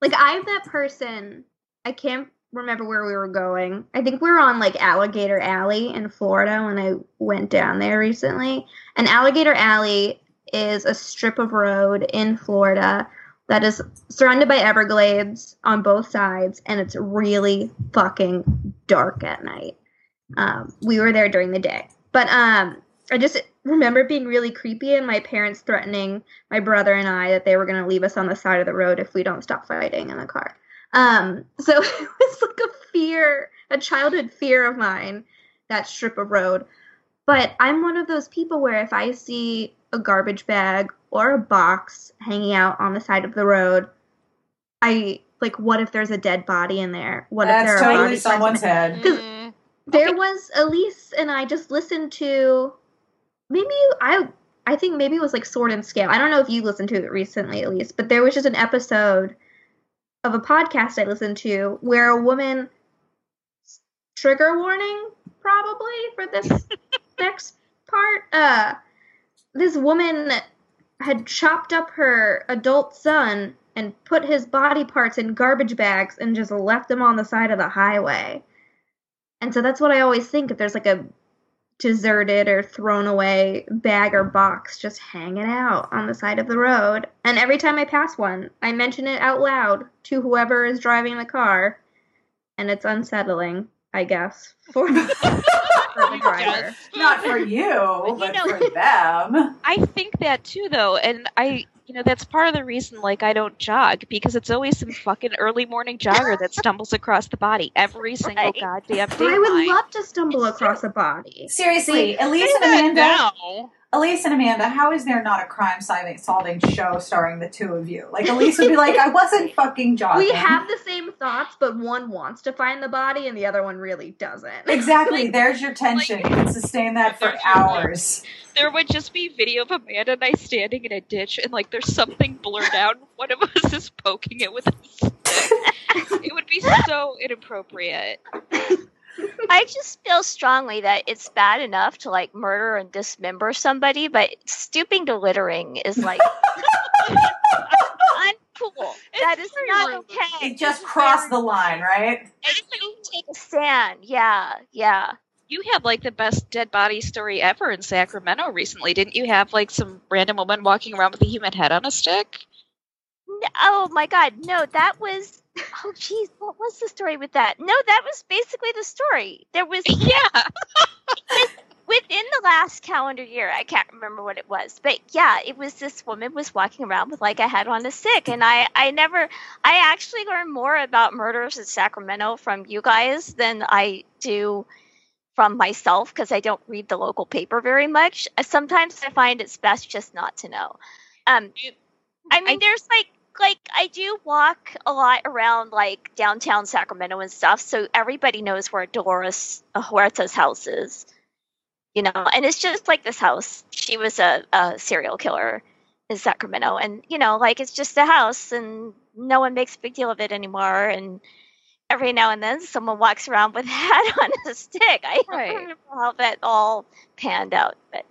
Like 0.00 0.12
I'm 0.16 0.44
that 0.44 0.64
person. 0.66 1.44
I 1.84 1.92
can't 1.92 2.28
remember 2.54 2.84
where 2.84 3.04
we 3.04 3.12
were 3.12 3.28
going. 3.28 3.84
I 3.94 4.02
think 4.02 4.22
we 4.22 4.30
were 4.30 4.38
on 4.38 4.58
like 4.58 4.80
Alligator 4.80 5.40
Alley 5.40 5.92
in 5.92 6.08
Florida 6.08 6.64
when 6.64 6.78
I 6.78 6.94
went 7.18 7.50
down 7.50 7.78
there 7.78 7.98
recently. 7.98 8.66
And 8.96 9.08
Alligator 9.08 9.54
Alley 9.54 10.20
is 10.52 10.84
a 10.84 10.94
strip 10.94 11.38
of 11.38 11.52
road 11.52 12.06
in 12.12 12.36
Florida 12.36 13.08
that 13.48 13.64
is 13.64 13.82
surrounded 14.08 14.48
by 14.48 14.56
Everglades 14.56 15.56
on 15.64 15.82
both 15.82 16.08
sides, 16.08 16.62
and 16.64 16.80
it's 16.80 16.96
really 16.96 17.70
fucking 17.92 18.74
dark 18.86 19.22
at 19.22 19.44
night. 19.44 19.76
Um, 20.38 20.72
we 20.80 20.98
were 20.98 21.12
there 21.12 21.28
during 21.28 21.50
the 21.50 21.58
day, 21.58 21.88
but 22.12 22.28
um, 22.30 22.80
I 23.10 23.18
just 23.18 23.42
remember 23.64 24.04
being 24.04 24.24
really 24.24 24.50
creepy, 24.50 24.94
and 24.94 25.06
my 25.06 25.20
parents 25.20 25.60
threatening 25.60 26.22
my 26.50 26.60
brother 26.60 26.94
and 26.94 27.06
I 27.06 27.32
that 27.32 27.44
they 27.44 27.56
were 27.58 27.66
going 27.66 27.82
to 27.82 27.88
leave 27.88 28.02
us 28.02 28.16
on 28.16 28.28
the 28.28 28.36
side 28.36 28.60
of 28.60 28.66
the 28.66 28.72
road 28.72 28.98
if 28.98 29.12
we 29.12 29.22
don't 29.22 29.42
stop 29.42 29.66
fighting 29.66 30.08
in 30.08 30.16
the 30.16 30.26
car. 30.26 30.56
Um, 30.94 31.44
so 31.60 31.72
it 31.82 32.08
was 32.20 32.42
like 32.42 32.58
a 32.64 32.88
fear, 32.92 33.50
a 33.70 33.78
childhood 33.78 34.32
fear 34.32 34.68
of 34.70 34.78
mine, 34.78 35.24
that 35.68 35.86
strip 35.86 36.16
of 36.16 36.30
road. 36.30 36.64
But 37.26 37.54
I'm 37.60 37.82
one 37.82 37.96
of 37.96 38.06
those 38.06 38.28
people 38.28 38.60
where 38.60 38.82
if 38.82 38.92
I 38.92 39.10
see 39.10 39.74
a 39.92 39.98
garbage 39.98 40.46
bag 40.46 40.92
or 41.10 41.32
a 41.32 41.38
box 41.38 42.12
hanging 42.20 42.52
out 42.52 42.78
on 42.80 42.94
the 42.94 43.00
side 43.00 43.24
of 43.24 43.34
the 43.34 43.46
road, 43.46 43.88
I 44.82 45.20
like, 45.40 45.58
what 45.58 45.80
if 45.80 45.92
there's 45.92 46.10
a 46.10 46.18
dead 46.18 46.46
body 46.46 46.80
in 46.80 46.92
there? 46.92 47.26
What 47.30 47.48
if 47.48 47.48
That's 47.48 47.66
there 47.66 47.76
are 47.76 47.80
totally 47.80 48.04
body 48.04 48.14
in 48.14 48.20
someone's 48.20 48.60
head. 48.60 49.02
Mm, 49.02 49.52
There 49.86 50.14
was 50.14 50.50
Elyse 50.56 51.12
and 51.18 51.30
I 51.30 51.44
just 51.44 51.70
listened 51.70 52.12
to 52.12 52.72
maybe 53.50 53.74
I 54.00 54.28
I 54.66 54.76
think 54.76 54.96
maybe 54.96 55.16
it 55.16 55.22
was 55.22 55.32
like 55.32 55.44
Sword 55.44 55.72
and 55.72 55.84
Scale. 55.84 56.08
I 56.10 56.18
don't 56.18 56.30
know 56.30 56.40
if 56.40 56.48
you 56.48 56.62
listened 56.62 56.88
to 56.90 56.96
it 56.96 57.10
recently, 57.10 57.62
Elyse, 57.62 57.94
but 57.94 58.08
there 58.08 58.22
was 58.22 58.34
just 58.34 58.46
an 58.46 58.56
episode 58.56 59.36
of 60.24 60.34
a 60.34 60.40
podcast 60.40 61.00
I 61.00 61.04
listened 61.04 61.36
to 61.38 61.78
where 61.82 62.08
a 62.08 62.22
woman 62.22 62.68
trigger 64.16 64.58
warning 64.58 65.10
probably 65.40 65.92
for 66.14 66.26
this 66.26 66.66
next 67.20 67.56
part. 67.86 68.22
Uh 68.32 68.74
this 69.54 69.76
woman 69.76 70.32
had 71.00 71.26
chopped 71.26 71.72
up 71.72 71.90
her 71.90 72.44
adult 72.48 72.96
son 72.96 73.54
and 73.76 74.04
put 74.04 74.24
his 74.24 74.46
body 74.46 74.84
parts 74.84 75.18
in 75.18 75.34
garbage 75.34 75.76
bags 75.76 76.16
and 76.18 76.34
just 76.34 76.50
left 76.50 76.88
them 76.88 77.02
on 77.02 77.16
the 77.16 77.24
side 77.24 77.50
of 77.50 77.58
the 77.58 77.68
highway. 77.68 78.42
And 79.40 79.52
so 79.52 79.60
that's 79.60 79.80
what 79.80 79.90
I 79.90 80.00
always 80.00 80.28
think 80.28 80.50
if 80.50 80.56
there's 80.56 80.74
like 80.74 80.86
a 80.86 81.04
deserted 81.78 82.48
or 82.48 82.62
thrown 82.62 83.06
away 83.06 83.66
bag 83.70 84.14
or 84.14 84.24
box 84.24 84.78
just 84.78 84.98
hanging 84.98 85.44
out 85.44 85.88
on 85.92 86.06
the 86.06 86.14
side 86.14 86.38
of 86.38 86.46
the 86.48 86.56
road. 86.56 87.06
And 87.24 87.38
every 87.38 87.58
time 87.58 87.78
I 87.78 87.84
pass 87.84 88.16
one, 88.16 88.50
I 88.62 88.72
mention 88.72 89.06
it 89.06 89.20
out 89.20 89.40
loud 89.40 89.84
to 90.04 90.20
whoever 90.20 90.64
is 90.64 90.80
driving 90.80 91.18
the 91.18 91.24
car. 91.24 91.80
And 92.56 92.70
it's 92.70 92.84
unsettling, 92.84 93.66
I 93.92 94.04
guess, 94.04 94.54
for, 94.72 94.86
for 94.86 94.92
the 94.94 96.18
driver. 96.22 96.74
Not 96.96 97.20
for 97.20 97.36
you, 97.38 98.16
but 98.18 98.32
know- 98.34 98.44
for 98.46 98.70
them. 98.70 99.58
I 99.64 99.76
think 99.94 100.18
that 100.20 100.44
too, 100.44 100.68
though, 100.70 100.96
and 100.96 101.28
I, 101.36 101.66
you 101.86 101.94
know, 101.94 102.02
that's 102.02 102.24
part 102.24 102.48
of 102.48 102.54
the 102.54 102.64
reason, 102.64 103.00
like, 103.00 103.22
I 103.22 103.32
don't 103.32 103.58
jog 103.58 104.04
because 104.08 104.34
it's 104.36 104.50
always 104.50 104.78
some 104.78 104.90
fucking 104.92 105.34
early 105.38 105.66
morning 105.66 105.98
jogger 105.98 106.38
that 106.38 106.54
stumbles 106.54 106.92
across 106.92 107.28
the 107.28 107.36
body 107.36 107.72
every 107.76 108.16
single 108.16 108.44
Right. 108.44 108.60
goddamn 108.60 109.08
day. 109.10 109.16
I 109.20 109.38
would 109.38 109.66
love 109.68 109.90
to 109.90 110.02
stumble 110.02 110.44
It's 110.46 110.56
across 110.60 110.82
a 110.84 110.88
body. 110.88 111.46
Seriously, 111.48 112.16
Elyse 112.18 112.46
Say 112.46 112.52
and 112.54 112.62
that 112.62 112.80
Amanda. 112.80 113.00
now. 113.00 113.72
Elyse 113.94 114.24
and 114.24 114.34
Amanda, 114.34 114.68
how 114.68 114.92
is 114.92 115.04
there 115.04 115.22
not 115.22 115.42
a 115.42 115.46
crime 115.46 115.80
solving 115.80 116.18
solving 116.18 116.58
show 116.58 116.98
starring 116.98 117.38
the 117.38 117.48
two 117.48 117.74
of 117.74 117.88
you? 117.88 118.08
Like 118.10 118.26
Elyse 118.26 118.58
would 118.58 118.68
be 118.68 118.76
like, 118.76 118.96
I 118.96 119.08
wasn't 119.08 119.54
fucking 119.54 119.96
jogging. 119.96 120.26
We 120.26 120.32
have 120.32 120.66
the 120.66 120.78
same 120.84 121.12
thoughts, 121.12 121.56
but 121.60 121.76
one 121.76 122.10
wants 122.10 122.42
to 122.42 122.52
find 122.52 122.82
the 122.82 122.88
body 122.88 123.28
and 123.28 123.36
the 123.38 123.46
other 123.46 123.62
one 123.62 123.76
really 123.76 124.10
doesn't. 124.12 124.68
Exactly. 124.68 125.28
There's 125.28 125.62
your 125.62 125.74
tension. 125.74 126.18
You 126.18 126.24
can 126.24 126.48
sustain 126.52 126.94
that 126.94 127.18
for 127.20 127.34
hours. 127.44 128.24
There 128.56 128.70
would 128.70 128.88
just 128.88 129.12
be 129.12 129.28
video 129.28 129.62
of 129.62 129.70
Amanda 129.70 130.12
and 130.12 130.24
I 130.24 130.32
standing 130.32 130.84
in 130.84 130.92
a 130.92 131.00
ditch, 131.00 131.40
and 131.42 131.52
like, 131.52 131.70
there's 131.70 131.92
something 131.92 132.34
blurred 132.34 132.74
out. 132.74 132.96
and 132.96 133.06
One 133.16 133.32
of 133.32 133.42
us 133.42 133.72
is 133.72 133.90
poking 133.90 134.40
it 134.40 134.52
with 134.52 134.66
a 134.66 134.72
stick. 134.88 135.12
it 136.24 136.34
would 136.34 136.46
be 136.46 136.60
so 136.86 137.16
inappropriate. 137.20 138.20
I 139.48 139.64
just 139.64 140.00
feel 140.04 140.22
strongly 140.22 140.80
that 140.82 141.04
it's 141.06 141.28
bad 141.28 141.60
enough 141.60 141.98
to 141.98 142.10
like 142.10 142.34
murder 142.34 142.76
and 142.76 142.90
dismember 142.90 143.52
somebody, 143.52 144.08
but 144.08 144.30
stooping 144.46 145.06
to 145.06 145.16
littering 145.16 145.76
is 145.76 145.98
like 145.98 146.20
uncool. 147.08 148.94
That 149.20 149.38
is 149.38 149.50
very 149.52 149.68
not 149.68 149.88
rude. 149.88 149.98
okay. 150.10 150.46
It 150.48 150.58
just 150.58 150.82
crossed 150.84 151.30
the 151.30 151.38
line, 151.38 151.80
right? 151.80 152.20
And 152.20 152.56
you 152.82 152.94
Roseanne. 153.28 153.98
Yeah, 154.02 154.52
yeah. 154.72 155.12
You 155.46 155.62
had 155.72 155.84
like 155.84 156.02
the 156.02 156.10
best 156.10 156.50
dead 156.50 156.70
body 156.70 157.00
story 157.00 157.40
ever 157.40 157.70
in 157.70 157.82
Sacramento 157.82 158.50
recently, 158.50 158.94
didn't 158.94 159.14
you? 159.14 159.26
Have 159.26 159.52
like 159.52 159.70
some 159.70 160.00
random 160.10 160.36
woman 160.38 160.62
walking 160.64 160.94
around 160.94 161.12
with 161.12 161.22
a 161.22 161.26
human 161.26 161.52
head 161.52 161.70
on 161.70 161.84
a 161.86 161.90
stick? 161.90 162.38
N- 163.28 163.50
Oh 163.62 163.88
my 163.92 164.06
god, 164.06 164.34
no, 164.44 164.64
that 164.72 164.98
was 165.00 165.42
oh 165.84 165.92
jeez, 165.94 166.28
what 166.38 166.58
was 166.58 166.78
the 166.78 166.88
story 166.88 167.16
with 167.16 167.32
that? 167.32 167.54
No, 167.58 167.74
that 167.86 168.02
was 168.04 168.24
basically 168.28 168.70
the 168.76 168.84
story. 168.84 169.46
There 169.52 169.66
was 169.66 169.84
Yeah. 169.88 170.42
within 171.86 172.24
the 172.32 172.40
last 172.44 172.82
calendar 172.82 173.22
year, 173.22 173.50
I 173.50 173.64
can't 173.64 173.86
remember 173.92 174.22
what 174.22 174.38
it 174.38 174.48
was, 174.48 174.80
but 174.82 174.98
yeah, 175.12 175.38
it 175.44 175.56
was 175.56 175.74
this 175.74 176.04
woman 176.06 176.34
was 176.34 176.54
walking 176.54 176.86
around 176.86 177.10
with 177.10 177.20
like 177.20 177.40
a 177.40 177.48
head 177.48 177.68
on 177.68 177.84
a 177.86 177.90
stick, 177.90 178.28
and 178.28 178.42
I 178.42 178.66
I 178.74 178.90
never 178.90 179.28
I 179.64 179.92
actually 179.92 180.24
learned 180.26 180.52
more 180.52 180.76
about 180.76 181.14
murders 181.14 181.58
in 181.58 181.64
Sacramento 181.64 182.36
from 182.36 182.64
you 182.66 182.80
guys 182.82 183.34
than 183.34 183.64
I 183.68 184.04
do 184.20 184.66
from 185.36 185.56
myself 185.56 186.14
because 186.14 186.32
I 186.32 186.40
don't 186.40 186.60
read 186.68 186.88
the 186.88 186.98
local 186.98 187.26
paper 187.26 187.60
very 187.60 187.86
much. 187.88 188.28
Sometimes 188.42 189.00
I 189.06 189.10
find 189.10 189.40
it's 189.40 189.56
best 189.58 189.88
just 189.90 190.14
not 190.14 190.36
to 190.38 190.48
know. 190.48 190.76
Um, 191.26 191.52
I 192.30 192.40
mean, 192.40 192.58
there's 192.60 192.86
like 192.90 193.06
like 193.40 193.58
I 193.74 193.88
do 193.88 194.18
walk 194.24 194.74
a 194.86 194.92
lot 194.92 195.22
around 195.24 195.72
like 195.72 196.12
downtown 196.16 196.66
Sacramento 196.66 197.20
and 197.20 197.30
stuff, 197.30 197.60
so 197.60 197.88
everybody 197.94 198.42
knows 198.42 198.72
where 198.72 198.86
Dolores 198.86 199.62
uh, 199.74 199.82
Huerta's 199.82 200.34
house 200.34 200.66
is. 200.66 201.06
You 201.94 202.02
know, 202.02 202.12
and 202.14 202.44
it's 202.44 202.58
just 202.60 202.88
like 202.88 203.04
this 203.04 203.18
house. 203.18 203.64
She 203.70 203.96
was 203.96 204.18
a, 204.18 204.44
a 204.52 204.78
serial 204.78 205.16
killer 205.16 205.62
in 206.10 206.16
Sacramento, 206.16 206.76
and 206.76 207.04
you 207.08 207.18
know, 207.18 207.38
like 207.38 207.60
it's 207.60 207.72
just 207.72 207.96
a 207.96 208.06
house, 208.06 208.52
and 208.52 208.94
no 209.16 209.40
one 209.40 209.54
makes 209.54 209.76
a 209.76 209.80
big 209.80 209.94
deal 209.94 210.10
of 210.10 210.20
it 210.20 210.32
anymore. 210.32 210.88
And 210.88 211.20
every 211.90 212.12
now 212.12 212.30
and 212.30 212.42
then, 212.42 212.60
someone 212.60 212.98
walks 212.98 213.28
around 213.28 213.54
with 213.54 213.66
a 213.66 213.68
hat 213.68 214.18
on 214.22 214.30
a 214.50 214.54
stick. 214.54 215.02
I 215.04 215.22
don't 215.28 215.28
Right. 215.28 215.54
remember 215.54 215.76
how 215.92 216.12
that 216.12 216.38
all 216.42 216.86
panned 217.16 217.54
out, 217.54 217.76
but 217.92 218.04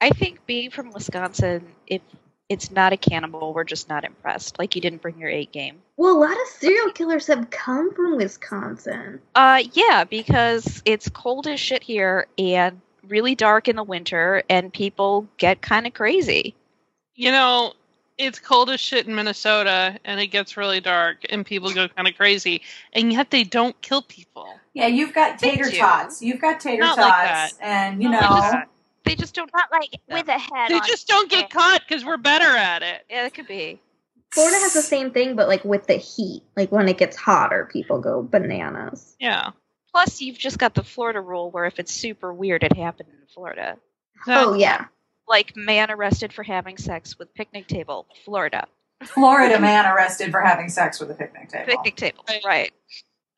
I 0.00 0.10
think 0.10 0.46
being 0.46 0.70
from 0.70 0.92
Wisconsin, 0.92 1.66
if 1.86 2.02
it's 2.48 2.70
not 2.70 2.92
a 2.92 2.96
cannibal, 2.96 3.52
we're 3.52 3.64
just 3.64 3.88
not 3.88 4.04
impressed. 4.04 4.58
Like 4.58 4.74
you 4.74 4.80
didn't 4.80 5.02
bring 5.02 5.18
your 5.18 5.28
A 5.28 5.44
game. 5.46 5.80
Well, 5.96 6.16
a 6.16 6.18
lot 6.18 6.32
of 6.32 6.48
serial 6.58 6.90
killers 6.92 7.26
have 7.26 7.50
come 7.50 7.92
from 7.92 8.16
Wisconsin. 8.16 9.20
Uh, 9.34 9.62
yeah, 9.72 10.04
because 10.04 10.82
it's 10.84 11.08
cold 11.08 11.46
as 11.46 11.60
shit 11.60 11.82
here 11.82 12.26
and 12.38 12.80
really 13.06 13.34
dark 13.34 13.68
in 13.68 13.76
the 13.76 13.82
winter, 13.84 14.42
and 14.48 14.72
people 14.72 15.26
get 15.36 15.60
kind 15.60 15.86
of 15.86 15.94
crazy. 15.94 16.54
You 17.14 17.32
know, 17.32 17.72
it's 18.16 18.38
cold 18.38 18.70
as 18.70 18.80
shit 18.80 19.06
in 19.06 19.14
Minnesota, 19.14 19.98
and 20.04 20.20
it 20.20 20.28
gets 20.28 20.56
really 20.56 20.80
dark, 20.80 21.18
and 21.30 21.44
people 21.44 21.72
go 21.72 21.88
kind 21.88 22.08
of 22.08 22.16
crazy, 22.16 22.62
and 22.92 23.12
yet 23.12 23.30
they 23.30 23.44
don't 23.44 23.80
kill 23.80 24.02
people. 24.02 24.48
Yeah, 24.74 24.86
you've 24.86 25.12
got 25.14 25.38
tater 25.38 25.70
tots. 25.70 26.22
You've 26.22 26.40
got 26.40 26.60
tater 26.60 26.82
Not 26.82 26.96
tots, 26.96 27.54
like 27.54 27.62
and 27.62 28.02
you 28.02 28.08
Not 28.08 28.22
know. 28.22 28.36
like 28.36 28.52
that. 28.52 28.68
They 29.08 29.14
just 29.16 29.34
don't. 29.34 29.50
not 29.54 29.70
like 29.72 29.90
Yeah. 30.06 30.14
with 30.14 30.28
a 30.28 30.38
head. 30.38 30.68
They 30.70 30.74
on 30.74 30.86
just 30.86 31.08
don't 31.08 31.30
get 31.30 31.50
caught 31.50 31.82
because 31.88 32.04
we're 32.04 32.16
better 32.18 32.44
at 32.56 32.82
it. 32.82 33.04
Yeah, 33.10 33.26
it 33.26 33.34
could 33.34 33.48
be. 33.48 33.80
Florida 34.30 34.58
has 34.58 34.74
the 34.74 34.82
same 34.82 35.10
thing, 35.10 35.34
but 35.36 35.48
like 35.48 35.64
with 35.64 35.86
the 35.86 35.94
heat. 35.94 36.42
Like 36.56 36.70
when 36.70 36.88
it 36.88 36.98
gets 36.98 37.16
hotter, 37.16 37.68
people 37.72 38.00
go 38.00 38.22
bananas. 38.22 39.16
Yeah. 39.18 39.50
Plus, 39.90 40.20
you've 40.20 40.38
just 40.38 40.58
got 40.58 40.74
the 40.74 40.84
Florida 40.84 41.20
rule 41.20 41.50
where 41.50 41.64
if 41.64 41.78
it's 41.78 41.92
super 41.92 42.32
weird, 42.32 42.62
it 42.62 42.76
happened 42.76 43.08
in 43.10 43.26
Florida. 43.34 43.78
Oh 44.26 44.52
yeah. 44.54 44.86
Like 45.26 45.56
man 45.56 45.90
arrested 45.90 46.32
for 46.32 46.42
having 46.42 46.76
sex 46.76 47.18
with 47.18 47.32
picnic 47.34 47.66
table, 47.66 48.06
Florida. 48.24 48.66
Florida 49.04 49.58
man 49.60 49.86
arrested 49.86 50.30
for 50.30 50.40
having 50.42 50.68
sex 50.68 51.00
with 51.00 51.10
a 51.10 51.14
picnic 51.14 51.48
table. 51.48 51.66
Picnic 51.66 51.96
table, 51.96 52.24
Right. 52.28 52.42
right? 52.44 52.72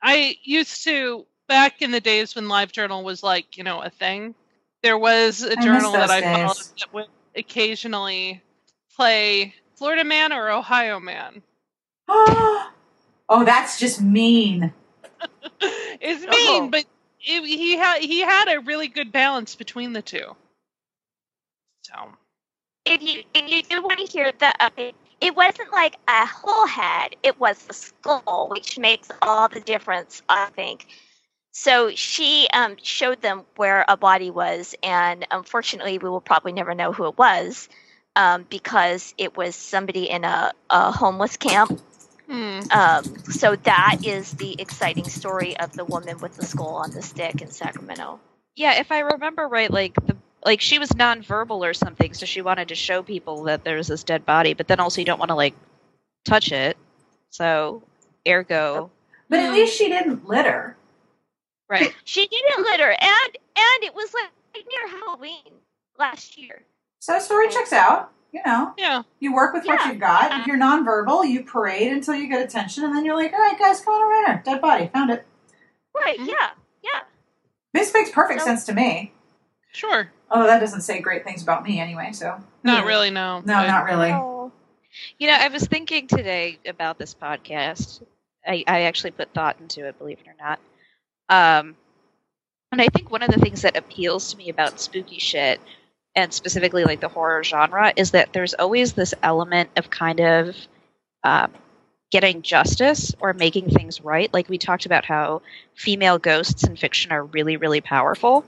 I 0.02 0.36
used 0.42 0.82
to 0.84 1.26
back 1.48 1.82
in 1.82 1.90
the 1.90 2.00
days 2.00 2.34
when 2.34 2.46
LiveJournal 2.46 3.04
was 3.04 3.22
like, 3.22 3.56
you 3.58 3.64
know, 3.64 3.82
a 3.82 3.90
thing. 3.90 4.34
There 4.82 4.98
was 4.98 5.42
a 5.42 5.56
journal 5.56 5.92
that 5.92 6.02
those 6.02 6.10
I 6.10 6.20
days. 6.20 6.36
followed 6.36 6.56
that 6.78 6.94
would 6.94 7.06
occasionally 7.36 8.42
play 8.94 9.54
Florida 9.76 10.04
Man 10.04 10.32
or 10.32 10.50
Ohio 10.50 11.00
Man. 11.00 11.42
oh, 12.08 12.70
that's 13.44 13.78
just 13.78 14.00
mean. 14.02 14.72
it's 15.60 16.24
Oh. 16.28 16.60
mean, 16.60 16.70
but 16.70 16.84
it, 17.20 17.44
he 17.44 17.76
had 17.76 18.00
he 18.00 18.20
had 18.20 18.48
a 18.48 18.60
really 18.60 18.88
good 18.88 19.12
balance 19.12 19.54
between 19.54 19.92
the 19.92 20.02
two. 20.02 20.34
So 21.82 21.94
if 22.86 23.02
you 23.02 23.22
if 23.34 23.50
you 23.50 23.62
do 23.62 23.82
want 23.82 23.98
to 23.98 24.06
hear 24.06 24.32
the 24.32 24.52
update, 24.60 24.94
it 25.20 25.36
wasn't 25.36 25.72
like 25.72 25.96
a 26.08 26.26
whole 26.26 26.66
head; 26.66 27.16
it 27.22 27.38
was 27.38 27.58
the 27.64 27.74
skull, 27.74 28.48
which 28.50 28.78
makes 28.78 29.10
all 29.22 29.48
the 29.48 29.60
difference, 29.60 30.22
I 30.28 30.46
think. 30.56 30.86
So 31.52 31.90
she 31.94 32.48
um, 32.52 32.76
showed 32.82 33.20
them 33.20 33.42
where 33.56 33.84
a 33.88 33.96
body 33.96 34.30
was, 34.30 34.74
and 34.82 35.26
unfortunately, 35.30 35.98
we 35.98 36.08
will 36.08 36.20
probably 36.20 36.52
never 36.52 36.74
know 36.74 36.92
who 36.92 37.06
it 37.08 37.18
was 37.18 37.68
um, 38.14 38.46
because 38.48 39.14
it 39.18 39.36
was 39.36 39.56
somebody 39.56 40.08
in 40.08 40.24
a, 40.24 40.52
a 40.68 40.92
homeless 40.92 41.36
camp. 41.36 41.80
hmm. 42.28 42.60
Um, 42.70 43.04
so 43.30 43.56
that 43.56 43.98
is 44.04 44.32
the 44.32 44.60
exciting 44.60 45.08
story 45.08 45.56
of 45.58 45.72
the 45.72 45.84
woman 45.84 46.18
with 46.20 46.36
the 46.36 46.46
skull 46.46 46.76
on 46.76 46.92
the 46.92 47.02
stick 47.02 47.42
in 47.42 47.50
Sacramento. 47.50 48.20
Yeah, 48.54 48.78
if 48.78 48.92
I 48.92 49.00
remember 49.00 49.48
right, 49.48 49.70
like 49.70 49.94
the 50.06 50.16
like 50.44 50.60
she 50.60 50.78
was 50.78 50.90
nonverbal 50.90 51.68
or 51.68 51.74
something, 51.74 52.14
so 52.14 52.26
she 52.26 52.42
wanted 52.42 52.68
to 52.68 52.74
show 52.74 53.02
people 53.02 53.44
that 53.44 53.64
there's 53.64 53.88
this 53.88 54.04
dead 54.04 54.24
body, 54.24 54.54
but 54.54 54.68
then 54.68 54.80
also 54.80 55.00
you 55.00 55.04
don't 55.04 55.18
want 55.18 55.30
to 55.30 55.34
like 55.34 55.54
touch 56.24 56.52
it. 56.52 56.76
So, 57.30 57.82
ergo, 58.26 58.90
But 59.28 59.40
at 59.40 59.52
least 59.52 59.76
she 59.76 59.88
didn't 59.88 60.26
litter. 60.26 60.76
Right? 61.70 61.94
She 62.04 62.26
didn't 62.26 62.64
litter, 62.64 62.90
and 62.90 63.36
and 63.56 63.84
it 63.84 63.94
was 63.94 64.12
like 64.12 64.66
near 64.68 64.88
Halloween 65.00 65.54
last 65.98 66.36
year. 66.36 66.62
So 66.98 67.18
story 67.18 67.48
checks 67.48 67.72
out. 67.72 68.10
You 68.32 68.40
know, 68.46 68.72
yeah. 68.78 69.02
you 69.18 69.34
work 69.34 69.54
with 69.54 69.64
what 69.66 69.80
Yeah. 69.80 69.90
you've 69.90 70.00
got. 70.00 70.40
If 70.40 70.46
you're 70.46 70.56
nonverbal, 70.58 71.28
you 71.28 71.42
parade 71.42 71.90
until 71.92 72.14
you 72.14 72.28
get 72.28 72.40
attention, 72.44 72.84
and 72.84 72.94
then 72.94 73.04
you're 73.04 73.16
like, 73.16 73.32
"All 73.32 73.40
right, 73.40 73.58
guys, 73.58 73.80
come 73.80 73.94
on 73.94 74.02
over 74.02 74.26
here. 74.26 74.42
Dead 74.44 74.60
body, 74.60 74.88
found 74.92 75.10
it." 75.10 75.26
Right? 75.94 76.16
Mhm. 76.18 76.28
Yeah, 76.28 76.50
yeah. 76.82 77.00
This 77.72 77.92
makes 77.92 78.10
perfect 78.10 78.40
So- 78.40 78.46
sense 78.46 78.64
to 78.66 78.72
me. 78.72 79.12
Sure. 79.72 80.10
Oh, 80.30 80.46
that 80.46 80.60
doesn't 80.60 80.82
say 80.82 81.00
great 81.00 81.24
things 81.24 81.42
about 81.42 81.64
me 81.64 81.80
anyway. 81.80 82.10
So 82.12 82.40
Not 82.62 82.84
really, 82.84 83.10
no. 83.10 83.40
No, 83.40 83.54
but- 83.54 83.66
not 83.66 83.84
really. 83.84 84.10
You 85.18 85.28
know, 85.28 85.36
I 85.36 85.48
was 85.48 85.64
thinking 85.66 86.06
today 86.08 86.58
about 86.66 86.98
this 86.98 87.14
podcast. 87.14 88.02
I, 88.46 88.64
I 88.66 88.82
actually 88.82 89.10
put 89.12 89.32
thought 89.34 89.56
into 89.60 89.86
it, 89.86 89.98
believe 89.98 90.18
it 90.20 90.28
or 90.28 90.34
not. 90.40 90.58
Um, 91.30 91.76
and 92.72 92.82
I 92.82 92.88
think 92.88 93.10
one 93.10 93.22
of 93.22 93.30
the 93.30 93.40
things 93.40 93.62
that 93.62 93.76
appeals 93.76 94.32
to 94.32 94.36
me 94.36 94.50
about 94.50 94.80
spooky 94.80 95.18
shit, 95.18 95.60
and 96.14 96.32
specifically 96.34 96.84
like 96.84 97.00
the 97.00 97.08
horror 97.08 97.42
genre, 97.42 97.92
is 97.96 98.10
that 98.10 98.32
there's 98.32 98.54
always 98.54 98.92
this 98.92 99.14
element 99.22 99.70
of 99.76 99.88
kind 99.88 100.20
of 100.20 100.56
um, 101.24 101.52
getting 102.10 102.42
justice 102.42 103.14
or 103.20 103.32
making 103.32 103.70
things 103.70 104.00
right. 104.00 104.32
Like 104.34 104.48
we 104.48 104.58
talked 104.58 104.86
about 104.86 105.04
how 105.04 105.42
female 105.74 106.18
ghosts 106.18 106.64
in 106.64 106.76
fiction 106.76 107.12
are 107.12 107.24
really, 107.24 107.56
really 107.56 107.80
powerful. 107.80 108.44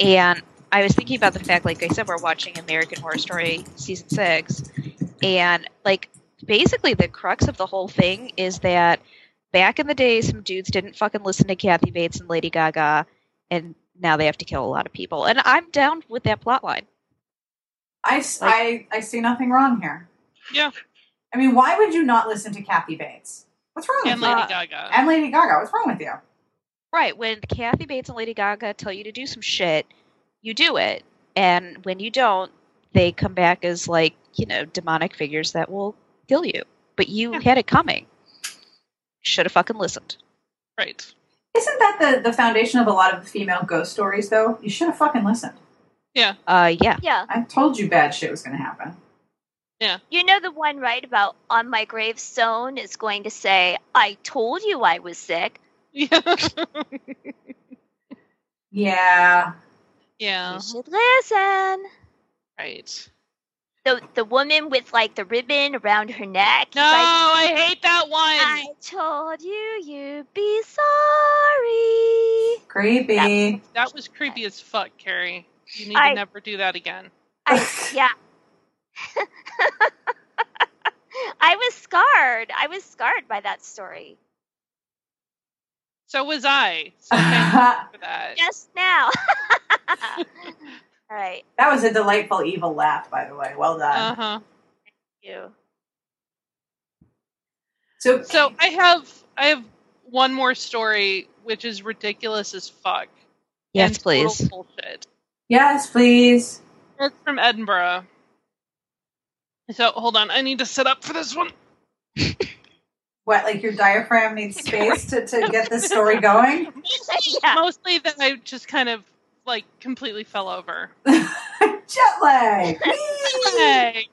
And 0.00 0.42
I 0.70 0.82
was 0.82 0.92
thinking 0.92 1.16
about 1.16 1.32
the 1.32 1.40
fact, 1.40 1.64
like 1.64 1.82
I 1.82 1.88
said, 1.88 2.08
we're 2.08 2.18
watching 2.18 2.58
American 2.58 3.00
Horror 3.00 3.18
Story 3.18 3.64
season 3.76 4.08
six, 4.10 4.64
and 5.22 5.68
like 5.84 6.08
basically 6.44 6.94
the 6.94 7.08
crux 7.08 7.48
of 7.48 7.56
the 7.56 7.66
whole 7.66 7.88
thing 7.88 8.32
is 8.36 8.60
that 8.60 9.00
back 9.52 9.78
in 9.78 9.86
the 9.86 9.94
day, 9.94 10.20
some 10.20 10.42
dudes 10.42 10.70
didn't 10.70 10.96
fucking 10.96 11.22
listen 11.22 11.48
to 11.48 11.56
Kathy 11.56 11.90
Bates 11.90 12.20
and 12.20 12.28
Lady 12.28 12.50
Gaga, 12.50 13.06
and 13.50 13.74
now 14.00 14.16
they 14.16 14.26
have 14.26 14.38
to 14.38 14.44
kill 14.44 14.64
a 14.64 14.66
lot 14.68 14.86
of 14.86 14.92
people. 14.92 15.24
And 15.24 15.40
I'm 15.44 15.70
down 15.70 16.02
with 16.08 16.22
that 16.24 16.40
plot 16.40 16.62
line. 16.64 16.86
I 18.04 18.20
see 18.20 19.20
nothing 19.20 19.50
wrong 19.50 19.80
here. 19.80 20.08
Yeah. 20.52 20.70
I 21.34 21.36
mean, 21.36 21.54
why 21.54 21.76
would 21.76 21.92
you 21.92 22.04
not 22.04 22.26
listen 22.28 22.52
to 22.54 22.62
Kathy 22.62 22.96
Bates? 22.96 23.44
What's 23.74 23.88
wrong 23.88 24.02
And 24.06 24.20
with 24.20 24.30
you? 24.30 24.34
Lady 24.36 24.48
Gaga. 24.48 24.88
And 24.92 25.06
Lady 25.06 25.30
Gaga. 25.30 25.58
What's 25.58 25.72
wrong 25.72 25.84
with 25.88 26.00
you? 26.00 26.12
Right, 26.92 27.16
when 27.16 27.40
Kathy 27.42 27.84
Bates 27.84 28.08
and 28.08 28.16
Lady 28.16 28.32
Gaga 28.32 28.72
tell 28.74 28.92
you 28.92 29.04
to 29.04 29.12
do 29.12 29.26
some 29.26 29.42
shit, 29.42 29.86
you 30.40 30.54
do 30.54 30.78
it. 30.78 31.04
And 31.36 31.84
when 31.84 32.00
you 32.00 32.10
don't, 32.10 32.50
they 32.94 33.12
come 33.12 33.34
back 33.34 33.64
as 33.64 33.86
like, 33.86 34.14
you 34.34 34.46
know, 34.46 34.64
demonic 34.64 35.14
figures 35.14 35.52
that 35.52 35.70
will 35.70 35.94
kill 36.28 36.46
you. 36.46 36.62
But 36.96 37.08
you 37.08 37.32
Yeah. 37.34 37.40
had 37.40 37.58
it 37.58 37.66
coming. 37.66 38.06
Should 39.22 39.46
have 39.46 39.52
fucking 39.52 39.76
listened. 39.76 40.16
Right. 40.78 41.04
Isn't 41.56 41.78
that 41.78 41.98
the, 42.00 42.30
the 42.30 42.32
foundation 42.32 42.80
of 42.80 42.86
a 42.86 42.92
lot 42.92 43.14
of 43.14 43.24
the 43.24 43.30
female 43.30 43.64
ghost 43.66 43.92
stories, 43.92 44.28
though? 44.28 44.58
You 44.62 44.70
should 44.70 44.86
have 44.88 44.96
fucking 44.96 45.24
listened. 45.24 45.54
Yeah. 46.14 46.34
Uh 46.46 46.74
yeah. 46.80 46.98
yeah. 47.02 47.26
I 47.28 47.42
told 47.42 47.78
you 47.78 47.88
bad 47.88 48.10
shit 48.10 48.30
was 48.30 48.42
going 48.42 48.56
to 48.56 48.62
happen. 48.62 48.96
Yeah. 49.80 49.98
You 50.10 50.24
know 50.24 50.40
the 50.40 50.50
one 50.50 50.78
right 50.78 51.04
about 51.04 51.36
on 51.48 51.70
my 51.70 51.84
gravestone 51.84 52.78
is 52.78 52.96
going 52.96 53.24
to 53.24 53.30
say, 53.30 53.76
"I 53.94 54.16
told 54.22 54.62
you 54.62 54.82
I 54.82 54.98
was 54.98 55.18
sick." 55.18 55.60
Yeah. 55.92 56.20
Yeah. 58.70 59.52
yeah. 60.18 60.54
You 60.54 60.60
should 60.60 60.88
listen. 60.88 61.84
Right. 62.58 63.10
The 63.88 64.00
the 64.14 64.24
woman 64.24 64.70
with 64.70 64.92
like 64.92 65.14
the 65.14 65.24
ribbon 65.24 65.76
around 65.76 66.10
her 66.10 66.26
neck. 66.26 66.68
No, 66.74 66.82
like, 66.82 66.90
I 66.92 67.54
hate 67.56 67.80
that 67.82 68.08
one. 68.08 68.20
I 68.20 68.66
told 68.82 69.40
you 69.42 69.80
you'd 69.84 70.32
be 70.34 70.62
sorry. 70.62 72.62
Creepy. 72.68 73.62
That 73.74 73.94
was 73.94 74.08
creepy 74.08 74.44
as 74.44 74.60
fuck, 74.60 74.90
Carrie. 74.98 75.46
You 75.74 75.86
need 75.88 75.96
I- 75.96 76.10
to 76.10 76.14
never 76.16 76.40
do 76.40 76.56
that 76.58 76.76
again. 76.76 77.10
I 77.46 77.66
yeah. 77.94 78.10
I 81.40 81.56
was 81.56 81.74
scarred. 81.74 82.50
I 82.56 82.66
was 82.68 82.84
scarred 82.84 83.26
by 83.28 83.40
that 83.40 83.64
story. 83.64 84.18
So 86.06 86.24
was 86.24 86.44
I. 86.44 86.92
So 86.98 87.16
thank 87.16 87.52
you 87.52 87.60
for 87.92 87.98
that. 88.00 88.36
Just 88.36 88.68
now. 88.74 89.10
All 91.10 91.16
right. 91.16 91.44
That 91.56 91.72
was 91.72 91.84
a 91.84 91.92
delightful 91.92 92.44
evil 92.44 92.74
laugh, 92.74 93.10
by 93.10 93.26
the 93.26 93.34
way. 93.34 93.54
Well 93.56 93.78
done. 93.78 93.96
Uh 93.96 94.14
huh. 94.14 94.40
Thank 94.84 94.94
you. 95.22 95.52
so, 97.98 98.22
So 98.22 98.52
I 98.58 98.66
have 98.66 99.24
I 99.36 99.46
have 99.46 99.64
one 100.10 100.34
more 100.34 100.54
story 100.54 101.28
which 101.44 101.64
is 101.64 101.82
ridiculous 101.82 102.54
as 102.54 102.68
fuck. 102.68 103.08
Yes, 103.72 103.98
please. 103.98 104.48
Bullshit. 104.48 105.06
yes, 105.48 105.90
please. 105.90 106.60
It's 107.00 107.14
from 107.24 107.38
Edinburgh. 107.38 108.04
So 109.70 109.90
hold 109.92 110.16
on, 110.16 110.30
I 110.30 110.42
need 110.42 110.58
to 110.58 110.66
set 110.66 110.86
up 110.86 111.04
for 111.04 111.12
this 111.12 111.34
one. 111.34 111.50
What, 113.28 113.44
like 113.44 113.62
your 113.62 113.72
diaphragm 113.72 114.36
needs 114.36 114.56
space 114.58 115.04
to, 115.10 115.26
to 115.26 115.48
get 115.52 115.68
the 115.68 115.80
story 115.80 116.18
going? 116.18 116.72
yeah. 117.44 117.56
Mostly 117.56 117.98
that 117.98 118.14
I 118.18 118.36
just 118.36 118.66
kind 118.68 118.88
of 118.88 119.04
like 119.48 119.64
completely 119.80 120.22
fell 120.24 120.48
over. 120.48 120.90
Jet 121.06 122.22
lag. 122.22 122.80
Hey. 123.56 124.06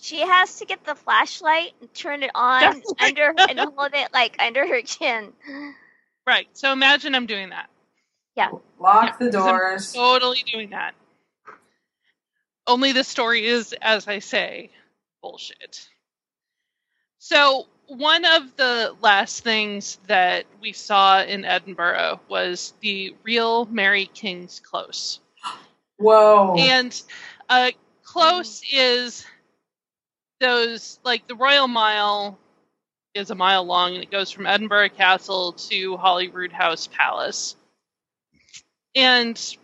She 0.00 0.20
has 0.20 0.58
to 0.60 0.66
get 0.66 0.84
the 0.84 0.94
flashlight 0.94 1.72
and 1.80 1.92
turn 1.92 2.22
it 2.22 2.30
on 2.34 2.60
Definitely. 2.60 2.94
under 3.00 3.34
and 3.48 3.58
hold 3.58 3.90
it 3.94 4.08
like 4.14 4.36
under 4.38 4.64
her 4.68 4.82
chin. 4.82 5.32
Right. 6.26 6.46
So 6.52 6.72
imagine 6.72 7.14
I'm 7.16 7.26
doing 7.26 7.50
that. 7.50 7.68
Yeah. 8.36 8.50
Lock 8.78 9.18
the 9.18 9.24
Yeah, 9.26 9.30
'cause 9.32 9.46
I'm 9.46 9.52
doors. 9.54 9.92
Totally 9.94 10.44
doing 10.46 10.70
that. 10.70 10.94
Only 12.68 12.92
the 12.92 13.02
story 13.02 13.46
is, 13.46 13.74
as 13.80 14.06
I 14.06 14.20
say, 14.20 14.70
bullshit. 15.22 15.88
So, 17.18 17.66
one 17.88 18.24
of 18.24 18.56
the 18.56 18.94
last 19.00 19.42
things 19.42 19.98
that 20.06 20.44
we 20.60 20.72
saw 20.72 21.22
in 21.22 21.44
Edinburgh 21.44 22.20
was 22.28 22.74
the 22.80 23.14
real 23.22 23.64
Mary 23.66 24.10
King's 24.12 24.60
Close. 24.60 25.20
Whoa. 25.96 26.54
And 26.58 27.02
uh, 27.48 27.70
close 28.04 28.62
is 28.70 29.24
those, 30.38 31.00
like 31.04 31.26
the 31.26 31.34
Royal 31.34 31.66
Mile 31.66 32.38
is 33.14 33.30
a 33.30 33.34
mile 33.34 33.64
long 33.64 33.94
and 33.94 34.02
it 34.02 34.10
goes 34.10 34.30
from 34.30 34.46
Edinburgh 34.46 34.90
Castle 34.90 35.52
to 35.52 35.96
Holyroodhouse 35.96 36.90
Palace. 36.90 37.56
And 38.94 39.56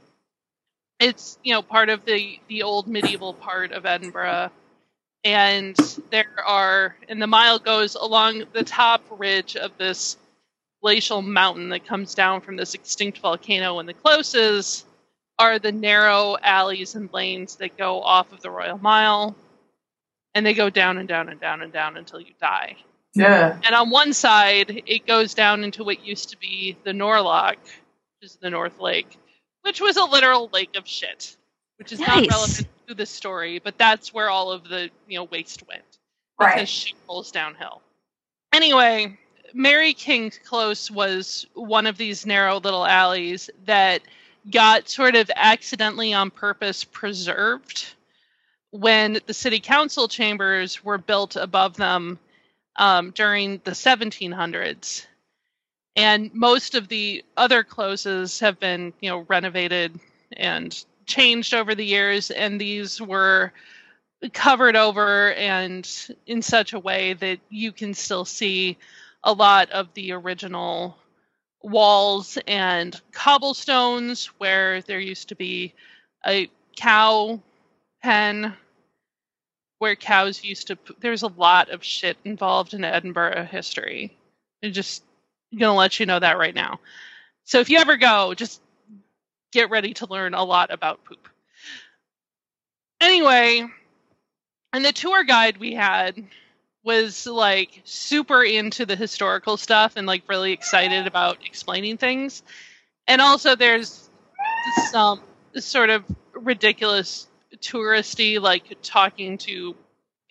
it's, 0.99 1.39
you 1.45 1.53
know, 1.53 1.63
part 1.63 1.91
of 1.91 2.05
the, 2.07 2.41
the 2.49 2.63
old 2.63 2.89
medieval 2.89 3.35
part 3.35 3.73
of 3.73 3.85
Edinburgh. 3.85 4.51
And 5.25 5.77
there 6.11 6.27
are, 6.45 6.95
and 7.09 7.21
the 7.21 7.27
mile 7.27 7.59
goes 7.59 7.95
along 7.95 8.45
the 8.53 8.63
top 8.63 9.03
ridge 9.11 9.57
of 9.57 9.77
this 9.79 10.19
glacial 10.83 11.23
mountain 11.23 11.71
that 11.71 11.87
comes 11.87 12.15
down 12.15 12.43
from 12.43 12.57
this 12.57 12.75
extinct 12.75 13.19
volcano. 13.19 13.79
And 13.79 13.89
the 13.89 13.95
closes 13.95 14.85
are 15.39 15.59
the 15.59 15.73
narrow 15.73 16.37
alleys 16.43 16.95
and 16.95 17.11
lanes 17.13 17.57
that 17.57 17.79
go 17.79 18.03
off 18.03 18.33
of 18.33 18.43
the 18.43 18.51
Royal 18.51 18.77
Mile. 18.77 19.35
And 20.35 20.45
they 20.45 20.53
go 20.53 20.69
down 20.69 20.99
and 20.99 21.09
down 21.09 21.31
and 21.31 21.41
down 21.41 21.63
and 21.63 21.73
down 21.73 21.97
until 21.97 22.21
you 22.21 22.35
die. 22.39 22.77
yeah. 23.15 23.59
And 23.65 23.75
on 23.75 23.89
one 23.89 24.13
side, 24.13 24.83
it 24.87 25.07
goes 25.07 25.33
down 25.33 25.65
into 25.65 25.85
what 25.85 26.05
used 26.05 26.31
to 26.31 26.37
be 26.37 26.77
the 26.85 26.93
Nor 26.93 27.23
Loch, 27.23 27.57
which 27.63 28.31
is 28.31 28.37
the 28.37 28.51
North 28.51 28.79
Lake, 28.79 29.17
which 29.63 29.81
was 29.81 29.97
a 29.97 30.05
literal 30.05 30.51
lake 30.53 30.77
of 30.77 30.87
shit, 30.87 31.37
which 31.79 31.93
is 31.93 32.01
not 32.01 32.27
relevant 32.29 32.69
to 32.89 32.95
the 32.95 33.07
story, 33.07 33.59
but 33.59 33.79
that's 33.79 34.13
where 34.15 34.31
all 34.31 34.51
of 34.53 34.69
the 34.69 34.91
you 35.09 35.19
know 35.19 35.25
waste 35.25 35.67
went 35.69 35.85
because 36.39 36.55
Right. 36.57 36.69
shit 36.69 36.95
rolls 37.09 37.31
downhill. 37.31 37.83
Anyway, 38.53 39.19
Mary 39.53 39.95
King's 39.95 40.39
Close 40.45 40.91
was 40.91 41.47
one 41.55 41.87
of 41.87 41.97
these 41.97 42.27
narrow 42.27 42.61
little 42.61 42.87
alleys 42.87 43.51
that 43.67 44.03
got 44.51 44.89
sort 44.89 45.17
of 45.17 45.31
accidentally 45.37 46.13
on 46.13 46.31
purpose 46.31 46.85
preserved 46.85 47.95
when 48.71 49.19
the 49.27 49.35
city 49.35 49.61
council 49.61 50.09
chambers 50.09 50.85
were 50.85 50.99
built 50.99 51.37
above 51.37 51.77
them 51.77 52.19
um, 52.77 53.11
during 53.13 53.61
the 53.65 53.71
1700s. 53.71 55.07
And 55.97 56.35
most 56.35 56.75
of 56.75 56.89
the 56.89 57.25
other 57.37 57.63
closes 57.63 58.41
have 58.41 58.59
been, 58.59 58.93
you 59.01 59.11
know, 59.11 59.21
renovated 59.29 59.99
and 60.33 60.85
changed 61.07 61.55
over 61.55 61.75
the 61.75 61.85
years, 61.85 62.31
and 62.31 62.61
these 62.61 63.01
were 63.01 63.53
covered 64.33 64.77
over 64.77 65.33
and 65.35 66.09
in 66.27 66.41
such 66.41 66.73
a 66.73 66.79
way 66.79 67.13
that 67.15 67.39
you 67.51 67.73
can 67.73 67.95
still 67.95 68.25
see 68.25 68.79
a 69.23 69.33
lot 69.33 69.71
of 69.71 69.93
the 69.95 70.13
original 70.13 70.97
walls 71.63 72.39
and 72.47 73.01
cobblestones 73.13 74.27
where 74.39 74.83
there 74.83 75.01
used 75.01 75.29
to 75.29 75.35
be 75.35 75.75
a 76.27 76.49
cow 76.77 77.41
pen 78.03 78.55
where 79.79 79.97
cows 79.97 80.45
used 80.45 80.69
to 80.69 80.79
there's 81.01 81.23
a 81.23 81.29
lot 81.29 81.71
of 81.71 81.83
shit 81.83 82.17
involved 82.25 82.75
in 82.75 82.85
Edinburgh 82.85 83.49
history. 83.51 84.17
I'm 84.63 84.73
just 84.73 85.03
gonna 85.59 85.75
let 85.75 85.99
you 86.01 86.07
know 86.07 86.19
that 86.19 86.39
right 86.39 86.55
now. 86.55 86.81
So 87.45 87.61
if 87.61 87.69
you 87.69 87.79
ever 87.79 87.97
go, 87.97 88.35
just 88.35 88.61
get 89.55 89.71
ready 89.71 89.95
to 89.95 90.07
learn 90.07 90.35
a 90.35 90.45
lot 90.45 90.71
about 90.71 91.05
poop. 91.05 91.29
Anyway, 93.01 93.65
and 94.73 94.85
the 94.85 94.93
tour 94.93 95.25
guide 95.25 95.57
we 95.57 95.73
had 95.73 96.23
was 96.83 97.27
like 97.27 97.81
super 97.85 98.43
into 98.43 98.85
the 98.85 98.97
historical 98.97 99.57
stuff 99.57 99.95
and 99.97 100.07
like 100.07 100.23
really 100.29 100.53
excited 100.53 101.07
about 101.07 101.39
explaining 101.47 101.97
things. 101.97 102.43
And 103.07 103.23
also 103.23 103.55
there's 103.55 104.11
some 104.91 105.21
sort 105.57 105.91
of 105.91 106.05
ridiculous 106.35 107.29
touristy 107.59 108.41
like 108.41 108.65
talking 108.83 109.39
to 109.39 109.77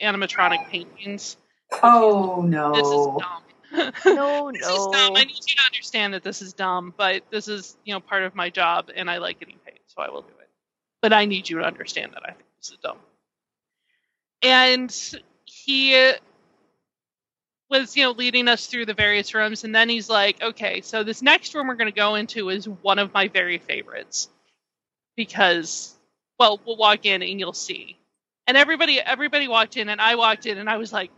animatronic 0.01 0.67
paintings. 0.69 1.37
Oh 1.81 2.43
no! 2.45 2.73
This 2.73 2.87
is 2.87 3.05
dumb. 3.23 3.43
No, 3.73 4.51
This 4.53 4.61
is 4.61 4.87
dumb. 4.87 4.91
no. 4.91 5.15
I 5.15 5.23
need 5.23 5.37
you 5.47 5.55
to 5.55 5.61
understand 5.65 6.13
that 6.13 6.23
this 6.23 6.41
is 6.41 6.53
dumb, 6.53 6.93
but 6.95 7.23
this 7.31 7.47
is, 7.47 7.75
you 7.85 7.93
know, 7.93 7.99
part 7.99 8.23
of 8.23 8.35
my 8.35 8.49
job 8.49 8.89
and 8.95 9.09
I 9.09 9.17
like 9.17 9.39
getting 9.39 9.57
paid, 9.65 9.79
so 9.87 10.01
I 10.01 10.09
will 10.09 10.21
do 10.21 10.33
it. 10.39 10.49
But 11.01 11.13
I 11.13 11.25
need 11.25 11.49
you 11.49 11.59
to 11.59 11.65
understand 11.65 12.13
that 12.13 12.23
I 12.23 12.31
think 12.31 12.45
this 12.59 12.69
is 12.69 12.77
dumb. 12.77 12.97
And 14.41 14.95
he 15.45 16.13
was, 17.69 17.95
you 17.97 18.03
know, 18.03 18.11
leading 18.11 18.47
us 18.47 18.67
through 18.67 18.85
the 18.85 18.93
various 18.93 19.33
rooms, 19.33 19.63
and 19.63 19.73
then 19.73 19.89
he's 19.89 20.09
like, 20.09 20.41
okay, 20.41 20.81
so 20.81 21.03
this 21.03 21.21
next 21.21 21.55
room 21.55 21.67
we're 21.67 21.75
going 21.75 21.91
to 21.91 21.95
go 21.95 22.15
into 22.15 22.49
is 22.49 22.67
one 22.67 22.99
of 22.99 23.13
my 23.13 23.27
very 23.27 23.57
favorites. 23.57 24.29
Because, 25.15 25.95
well, 26.39 26.59
we'll 26.65 26.77
walk 26.77 27.05
in 27.05 27.21
and 27.21 27.39
you'll 27.39 27.53
see. 27.53 27.97
And 28.47 28.57
everybody 28.57 28.99
everybody 28.99 29.47
walked 29.47 29.77
in 29.77 29.89
and 29.89 30.01
I 30.01 30.15
walked 30.15 30.45
in 30.45 30.57
and 30.57 30.69
I 30.69 30.77
was 30.77 30.91
like, 30.91 31.11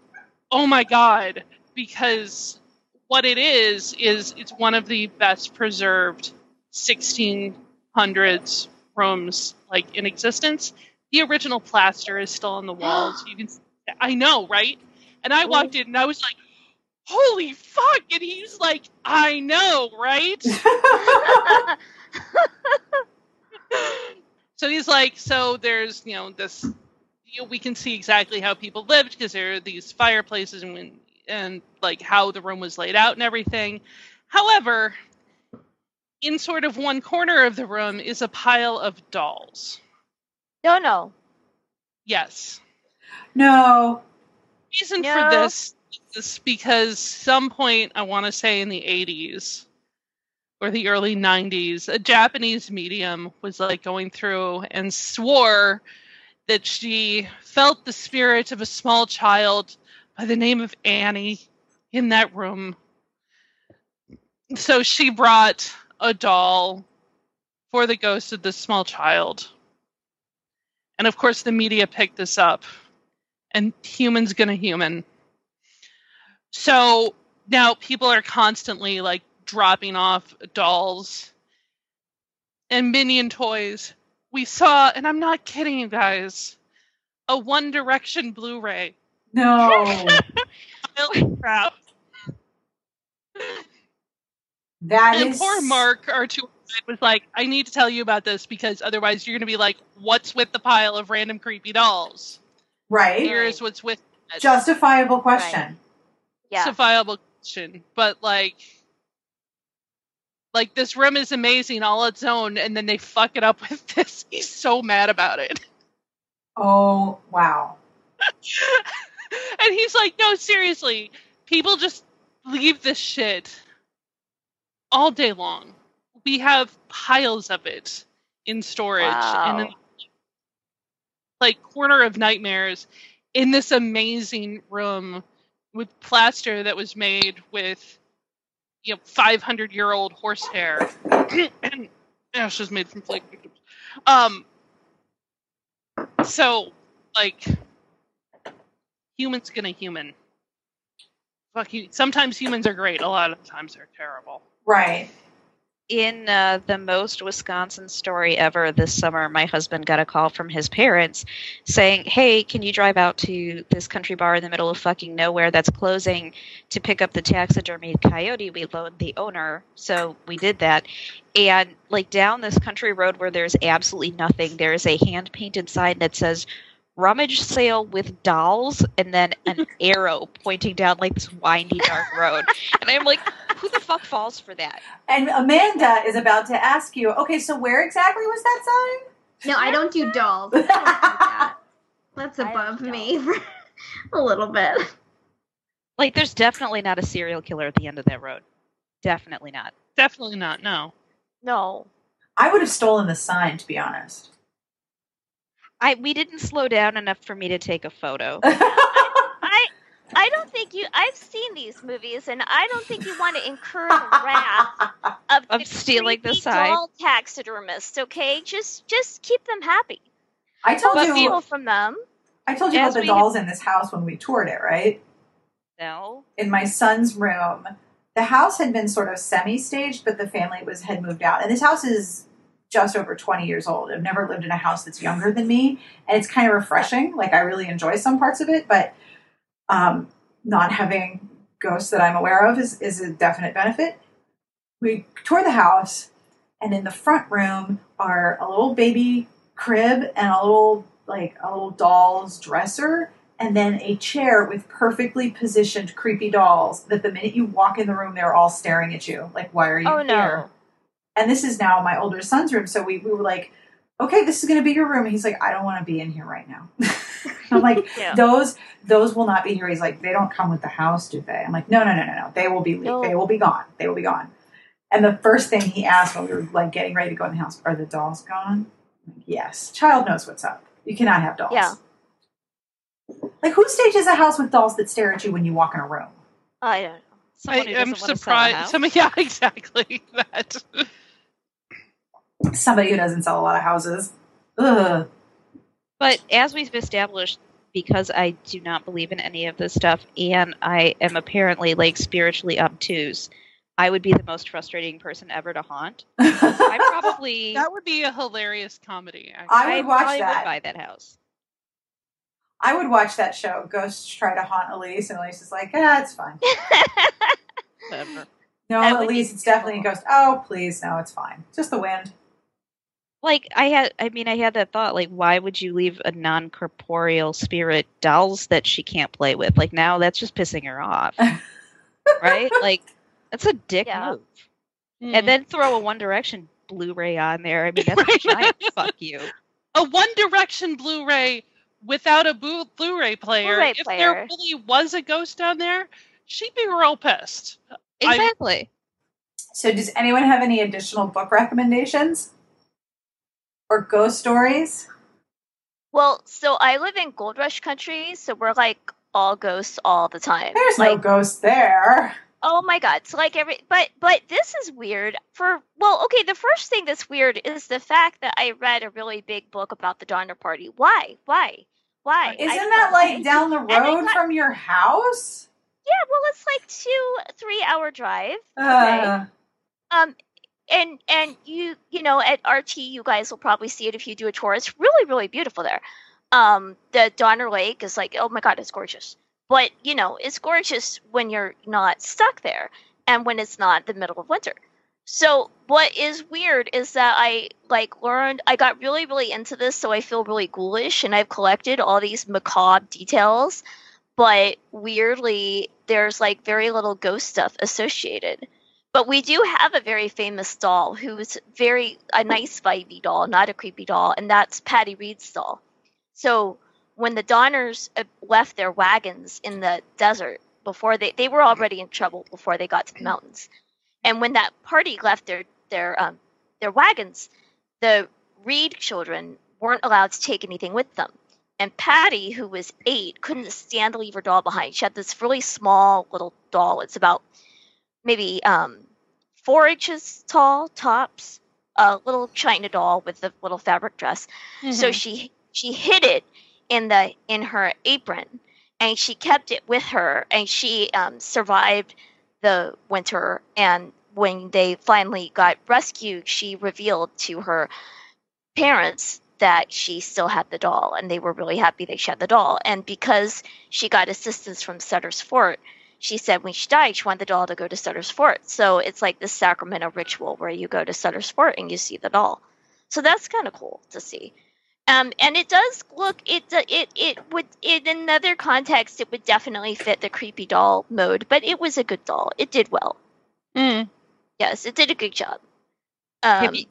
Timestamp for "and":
15.23-15.31, 15.87-15.97, 18.11-18.21, 30.63-30.73, 31.27-31.61, 33.13-33.23, 54.71-54.93, 70.97-71.07, 73.51-73.73, 82.69-82.91, 84.93-85.07, 95.17-95.31, 112.57-112.77, 119.61-119.73, 129.43-129.59, 141.63-141.89, 171.35-171.69, 178.97-179.13, 182.81-182.89, 185.09-185.29, 212.27-212.41, 231.43-231.51, 236.07-236.17, 246.61-246.73, 250.17-250.33, 253.39-253.55, 261.15-261.29, 265.05-265.11, 274.91-275.03, 300.17-300.55, 315.09-315.19, 335.15-335.27, 380.69-380.99, 381.07-381.35, 393.07-393.25, 401.03-401.15, 414.17-414.29, 424.05-424.21, 431.59-431.75, 448.79-448.97, 450.31-450.47, 453.57-453.91, 460.97-461.11, 462.63-462.85, 471.57-471.71, 475.19-475.35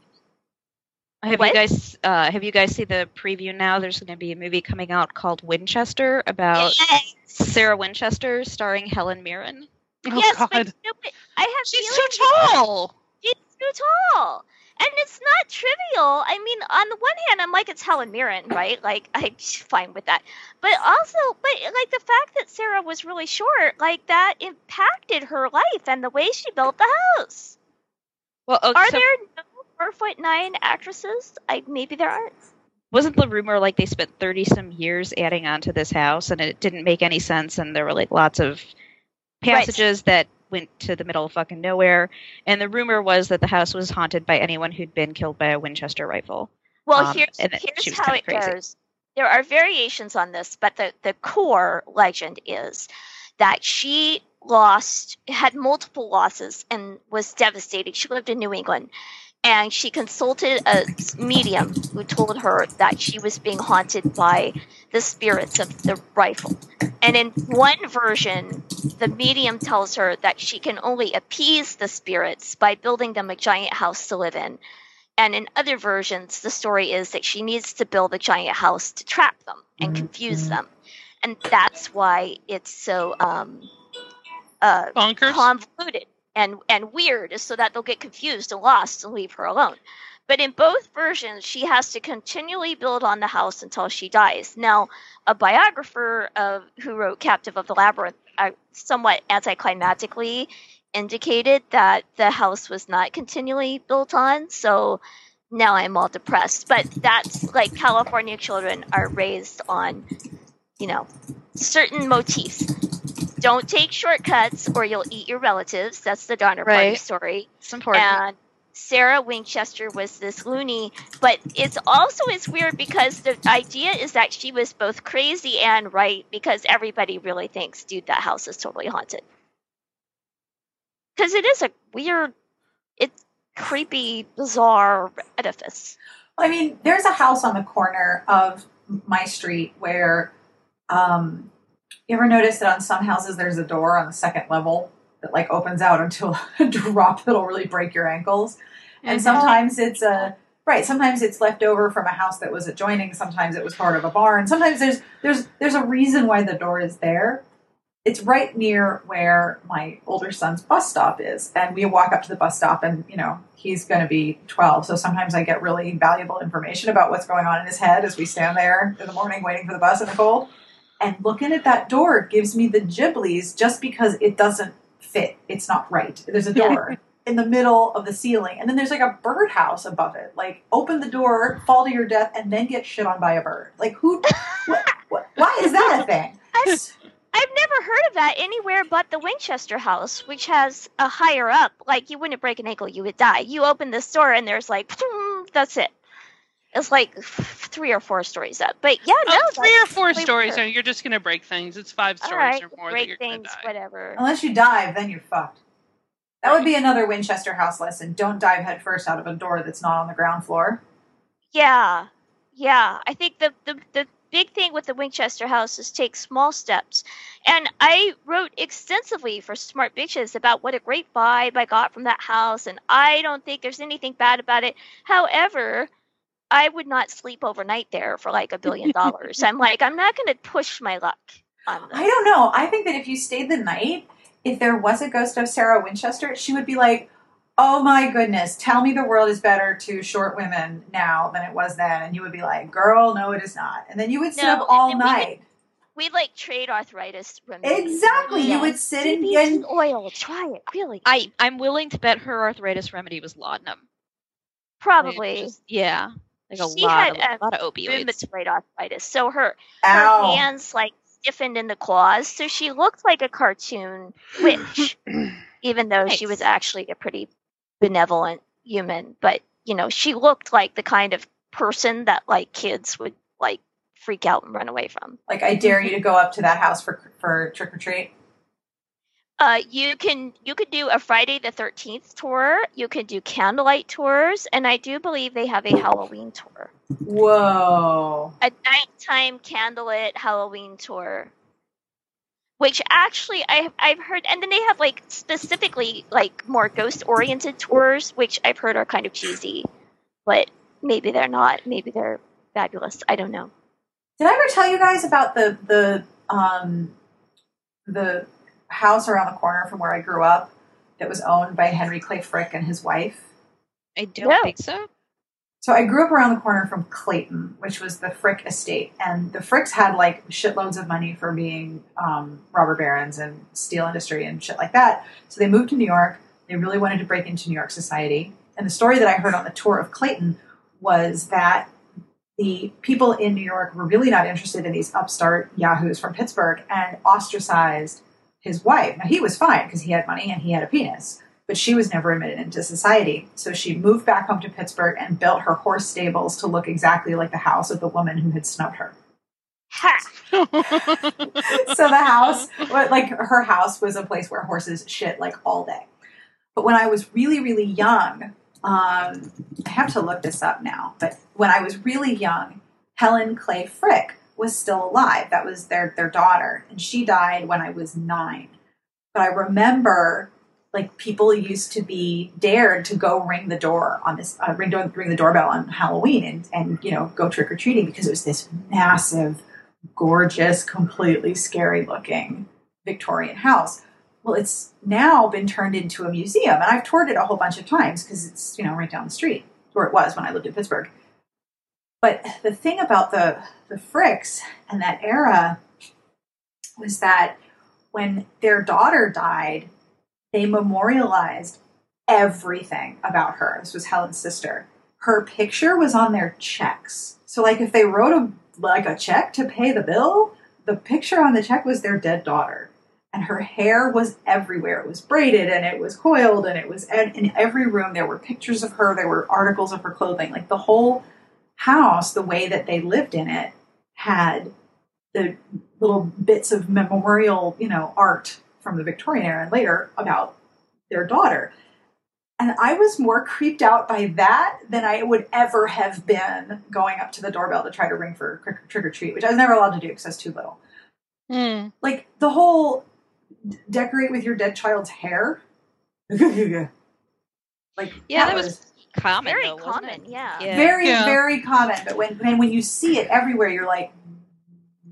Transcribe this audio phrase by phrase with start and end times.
[1.25, 3.81] have you guys uh, have you guys seen the preview now?
[3.81, 8.87] There's going to be a movie coming out called Winchester about yes, Sarah Winchester, starring
[8.87, 9.67] Helen Mirren.
[10.07, 11.13] Oh yes, God, but you know what?
[11.37, 12.95] I have she's too tall.
[13.23, 13.83] She's too
[14.15, 14.45] tall.
[14.81, 16.23] And it's not trivial.
[16.27, 18.83] I mean, on the one hand, I'm like, it's Helen Mirren, right?
[18.83, 20.23] Like, I'm fine with that.
[20.61, 25.49] But also, but like the fact that Sarah was really short, like that impacted her
[25.49, 27.57] life and the way she built the house.
[28.47, 29.43] Well, okay, Are so there no
[29.79, 31.35] four foot nine actresses?
[31.49, 32.35] I maybe there aren't.
[32.95, 36.41] Wasn't the rumor like they spent 30 some years adding on to this house and
[36.41, 38.63] it didn't make any sense and there were like lots of
[39.43, 42.09] passages that went to the middle of fucking nowhere
[42.47, 45.49] and the rumor was that the house was haunted by anyone who'd been killed by
[45.49, 46.49] a winchester rifle
[46.87, 48.53] Well, Um, here's here's how it crazy.
[48.53, 48.77] goes.
[49.17, 52.89] There are variations on this, but the the core legend is
[53.39, 57.97] that she lost had multiple losses and was devastated.
[57.97, 58.91] She lived in New England.
[59.45, 60.87] And she consulted a
[61.19, 64.55] medium who told her that she was being haunted by
[64.93, 66.59] the spirits of the rifle.
[67.03, 68.59] And in one version,
[68.99, 73.37] the medium tells her that she can only appease the spirits by building them a
[73.37, 74.61] giant house to live in.
[75.19, 78.93] And in other versions, the story is that she needs to build a giant house
[78.95, 80.69] to trap them and Mhm, confuse them.
[81.23, 83.71] And that's why it's so um,
[84.63, 89.45] uh, convoluted and, and weird, so that they'll get confused and lost and leave her
[89.45, 89.77] alone.
[90.27, 94.57] But in both versions, she has to continually build on the house until she dies.
[94.57, 94.89] Now,
[95.27, 100.49] a biographer of who wrote Captive of the Labyrinth, uh, somewhat anticlimactically,
[100.95, 104.49] indicated that the house was not continually built on.
[104.49, 105.01] So
[105.51, 106.69] now I'm all depressed.
[106.69, 110.07] But that's like California children are raised on,
[110.79, 111.07] you know,
[111.55, 112.94] certain motifs.
[113.45, 116.01] Don't take shortcuts or you'll eat your relatives.
[116.01, 116.99] That's the Donner Party Right.
[116.99, 117.49] story.
[117.59, 118.37] it's important And
[118.73, 124.33] Sarah Winchester was this loony, but it's also it's weird because the idea is that
[124.33, 128.87] she was both crazy and right because everybody really thinks, dude, that house is totally
[128.87, 129.21] haunted.
[131.17, 132.33] Because it is a weird,
[132.97, 133.25] it's
[133.57, 135.99] creepy, bizarre edifice.
[136.39, 138.65] I mean, there's a house on the corner of
[139.07, 140.33] my street where,
[140.89, 141.51] um,
[142.09, 144.93] you ever notice that on some houses there's a door on the second level
[145.23, 148.59] that like opens out into a drop that'll really break your ankles,
[149.03, 149.25] and Mhm.
[149.25, 150.37] sometimes it's a
[150.67, 150.85] right.
[150.85, 153.13] Sometimes it's left over from a house that was adjoining.
[153.15, 154.47] Sometimes it was part of a barn.
[154.47, 157.43] Sometimes there's there's there's a reason why the door is there.
[158.07, 161.51] it's right near where my older son's bus stop is.
[161.57, 164.39] And we walk up to the bus stop, and, you know, he's going to be
[164.47, 164.85] 12.
[164.85, 168.19] So sometimes I get really valuable information about what's going on in his head as
[168.19, 170.49] we stand there in the morning waiting for the bus in the cold.
[171.05, 175.37] And looking at that door gives me the giblies just because it doesn't fit.
[175.49, 176.23] It's not right.
[176.27, 176.99] There's a door.
[177.27, 180.35] In the middle of the ceiling, and then there's like a birdhouse above it.
[180.37, 183.43] Like, open the door, fall to your death, and then get shit on by a
[183.43, 183.73] bird.
[183.79, 184.21] Like, who?
[184.67, 186.39] what, what, why is that a thing?
[186.55, 186.97] I've,
[187.33, 191.73] I've never heard of that anywhere but the Winchester house, which has a higher up.
[191.87, 193.41] Like you wouldn't break an ankle, you would die.
[193.41, 194.93] You open this door and there's like,
[195.53, 195.91] that's it.
[196.75, 198.77] It's like three or four stories up.
[198.81, 200.67] But yeah, uh, no, Oh, three or four stories, weird.
[200.67, 201.77] and you're just gonna break things.
[201.77, 203.61] It's five stories right, or more that break you're gonna things, die.
[203.63, 204.15] whatever.
[204.19, 205.61] Unless you dive, then you're fucked.
[206.43, 208.13] That would be another Winchester house lesson.
[208.13, 210.83] Don't dive headfirst out of a door that's not on the ground floor.
[211.53, 212.09] Yeah,
[212.55, 212.99] yeah.
[213.07, 217.05] I think the, the the big thing with the Winchester house is take small steps.
[217.47, 222.03] And I wrote extensively for Smart Bitches about what a great vibe I got from
[222.05, 224.75] that house, and I don't think there's anything bad about it.
[225.05, 225.89] However,
[226.55, 229.43] I would not sleep overnight there for like a billion dollars.
[229.43, 231.19] I'm like, I'm not going to push my luck
[231.67, 231.99] on this.
[231.99, 232.51] I don't know.
[232.55, 234.09] I think that if you stayed the night,
[234.45, 237.11] if there was a ghost of Sarah Winchester, she would be like,
[237.59, 241.55] "Oh my goodness, tell me the world is better to short women now than it
[241.55, 244.21] was then," and you would be like, "Girl, no, it is not." And then you
[244.21, 245.41] would sit No, up all and then we would- night.
[245.97, 247.95] We like trade arthritis remedies.
[247.95, 248.43] Exactly.
[248.43, 250.11] You would sit and, CBD and oil.
[250.11, 250.63] Try it.
[250.75, 251.01] Really.
[251.07, 253.79] I I'm willing to bet her arthritis remedy was laudanum.
[253.79, 255.37] Like, Probably.
[255.43, 256.11] just- yeah,
[256.59, 258.05] like a She lot, had, of, a lot of opioids.
[258.05, 259.05] rheumatoid arthritis.
[259.05, 260.23] So her ow.
[260.31, 260.93] her hands like
[261.23, 264.99] stiffened in the claws, so she looked like a cartoon witch,
[265.63, 267.29] even though she was actually a pretty
[267.81, 269.17] benevolent human.
[269.21, 273.61] But you know, she looked like the kind of person that like kids would like
[273.95, 275.19] freak out and run away from.
[275.29, 275.97] Like I dare you mm-hmm.
[275.97, 278.13] to go up to that house for for trick or treat.
[279.39, 282.59] Uh, you can you could do a Friday the Thirteenth tour.
[282.75, 286.71] You could do candlelight tours, and I do believe they have a Halloween tour,
[287.01, 288.33] Whoa.
[288.41, 291.31] a nighttime candlelit Halloween tour.
[292.59, 297.59] Which actually I I've heard, and then they have like specifically like more ghost oriented
[297.59, 299.65] tours, which I've heard are kind of cheesy,
[300.25, 300.49] but
[300.81, 301.67] maybe they're not.
[301.67, 302.21] Maybe they're
[302.55, 303.03] fabulous.
[303.09, 303.51] I don't know.
[304.19, 306.95] Did I ever tell you guys about the the um
[307.87, 308.27] the
[308.75, 310.51] house around the corner from where I grew up
[310.99, 313.25] that was owned by Henry Clay Frick and his wife?
[313.97, 314.43] I don't No.
[314.43, 314.87] think so.
[315.61, 319.33] So I grew up around the corner from Clayton, which was the Frick estate, and
[319.33, 324.27] the Fricks had like shitloads of money for being um, robber barons and steel industry
[324.27, 325.07] and shit like that.
[325.31, 326.19] So they moved to New York.
[326.49, 328.35] They really wanted to break into New York society.
[328.59, 330.39] And the story that I heard on the tour of Clayton
[330.83, 331.71] was that
[332.37, 336.63] the people in New York were really not interested in these upstart yahoos from Pittsburgh
[336.69, 338.03] and ostracized
[338.45, 338.99] his wife.
[338.99, 341.75] Now he was fine because he had money and he had a penis, but she
[341.75, 343.29] was never admitted into society.
[343.35, 347.15] So she moved back home to Pittsburgh and built her horse stables to look exactly
[347.15, 348.95] like the house of the woman who had snubbed her.
[349.73, 349.99] Ha!
[351.75, 355.87] so the house, like her house, was a place where horses shit like all day.
[356.55, 359.33] But when I was really, really young, um,
[359.67, 360.95] I have to look this up now.
[361.01, 362.61] But when I was really young,
[362.97, 365.31] Helen Clay Frick was still alive.
[365.31, 368.49] That was their their daughter, and she died when I was nine.
[369.13, 370.31] But I remember,
[370.73, 374.71] like people used to be dared to go ring the door on this uh, ring
[374.71, 378.07] door, ring the doorbell on Halloween and and you know go trick or treating because
[378.07, 379.43] it was this massive
[379.95, 382.47] gorgeous, completely scary looking
[382.85, 383.83] Victorian house.
[384.23, 387.59] Well, it's now been turned into a museum, and I've toured it a whole bunch
[387.59, 390.33] of times because it's you know right down the street where it was when I
[390.33, 390.89] lived in Pittsburgh.
[392.05, 393.39] But the thing about the
[393.71, 395.59] the Fricks and that era
[396.77, 397.37] was that
[397.93, 399.71] when their daughter died,
[400.31, 401.61] they memorialized
[402.07, 403.57] everything about her.
[403.59, 404.67] This was Helen's sister.
[404.99, 407.21] Her picture was on their checks.
[407.25, 410.37] So like if they wrote a like a check to pay the bill,
[410.67, 412.69] the picture on the check was their dead daughter.
[413.15, 414.81] And her hair was everywhere.
[414.81, 418.19] It was braided and it was coiled and it was in every room there were
[418.19, 420.33] pictures of her, there were articles of her clothing.
[420.33, 421.03] Like the whole
[421.65, 423.53] house, the way that they lived in it,
[423.95, 424.53] had
[425.15, 425.37] the
[425.81, 430.37] little bits of memorial, you know, art from the Victorian era and later about
[430.91, 431.53] their daughter.
[432.39, 436.99] And I was more creeped out by that than I would ever have been going
[437.01, 439.37] up to the doorbell to try to ring for trick, or treat, which I was
[439.37, 440.59] never allowed to do because I was too little.
[441.31, 441.69] Hmm.
[441.81, 442.85] Like the whole
[443.71, 445.41] decorate with your dead child's hair.
[446.11, 448.67] like Yeah, that was
[448.99, 449.33] common.
[449.33, 450.11] Very though, wasn't common, it?
[450.11, 450.39] yeah.
[450.39, 451.05] very Yeah.
[451.05, 451.77] very common.
[451.87, 453.93] But when and when you see it everywhere, you're like,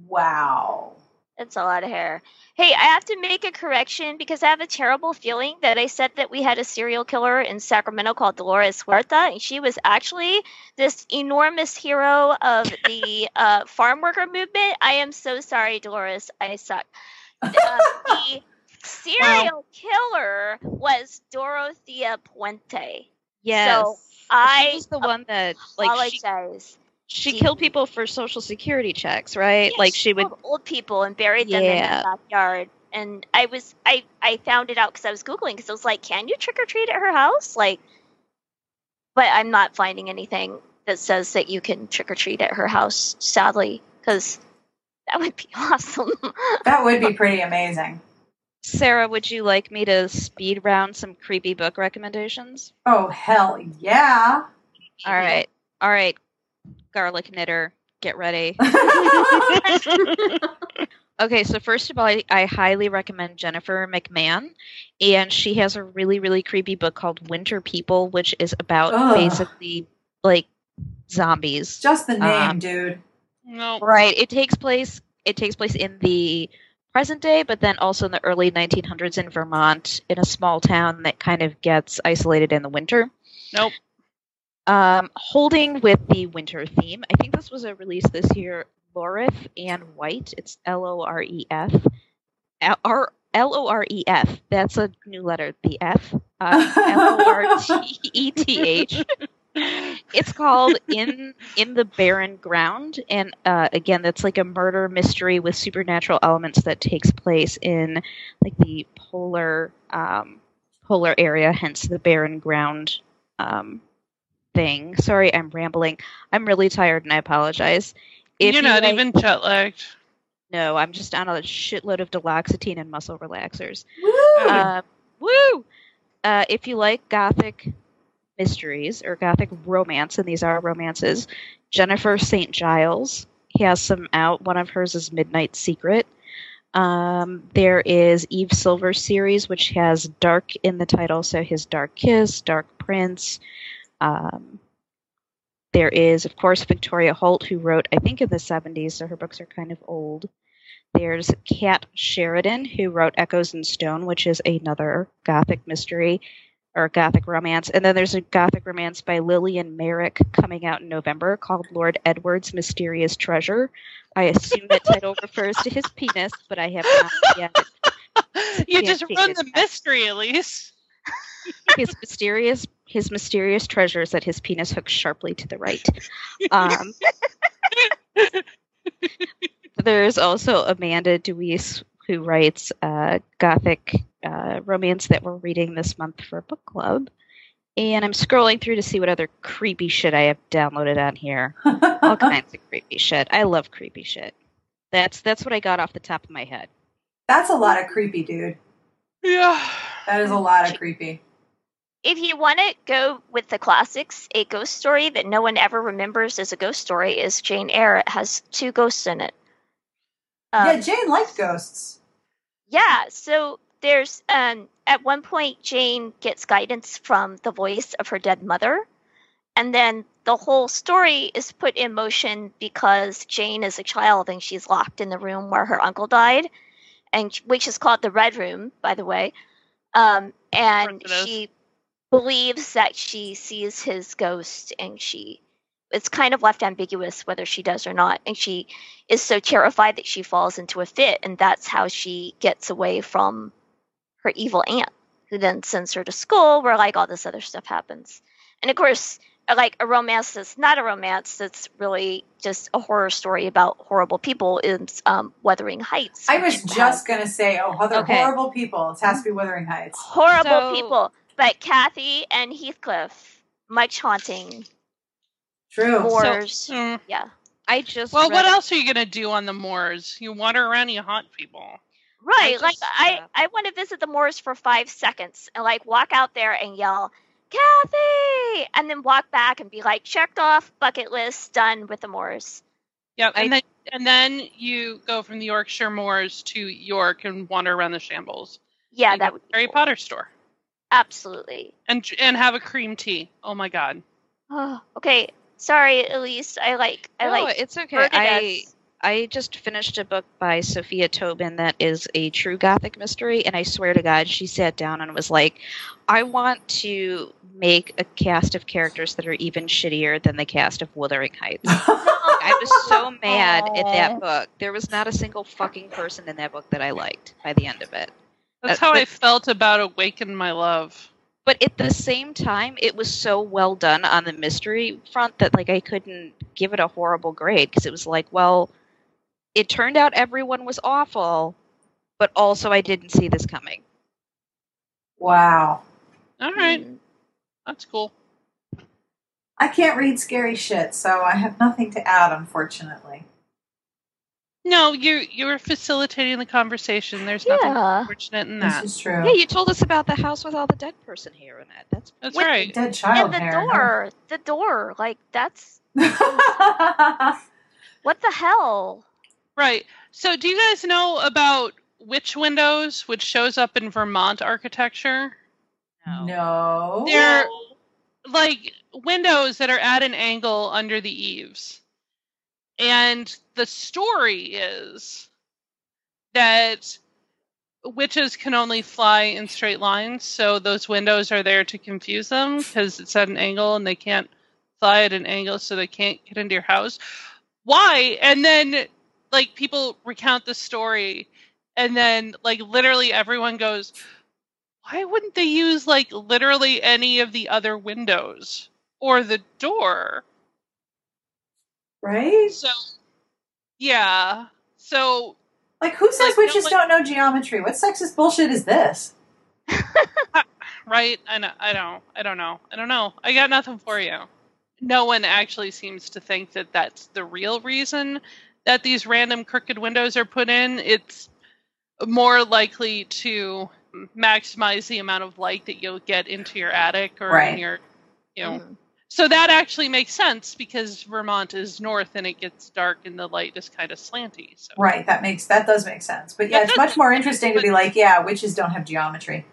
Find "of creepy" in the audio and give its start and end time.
192.53-192.99, 197.81-198.23, 200.71-201.23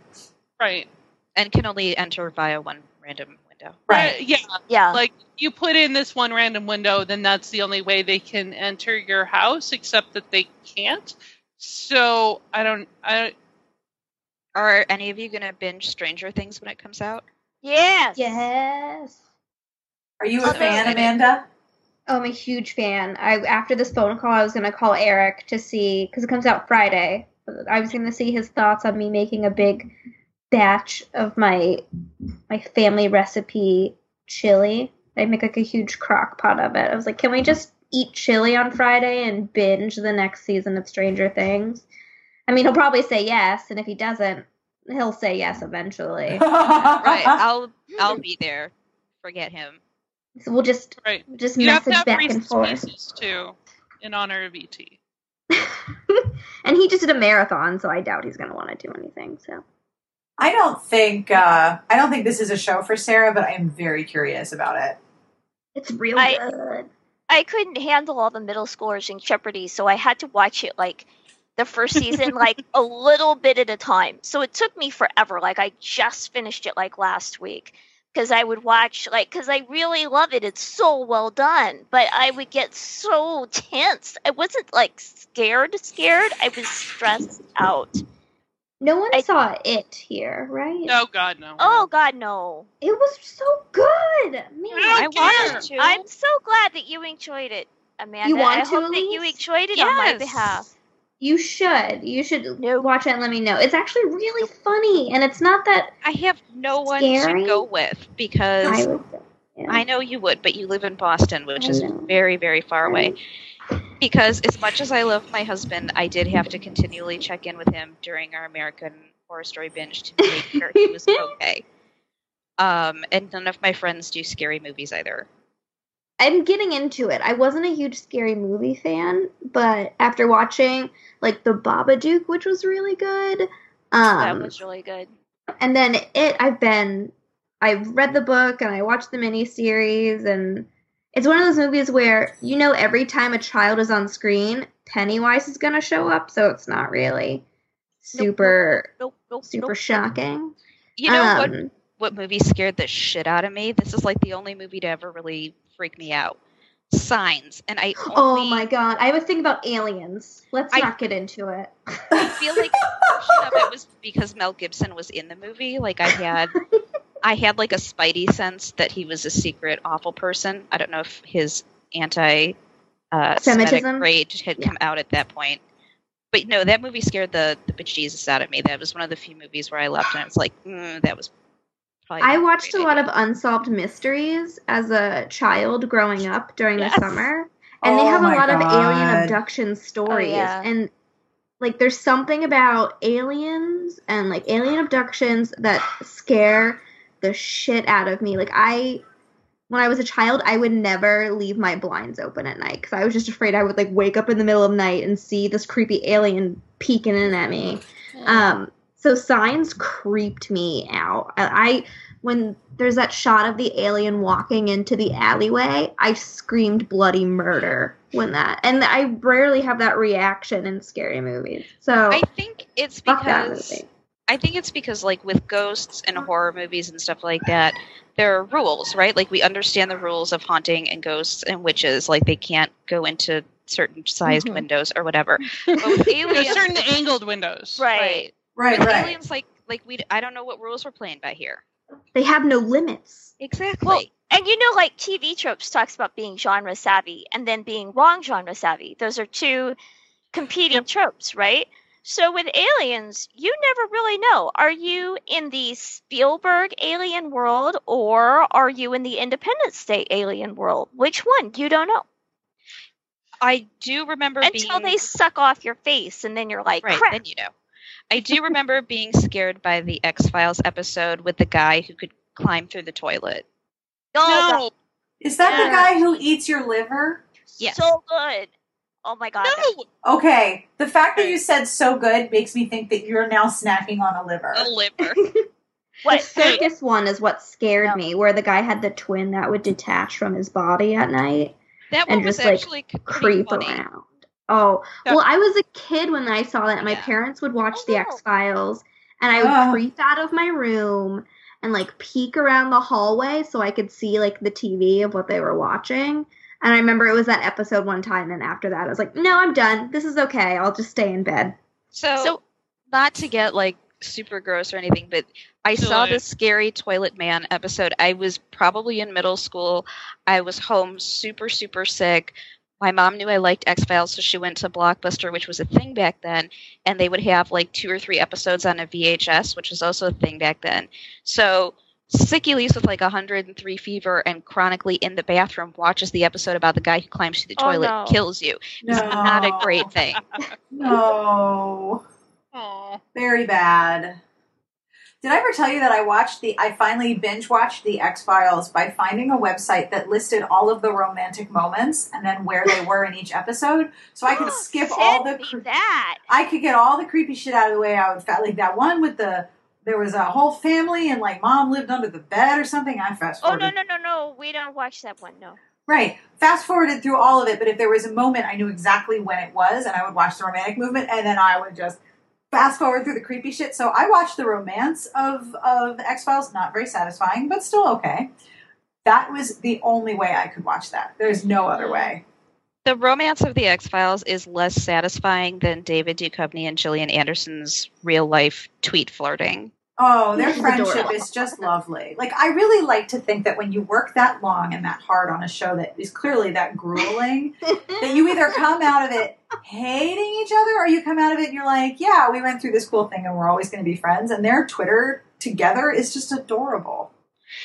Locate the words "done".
81.29-81.85, 309.53-309.91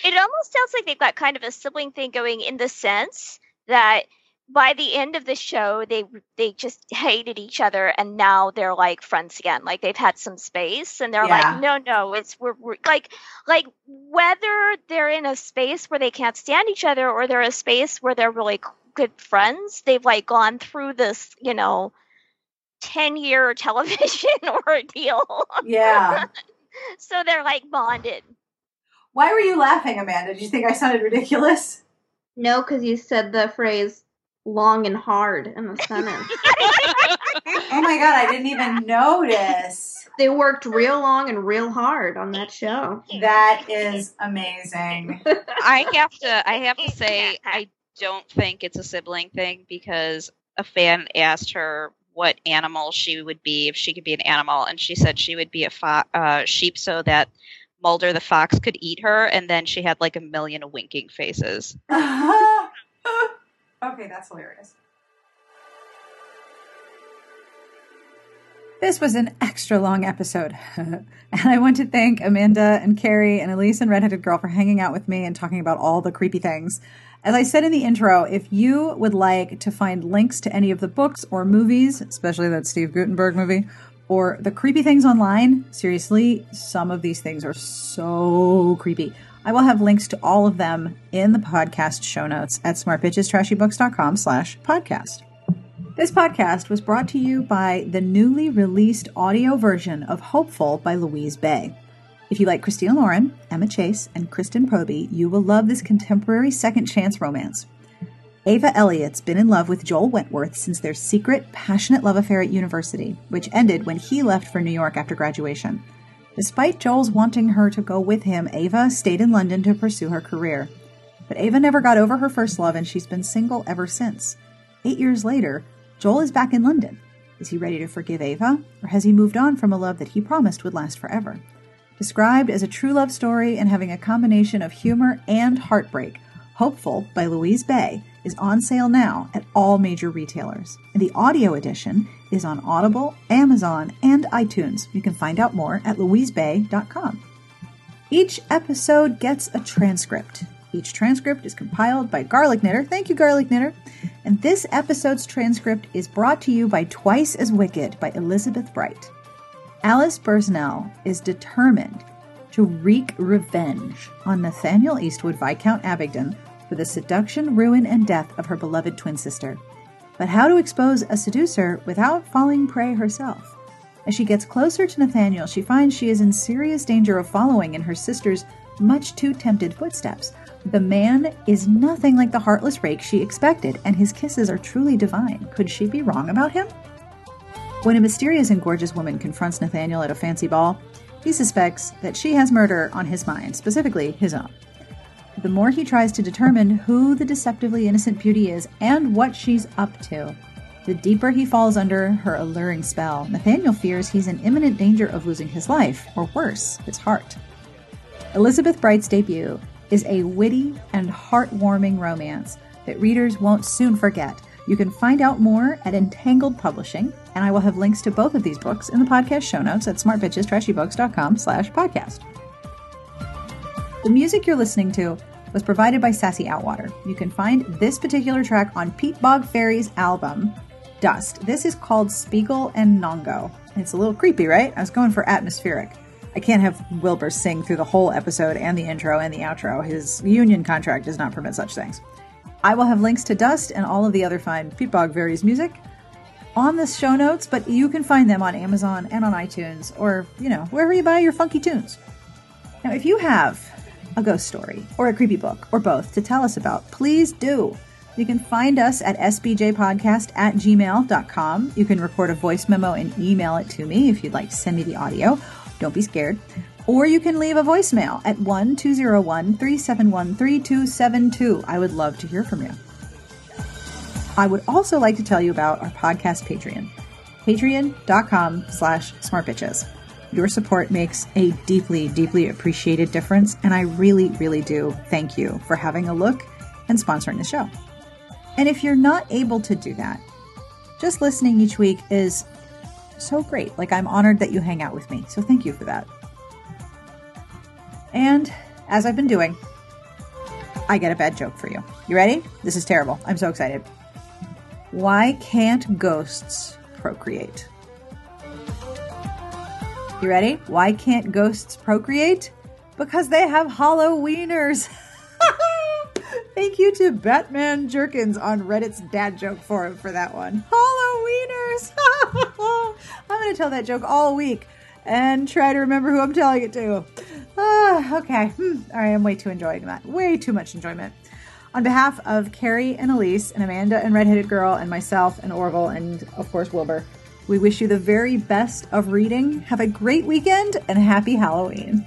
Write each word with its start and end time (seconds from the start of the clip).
It 0.02 0.16
almost 0.16 0.52
sounds 0.52 0.72
like 0.74 0.86
they've 0.86 0.98
got 0.98 1.14
kind 1.14 1.36
of 1.36 1.44
a 1.44 1.52
sibling 1.52 1.92
thing 1.92 2.10
going 2.10 2.40
in 2.40 2.56
the 2.56 2.68
sense 2.68 3.38
that 3.68 4.04
by 4.48 4.74
the 4.74 4.94
end 4.96 5.16
of 5.16 5.24
the 5.24 5.34
show 5.34 5.84
they 5.88 6.04
they 6.36 6.52
just 6.52 6.84
hated 6.90 7.38
each 7.38 7.60
other 7.60 7.86
and 7.98 8.16
now 8.16 8.50
they're 8.50 8.74
like 8.74 9.02
friends 9.02 9.38
again 9.40 9.64
like 9.64 9.80
they've 9.80 9.96
had 9.96 10.18
some 10.18 10.38
space 10.38 11.00
and 11.00 11.14
they're 11.14 11.26
Yeah. 11.26 11.52
like 11.56 11.62
no 11.62 11.78
no 11.78 12.14
it's 12.14 12.38
we're, 12.38 12.54
we're 12.58 12.76
like 12.86 13.12
like 13.48 13.66
whether 13.86 14.76
they're 14.88 15.08
in 15.10 15.26
a 15.26 15.36
space 15.36 15.86
where 15.90 16.00
they 16.00 16.10
can't 16.10 16.36
stand 16.36 16.68
each 16.68 16.84
other 16.84 17.08
or 17.10 17.26
they're 17.26 17.40
a 17.40 17.52
space 17.52 18.02
where 18.02 18.14
they're 18.14 18.30
really 18.30 18.60
good 18.94 19.12
friends 19.16 19.82
they've 19.86 20.04
like 20.04 20.26
gone 20.26 20.58
through 20.58 20.92
this 20.92 21.34
you 21.40 21.54
know 21.54 21.92
10 22.82 23.16
year 23.16 23.54
television 23.56 24.30
ordeal 24.68 25.24
Yeah. 25.64 26.26
so 26.98 27.22
they're 27.26 27.44
like 27.44 27.64
bonded 27.70 28.22
Why 29.12 29.32
were 29.32 29.40
you 29.40 29.58
laughing, 29.58 29.98
Amanda? 30.00 30.34
Did 30.34 30.42
you 30.42 30.48
think 30.50 30.66
I 30.66 30.72
sounded 30.74 31.02
ridiculous? 31.02 31.82
no, 32.36 32.62
because 32.62 32.84
you 32.84 32.96
said 32.96 33.32
the 33.32 33.48
phrase 33.48 34.03
"long 34.44 34.86
and 34.86 34.96
hard" 34.96 35.46
in 35.46 35.66
the 35.66 35.76
sentence. 35.82 36.26
Oh 37.46 37.80
my 37.82 37.98
god, 37.98 38.14
I 38.14 38.28
didn't 38.30 38.46
even 38.46 38.86
notice. 38.86 40.08
they 40.18 40.28
worked 40.28 40.64
real 40.64 41.00
long 41.00 41.28
and 41.28 41.44
real 41.44 41.70
hard 41.70 42.16
on 42.16 42.32
that 42.32 42.50
show. 42.50 43.02
That 43.20 43.64
is 43.68 44.14
amazing. 44.20 45.20
I 45.62 45.86
have 45.94 46.10
to 46.20 46.48
I 46.48 46.54
have 46.54 46.76
to 46.78 46.90
say 46.92 47.38
I 47.44 47.68
don't 47.98 48.28
think 48.30 48.62
it's 48.64 48.78
a 48.78 48.84
sibling 48.84 49.30
thing 49.30 49.66
because 49.68 50.30
a 50.56 50.64
fan 50.64 51.08
asked 51.14 51.52
her 51.52 51.92
what 52.12 52.40
animal 52.46 52.92
she 52.92 53.20
would 53.22 53.42
be 53.42 53.68
if 53.68 53.76
she 53.76 53.92
could 53.92 54.04
be 54.04 54.14
an 54.14 54.20
animal, 54.20 54.64
and 54.64 54.78
she 54.78 54.94
said 54.94 55.18
she 55.18 55.34
would 55.36 55.50
be 55.50 55.64
a 55.64 55.70
fo- 55.70 56.04
uh, 56.14 56.44
sheep 56.44 56.78
so 56.78 57.02
that 57.02 57.28
Mulder 57.82 58.12
the 58.12 58.20
fox 58.20 58.58
could 58.60 58.78
eat 58.80 59.00
her, 59.02 59.26
and 59.26 59.50
then 59.50 59.66
she 59.66 59.82
had 59.82 60.00
like 60.00 60.16
a 60.16 60.20
million 60.20 60.62
winking 60.70 61.08
faces. 61.08 61.76
okay, 63.92 64.08
that's 64.08 64.28
hilarious. 64.28 64.74
This 68.80 69.00
was 69.00 69.14
an 69.14 69.34
extra 69.40 69.78
long 69.78 70.04
episode. 70.04 70.54
and 70.76 71.06
I 71.32 71.58
want 71.58 71.76
to 71.76 71.86
thank 71.86 72.20
Amanda 72.20 72.78
and 72.82 72.98
Carrie 72.98 73.40
and 73.40 73.50
Elyse 73.50 73.80
and 73.80 73.90
Redheaded 73.90 74.22
Girl 74.22 74.36
for 74.36 74.48
hanging 74.48 74.78
out 74.78 74.92
with 74.92 75.08
me 75.08 75.24
and 75.24 75.34
talking 75.34 75.58
about 75.58 75.78
all 75.78 76.02
the 76.02 76.12
creepy 76.12 76.38
things. 76.38 76.82
As 77.22 77.34
I 77.34 77.44
said 77.44 77.64
in 77.64 77.72
the 77.72 77.84
intro, 77.84 78.24
if 78.24 78.52
you 78.52 78.94
would 78.98 79.14
like 79.14 79.58
to 79.60 79.70
find 79.70 80.04
links 80.04 80.38
to 80.42 80.52
any 80.52 80.70
of 80.70 80.80
the 80.80 80.88
books 80.88 81.24
or 81.30 81.46
movies, 81.46 82.02
especially 82.02 82.50
that 82.50 82.66
Steve 82.66 82.92
Guttenberg 82.92 83.34
movie, 83.34 83.66
or 84.08 84.36
the 84.40 84.50
creepy 84.50 84.82
things 84.82 85.06
online, 85.06 85.64
seriously, 85.72 86.46
some 86.52 86.90
of 86.90 87.00
these 87.00 87.22
things 87.22 87.42
are 87.42 87.54
so 87.54 88.76
creepy. 88.78 89.14
I 89.46 89.52
will 89.52 89.62
have 89.62 89.82
links 89.82 90.08
to 90.08 90.18
all 90.22 90.46
of 90.46 90.56
them 90.56 90.96
in 91.12 91.32
the 91.32 91.38
podcast 91.38 92.02
show 92.02 92.26
notes 92.26 92.60
at 92.64 92.76
smartbitchestrashybooks.com 92.76 94.16
slash 94.16 94.58
podcast. 94.60 95.22
This 95.96 96.10
podcast 96.10 96.70
was 96.70 96.80
brought 96.80 97.08
to 97.08 97.18
you 97.18 97.42
by 97.42 97.86
the 97.90 98.00
newly 98.00 98.48
released 98.48 99.10
audio 99.14 99.56
version 99.56 100.02
of 100.04 100.20
Hopeful 100.20 100.78
by 100.78 100.94
Louise 100.94 101.36
Bay. 101.36 101.76
If 102.30 102.40
you 102.40 102.46
like 102.46 102.62
Christina 102.62 102.94
Lauren, 102.94 103.38
Emma 103.50 103.68
Chase, 103.68 104.08
and 104.14 104.30
Kristen 104.30 104.66
Proby, 104.66 105.08
you 105.12 105.28
will 105.28 105.42
love 105.42 105.68
this 105.68 105.82
contemporary 105.82 106.50
second 106.50 106.86
chance 106.86 107.20
romance. 107.20 107.66
Ava 108.46 108.76
Elliott's 108.76 109.20
been 109.20 109.38
in 109.38 109.48
love 109.48 109.68
with 109.68 109.84
Joel 109.84 110.08
Wentworth 110.08 110.56
since 110.56 110.80
their 110.80 110.94
secret, 110.94 111.52
passionate 111.52 112.02
love 112.02 112.16
affair 112.16 112.40
at 112.40 112.50
university, 112.50 113.16
which 113.28 113.48
ended 113.52 113.84
when 113.84 113.98
he 113.98 114.22
left 114.22 114.48
for 114.50 114.60
New 114.60 114.70
York 114.70 114.96
after 114.96 115.14
graduation. 115.14 115.82
Despite 116.36 116.80
Joel's 116.80 117.10
wanting 117.10 117.50
her 117.50 117.70
to 117.70 117.80
go 117.80 118.00
with 118.00 118.24
him, 118.24 118.48
Ava 118.52 118.90
stayed 118.90 119.20
in 119.20 119.30
London 119.30 119.62
to 119.62 119.74
pursue 119.74 120.08
her 120.08 120.20
career. 120.20 120.68
But 121.28 121.38
Ava 121.38 121.60
never 121.60 121.80
got 121.80 121.96
over 121.96 122.18
her 122.18 122.28
first 122.28 122.58
love 122.58 122.74
and 122.74 122.86
she's 122.86 123.06
been 123.06 123.22
single 123.22 123.64
ever 123.66 123.86
since. 123.86 124.36
Eight 124.84 124.98
years 124.98 125.24
later, 125.24 125.64
Joel 125.98 126.20
is 126.20 126.32
back 126.32 126.52
in 126.52 126.62
London. 126.62 127.00
Is 127.38 127.48
he 127.48 127.56
ready 127.56 127.78
to 127.78 127.86
forgive 127.86 128.20
Ava, 128.20 128.60
or 128.82 128.88
has 128.88 129.04
he 129.04 129.12
moved 129.12 129.36
on 129.36 129.56
from 129.56 129.72
a 129.72 129.78
love 129.78 129.98
that 129.98 130.08
he 130.08 130.20
promised 130.20 130.64
would 130.64 130.74
last 130.74 130.98
forever? 130.98 131.40
Described 131.98 132.50
as 132.50 132.62
a 132.62 132.68
true 132.68 132.92
love 132.92 133.12
story 133.12 133.56
and 133.56 133.68
having 133.68 133.92
a 133.92 133.98
combination 133.98 134.62
of 134.62 134.72
humor 134.72 135.20
and 135.26 135.58
heartbreak, 135.58 136.18
Hopeful 136.54 137.04
by 137.14 137.26
Louise 137.26 137.64
Bay 137.64 138.02
is 138.24 138.34
on 138.38 138.60
sale 138.60 138.88
now 138.88 139.28
at 139.34 139.44
all 139.54 139.78
major 139.78 140.10
retailers. 140.10 140.78
And 140.92 141.02
the 141.02 141.12
audio 141.14 141.54
edition 141.54 142.08
is 142.30 142.44
on 142.44 142.60
Audible, 142.60 143.14
Amazon, 143.30 143.92
and 144.02 144.24
iTunes. 144.26 144.88
You 144.92 145.02
can 145.02 145.14
find 145.14 145.38
out 145.38 145.54
more 145.54 145.80
at 145.84 145.96
louisebay.com. 145.96 147.22
Each 148.10 148.40
episode 148.50 149.20
gets 149.20 149.48
a 149.54 149.60
transcript. 149.60 150.44
Each 150.72 150.92
transcript 150.92 151.46
is 151.46 151.54
compiled 151.54 152.10
by 152.10 152.24
Garlic 152.24 152.62
Knitter. 152.62 152.84
Thank 152.84 153.08
you, 153.08 153.14
Garlic 153.14 153.50
Knitter. 153.50 153.74
And 154.24 154.42
this 154.42 154.66
episode's 154.72 155.26
transcript 155.26 155.86
is 155.94 156.08
brought 156.08 156.40
to 156.42 156.52
you 156.52 156.66
by 156.66 156.84
Twice 156.84 157.36
as 157.36 157.52
Wicked 157.52 157.98
by 158.00 158.10
Elizabeth 158.10 158.74
Bright. 158.74 159.10
Alice 159.84 160.18
Bursnell 160.18 160.90
is 161.04 161.20
determined 161.20 162.04
to 162.52 162.64
wreak 162.64 163.14
revenge 163.18 164.08
on 164.24 164.42
Nathaniel 164.42 164.98
Eastwood, 164.98 165.36
Viscount 165.38 165.84
Abingdon, 165.84 166.36
for 166.74 166.78
the 166.78 166.84
seduction, 166.84 167.54
ruin, 167.54 167.86
and 167.86 168.04
death 168.04 168.36
of 168.36 168.46
her 168.46 168.56
beloved 168.56 168.98
twin 168.98 169.16
sister. 169.16 169.56
But 170.18 170.28
how 170.28 170.48
to 170.48 170.56
expose 170.56 171.02
a 171.02 171.16
seducer 171.16 171.80
without 171.86 172.26
falling 172.26 172.66
prey 172.66 172.94
herself? 172.94 173.56
As 174.08 174.14
she 174.16 174.24
gets 174.24 174.44
closer 174.44 174.84
to 174.84 174.98
Nathaniel, 174.98 175.46
she 175.46 175.62
finds 175.62 175.94
she 175.94 176.10
is 176.10 176.20
in 176.20 176.32
serious 176.32 176.84
danger 176.84 177.16
of 177.16 177.28
following 177.28 177.74
in 177.74 177.82
her 177.82 177.94
sister's 177.94 178.44
much 178.80 179.14
too 179.14 179.32
tempted 179.34 179.72
footsteps. 179.72 180.32
The 180.66 180.80
man 180.80 181.32
is 181.46 181.68
nothing 181.68 182.16
like 182.16 182.32
the 182.32 182.40
heartless 182.40 182.82
rake 182.82 183.00
she 183.00 183.22
expected, 183.22 183.78
and 183.84 183.94
his 183.94 184.12
kisses 184.12 184.50
are 184.50 184.58
truly 184.58 184.96
divine. 184.96 185.48
Could 185.54 185.70
she 185.70 185.86
be 185.86 186.02
wrong 186.02 186.28
about 186.28 186.50
him? 186.50 186.66
When 187.84 187.94
a 187.94 188.00
mysterious 188.00 188.50
and 188.50 188.60
gorgeous 188.60 188.96
woman 188.96 189.20
confronts 189.20 189.60
Nathaniel 189.60 190.02
at 190.02 190.10
a 190.10 190.14
fancy 190.16 190.48
ball, 190.48 190.80
he 191.22 191.32
suspects 191.32 191.90
that 192.02 192.16
she 192.16 192.32
has 192.32 192.50
murder 192.50 192.90
on 192.92 193.06
his 193.06 193.28
mind, 193.28 193.54
specifically 193.54 194.10
his 194.10 194.34
own. 194.34 194.52
The 195.38 195.48
more 195.48 195.70
he 195.70 195.84
tries 195.84 196.12
to 196.12 196.22
determine 196.22 196.70
who 196.70 197.14
the 197.14 197.24
deceptively 197.24 197.88
innocent 197.88 198.20
beauty 198.20 198.50
is 198.50 198.68
and 198.80 199.14
what 199.14 199.34
she's 199.34 199.66
up 199.76 199.98
to, 200.02 200.34
the 200.86 200.94
deeper 200.94 201.30
he 201.30 201.44
falls 201.46 201.76
under 201.76 202.12
her 202.12 202.36
alluring 202.36 202.82
spell. 202.82 203.26
Nathaniel 203.30 203.72
fears 203.72 204.08
he's 204.08 204.28
in 204.28 204.38
imminent 204.40 204.78
danger 204.78 205.06
of 205.06 205.26
losing 205.26 205.48
his 205.48 205.68
life, 205.68 206.06
or 206.14 206.28
worse, 206.34 206.76
his 206.78 206.98
heart. 206.98 207.36
Elizabeth 208.34 208.80
Bright's 208.80 209.08
debut 209.08 209.60
is 209.90 210.04
a 210.06 210.22
witty 210.22 210.74
and 210.92 211.10
heartwarming 211.10 211.98
romance 211.98 212.58
that 212.86 213.00
readers 213.00 213.40
won't 213.40 213.64
soon 213.64 213.96
forget. 213.96 214.40
You 214.66 214.76
can 214.76 214.90
find 214.90 215.20
out 215.20 215.40
more 215.40 215.78
at 215.84 215.94
Entangled 215.94 216.58
Publishing, 216.58 217.12
and 217.34 217.44
I 217.44 217.50
will 217.50 217.60
have 217.60 217.76
links 217.76 218.02
to 218.02 218.10
both 218.10 218.34
of 218.34 218.42
these 218.42 218.58
books 218.58 218.88
in 218.88 218.98
the 218.98 219.10
podcast 219.10 219.42
show 219.42 219.62
notes 219.62 219.88
at 219.88 219.96
smartbitchestrashybooks.com 219.96 221.36
slash 221.36 221.70
podcast. 221.70 222.20
The 224.04 224.10
music 224.10 224.46
you're 224.46 224.54
listening 224.54 224.92
to 224.92 225.16
was 225.54 225.62
provided 225.62 226.02
by 226.02 226.10
Sassy 226.10 226.44
Outwater. 226.44 226.92
You 227.06 227.14
can 227.14 227.30
find 227.30 227.64
this 227.80 227.98
particular 227.98 228.44
track 228.44 228.70
on 228.76 228.90
Peatbog 228.92 229.48
Faeries' 229.48 229.90
album, 229.96 230.52
Dust. 231.00 231.40
This 231.46 231.64
is 231.64 231.74
called 231.74 232.12
Spiegel 232.12 232.70
and 232.74 233.02
Nongo. 233.02 233.50
It's 233.76 233.94
a 233.94 233.96
little 233.96 234.12
creepy, 234.12 234.46
right? 234.46 234.74
I 234.76 234.80
was 234.80 234.90
going 234.90 235.10
for 235.10 235.26
atmospheric. 235.26 235.90
I 236.36 236.40
can't 236.40 236.60
have 236.60 236.84
Wilbur 237.02 237.30
sing 237.30 237.62
through 237.62 237.76
the 237.76 237.84
whole 237.84 238.12
episode 238.12 238.58
and 238.58 238.76
the 238.76 238.82
intro 238.82 239.20
and 239.20 239.32
the 239.32 239.38
outro. 239.38 239.82
His 239.82 240.20
union 240.22 240.64
contract 240.64 241.06
does 241.06 241.16
not 241.16 241.32
permit 241.32 241.54
such 241.54 241.74
things. 241.74 242.02
I 242.62 242.74
will 242.74 242.84
have 242.84 243.00
links 243.00 243.24
to 243.24 243.34
Dust 243.34 243.72
and 243.74 243.86
all 243.86 244.04
of 244.04 244.12
the 244.12 244.26
other 244.26 244.38
fine 244.38 244.70
Peatbog 244.70 245.14
Faeries' 245.14 245.42
music 245.42 245.72
on 246.54 246.76
the 246.76 246.86
show 246.86 247.16
notes, 247.16 247.46
but 247.46 247.66
you 247.66 247.88
can 247.88 248.04
find 248.04 248.28
them 248.28 248.42
on 248.42 248.54
Amazon 248.54 249.08
and 249.10 249.24
on 249.24 249.32
iTunes 249.32 249.98
or, 249.98 250.26
you 250.38 250.50
know, 250.50 250.66
wherever 250.66 250.92
you 250.92 251.02
buy 251.02 251.20
your 251.20 251.32
funky 251.32 251.58
tunes. 251.58 251.96
Now, 252.84 252.92
if 252.92 253.06
you 253.06 253.16
have 253.16 253.73
a 254.16 254.22
ghost 254.22 254.46
story 254.46 254.84
or 254.98 255.08
a 255.08 255.14
creepy 255.14 255.36
book 255.36 255.68
or 255.72 255.80
both 255.80 256.12
to 256.14 256.22
tell 256.22 256.42
us 256.42 256.56
about, 256.56 256.90
please 256.90 257.32
do. 257.32 257.76
You 258.16 258.24
can 258.24 258.38
find 258.38 258.78
us 258.78 259.02
at 259.02 259.18
sbjpodcast 259.18 260.32
at 260.36 260.54
gmail.com. 260.54 261.72
You 261.74 261.84
can 261.84 262.00
record 262.00 262.30
a 262.30 262.34
voice 262.34 262.68
memo 262.68 262.92
and 262.92 263.16
email 263.18 263.56
it 263.56 263.68
to 263.70 263.86
me 263.86 264.08
if 264.08 264.22
you'd 264.22 264.34
like 264.34 264.50
to 264.50 264.56
send 264.56 264.76
me 264.76 264.84
the 264.84 264.96
audio. 264.96 265.38
Don't 265.80 265.94
be 265.94 266.02
scared. 266.02 266.38
Or 266.86 267.06
you 267.06 267.18
can 267.18 267.38
leave 267.38 267.56
a 267.56 267.62
voicemail 267.62 268.20
at 268.24 268.38
1 268.38 268.76
201 268.76 269.56
371 269.56 270.34
3272. 270.36 271.64
I 271.66 271.78
would 271.78 271.92
love 271.92 272.18
to 272.18 272.26
hear 272.26 272.44
from 272.44 272.62
you. 272.62 272.70
I 274.36 274.46
would 274.46 274.62
also 274.68 274.98
like 274.98 275.16
to 275.16 275.24
tell 275.24 275.40
you 275.40 275.50
about 275.50 275.80
our 275.80 275.90
podcast 275.90 276.44
Patreon. 276.44 276.88
Patreon.com 277.44 278.66
slash 278.68 279.14
smartbitches. 279.14 279.86
Your 280.34 280.48
support 280.48 280.90
makes 280.90 281.26
a 281.36 281.52
deeply, 281.64 282.08
deeply 282.08 282.48
appreciated 282.48 283.12
difference, 283.12 283.56
and 283.62 283.72
I 283.72 283.82
really, 283.82 284.30
really 284.30 284.62
do 284.62 284.90
thank 285.06 285.38
you 285.38 285.60
for 285.68 285.76
having 285.76 286.08
a 286.08 286.14
look 286.14 286.42
and 286.88 286.98
sponsoring 286.98 287.38
the 287.38 287.44
show. 287.44 287.70
And 288.56 288.68
if 288.68 288.82
you're 288.82 288.96
not 288.96 289.26
able 289.30 289.60
to 289.60 289.76
do 289.76 289.94
that, 289.94 290.20
just 291.00 291.20
listening 291.20 291.60
each 291.60 291.78
week 291.78 292.00
is 292.10 292.44
so 293.16 293.44
great. 293.44 293.78
Like, 293.78 293.92
I'm 293.92 294.08
honored 294.08 294.40
that 294.40 294.50
you 294.50 294.60
hang 294.60 294.82
out 294.82 294.92
with 294.92 295.08
me. 295.08 295.24
So, 295.28 295.40
thank 295.40 295.64
you 295.64 295.72
for 295.72 295.84
that. 295.84 296.08
And 298.12 298.52
as 298.88 299.06
I've 299.06 299.16
been 299.16 299.28
doing, 299.28 299.56
I 300.88 300.98
get 300.98 301.12
a 301.12 301.16
bad 301.16 301.36
joke 301.36 301.56
for 301.56 301.70
you. 301.70 301.82
You 302.08 302.16
ready? 302.16 302.42
This 302.64 302.74
is 302.74 302.84
terrible. 302.84 303.20
I'm 303.24 303.36
so 303.36 303.48
excited. 303.48 303.82
Why 304.90 305.38
can't 305.40 305.96
ghosts 305.96 306.76
procreate? 306.96 307.68
You 310.22 310.30
ready? 310.30 310.54
Why 310.68 310.92
can't 310.92 311.32
ghosts 311.32 311.76
procreate? 311.76 312.50
Because 312.96 313.28
they 313.28 313.46
have 313.46 313.70
hollow 313.70 314.16
wieners. 314.16 314.88
Thank 316.54 316.78
you 316.78 316.94
to 316.94 317.12
Batman 317.12 317.88
Jerkins 317.88 318.38
on 318.38 318.62
Reddit's 318.62 319.00
dad 319.12 319.36
joke 319.36 319.60
forum 319.60 319.96
for 319.96 320.12
that 320.12 320.34
one. 320.34 320.64
Hollow 320.72 321.26
wieners. 321.26 321.92
I'm 323.28 323.38
going 323.40 323.52
to 323.52 323.56
tell 323.56 323.70
that 323.70 323.84
joke 323.84 324.02
all 324.02 324.34
week 324.34 324.66
and 325.04 325.46
try 325.46 325.72
to 325.72 325.80
remember 325.80 326.10
who 326.10 326.20
I'm 326.20 326.32
telling 326.32 326.62
it 326.62 326.72
to. 326.74 327.04
Ah, 327.58 328.18
okay. 328.18 328.48
Hmm. 328.48 328.80
All 328.92 329.00
right, 329.00 329.12
I'm 329.12 329.22
way 329.24 329.34
too 329.34 329.50
enjoying 329.50 329.84
that. 329.86 330.06
Way 330.06 330.38
too 330.38 330.52
much 330.52 330.74
enjoyment. 330.74 331.12
On 331.74 331.82
behalf 331.82 332.20
of 332.26 332.52
Carrie 332.52 332.96
and 332.96 333.10
Elyse 333.10 333.52
and 333.52 333.62
Amanda 333.62 333.98
and 334.02 334.14
Redheaded 334.14 334.48
Girl 334.48 334.74
and 334.74 334.88
myself 334.88 335.40
and 335.42 335.52
Orville 335.52 335.88
and, 335.88 336.26
of 336.36 336.50
course, 336.50 336.72
Wilbur, 336.72 337.04
we 337.46 337.58
wish 337.58 337.80
you 337.80 337.88
the 337.88 337.98
very 337.98 338.36
best 338.36 338.86
of 338.92 339.08
reading. 339.08 339.60
Have 339.62 339.80
a 339.80 339.86
great 339.86 340.24
weekend 340.24 340.76
and 340.88 340.98
happy 340.98 341.34
Halloween. 341.34 342.04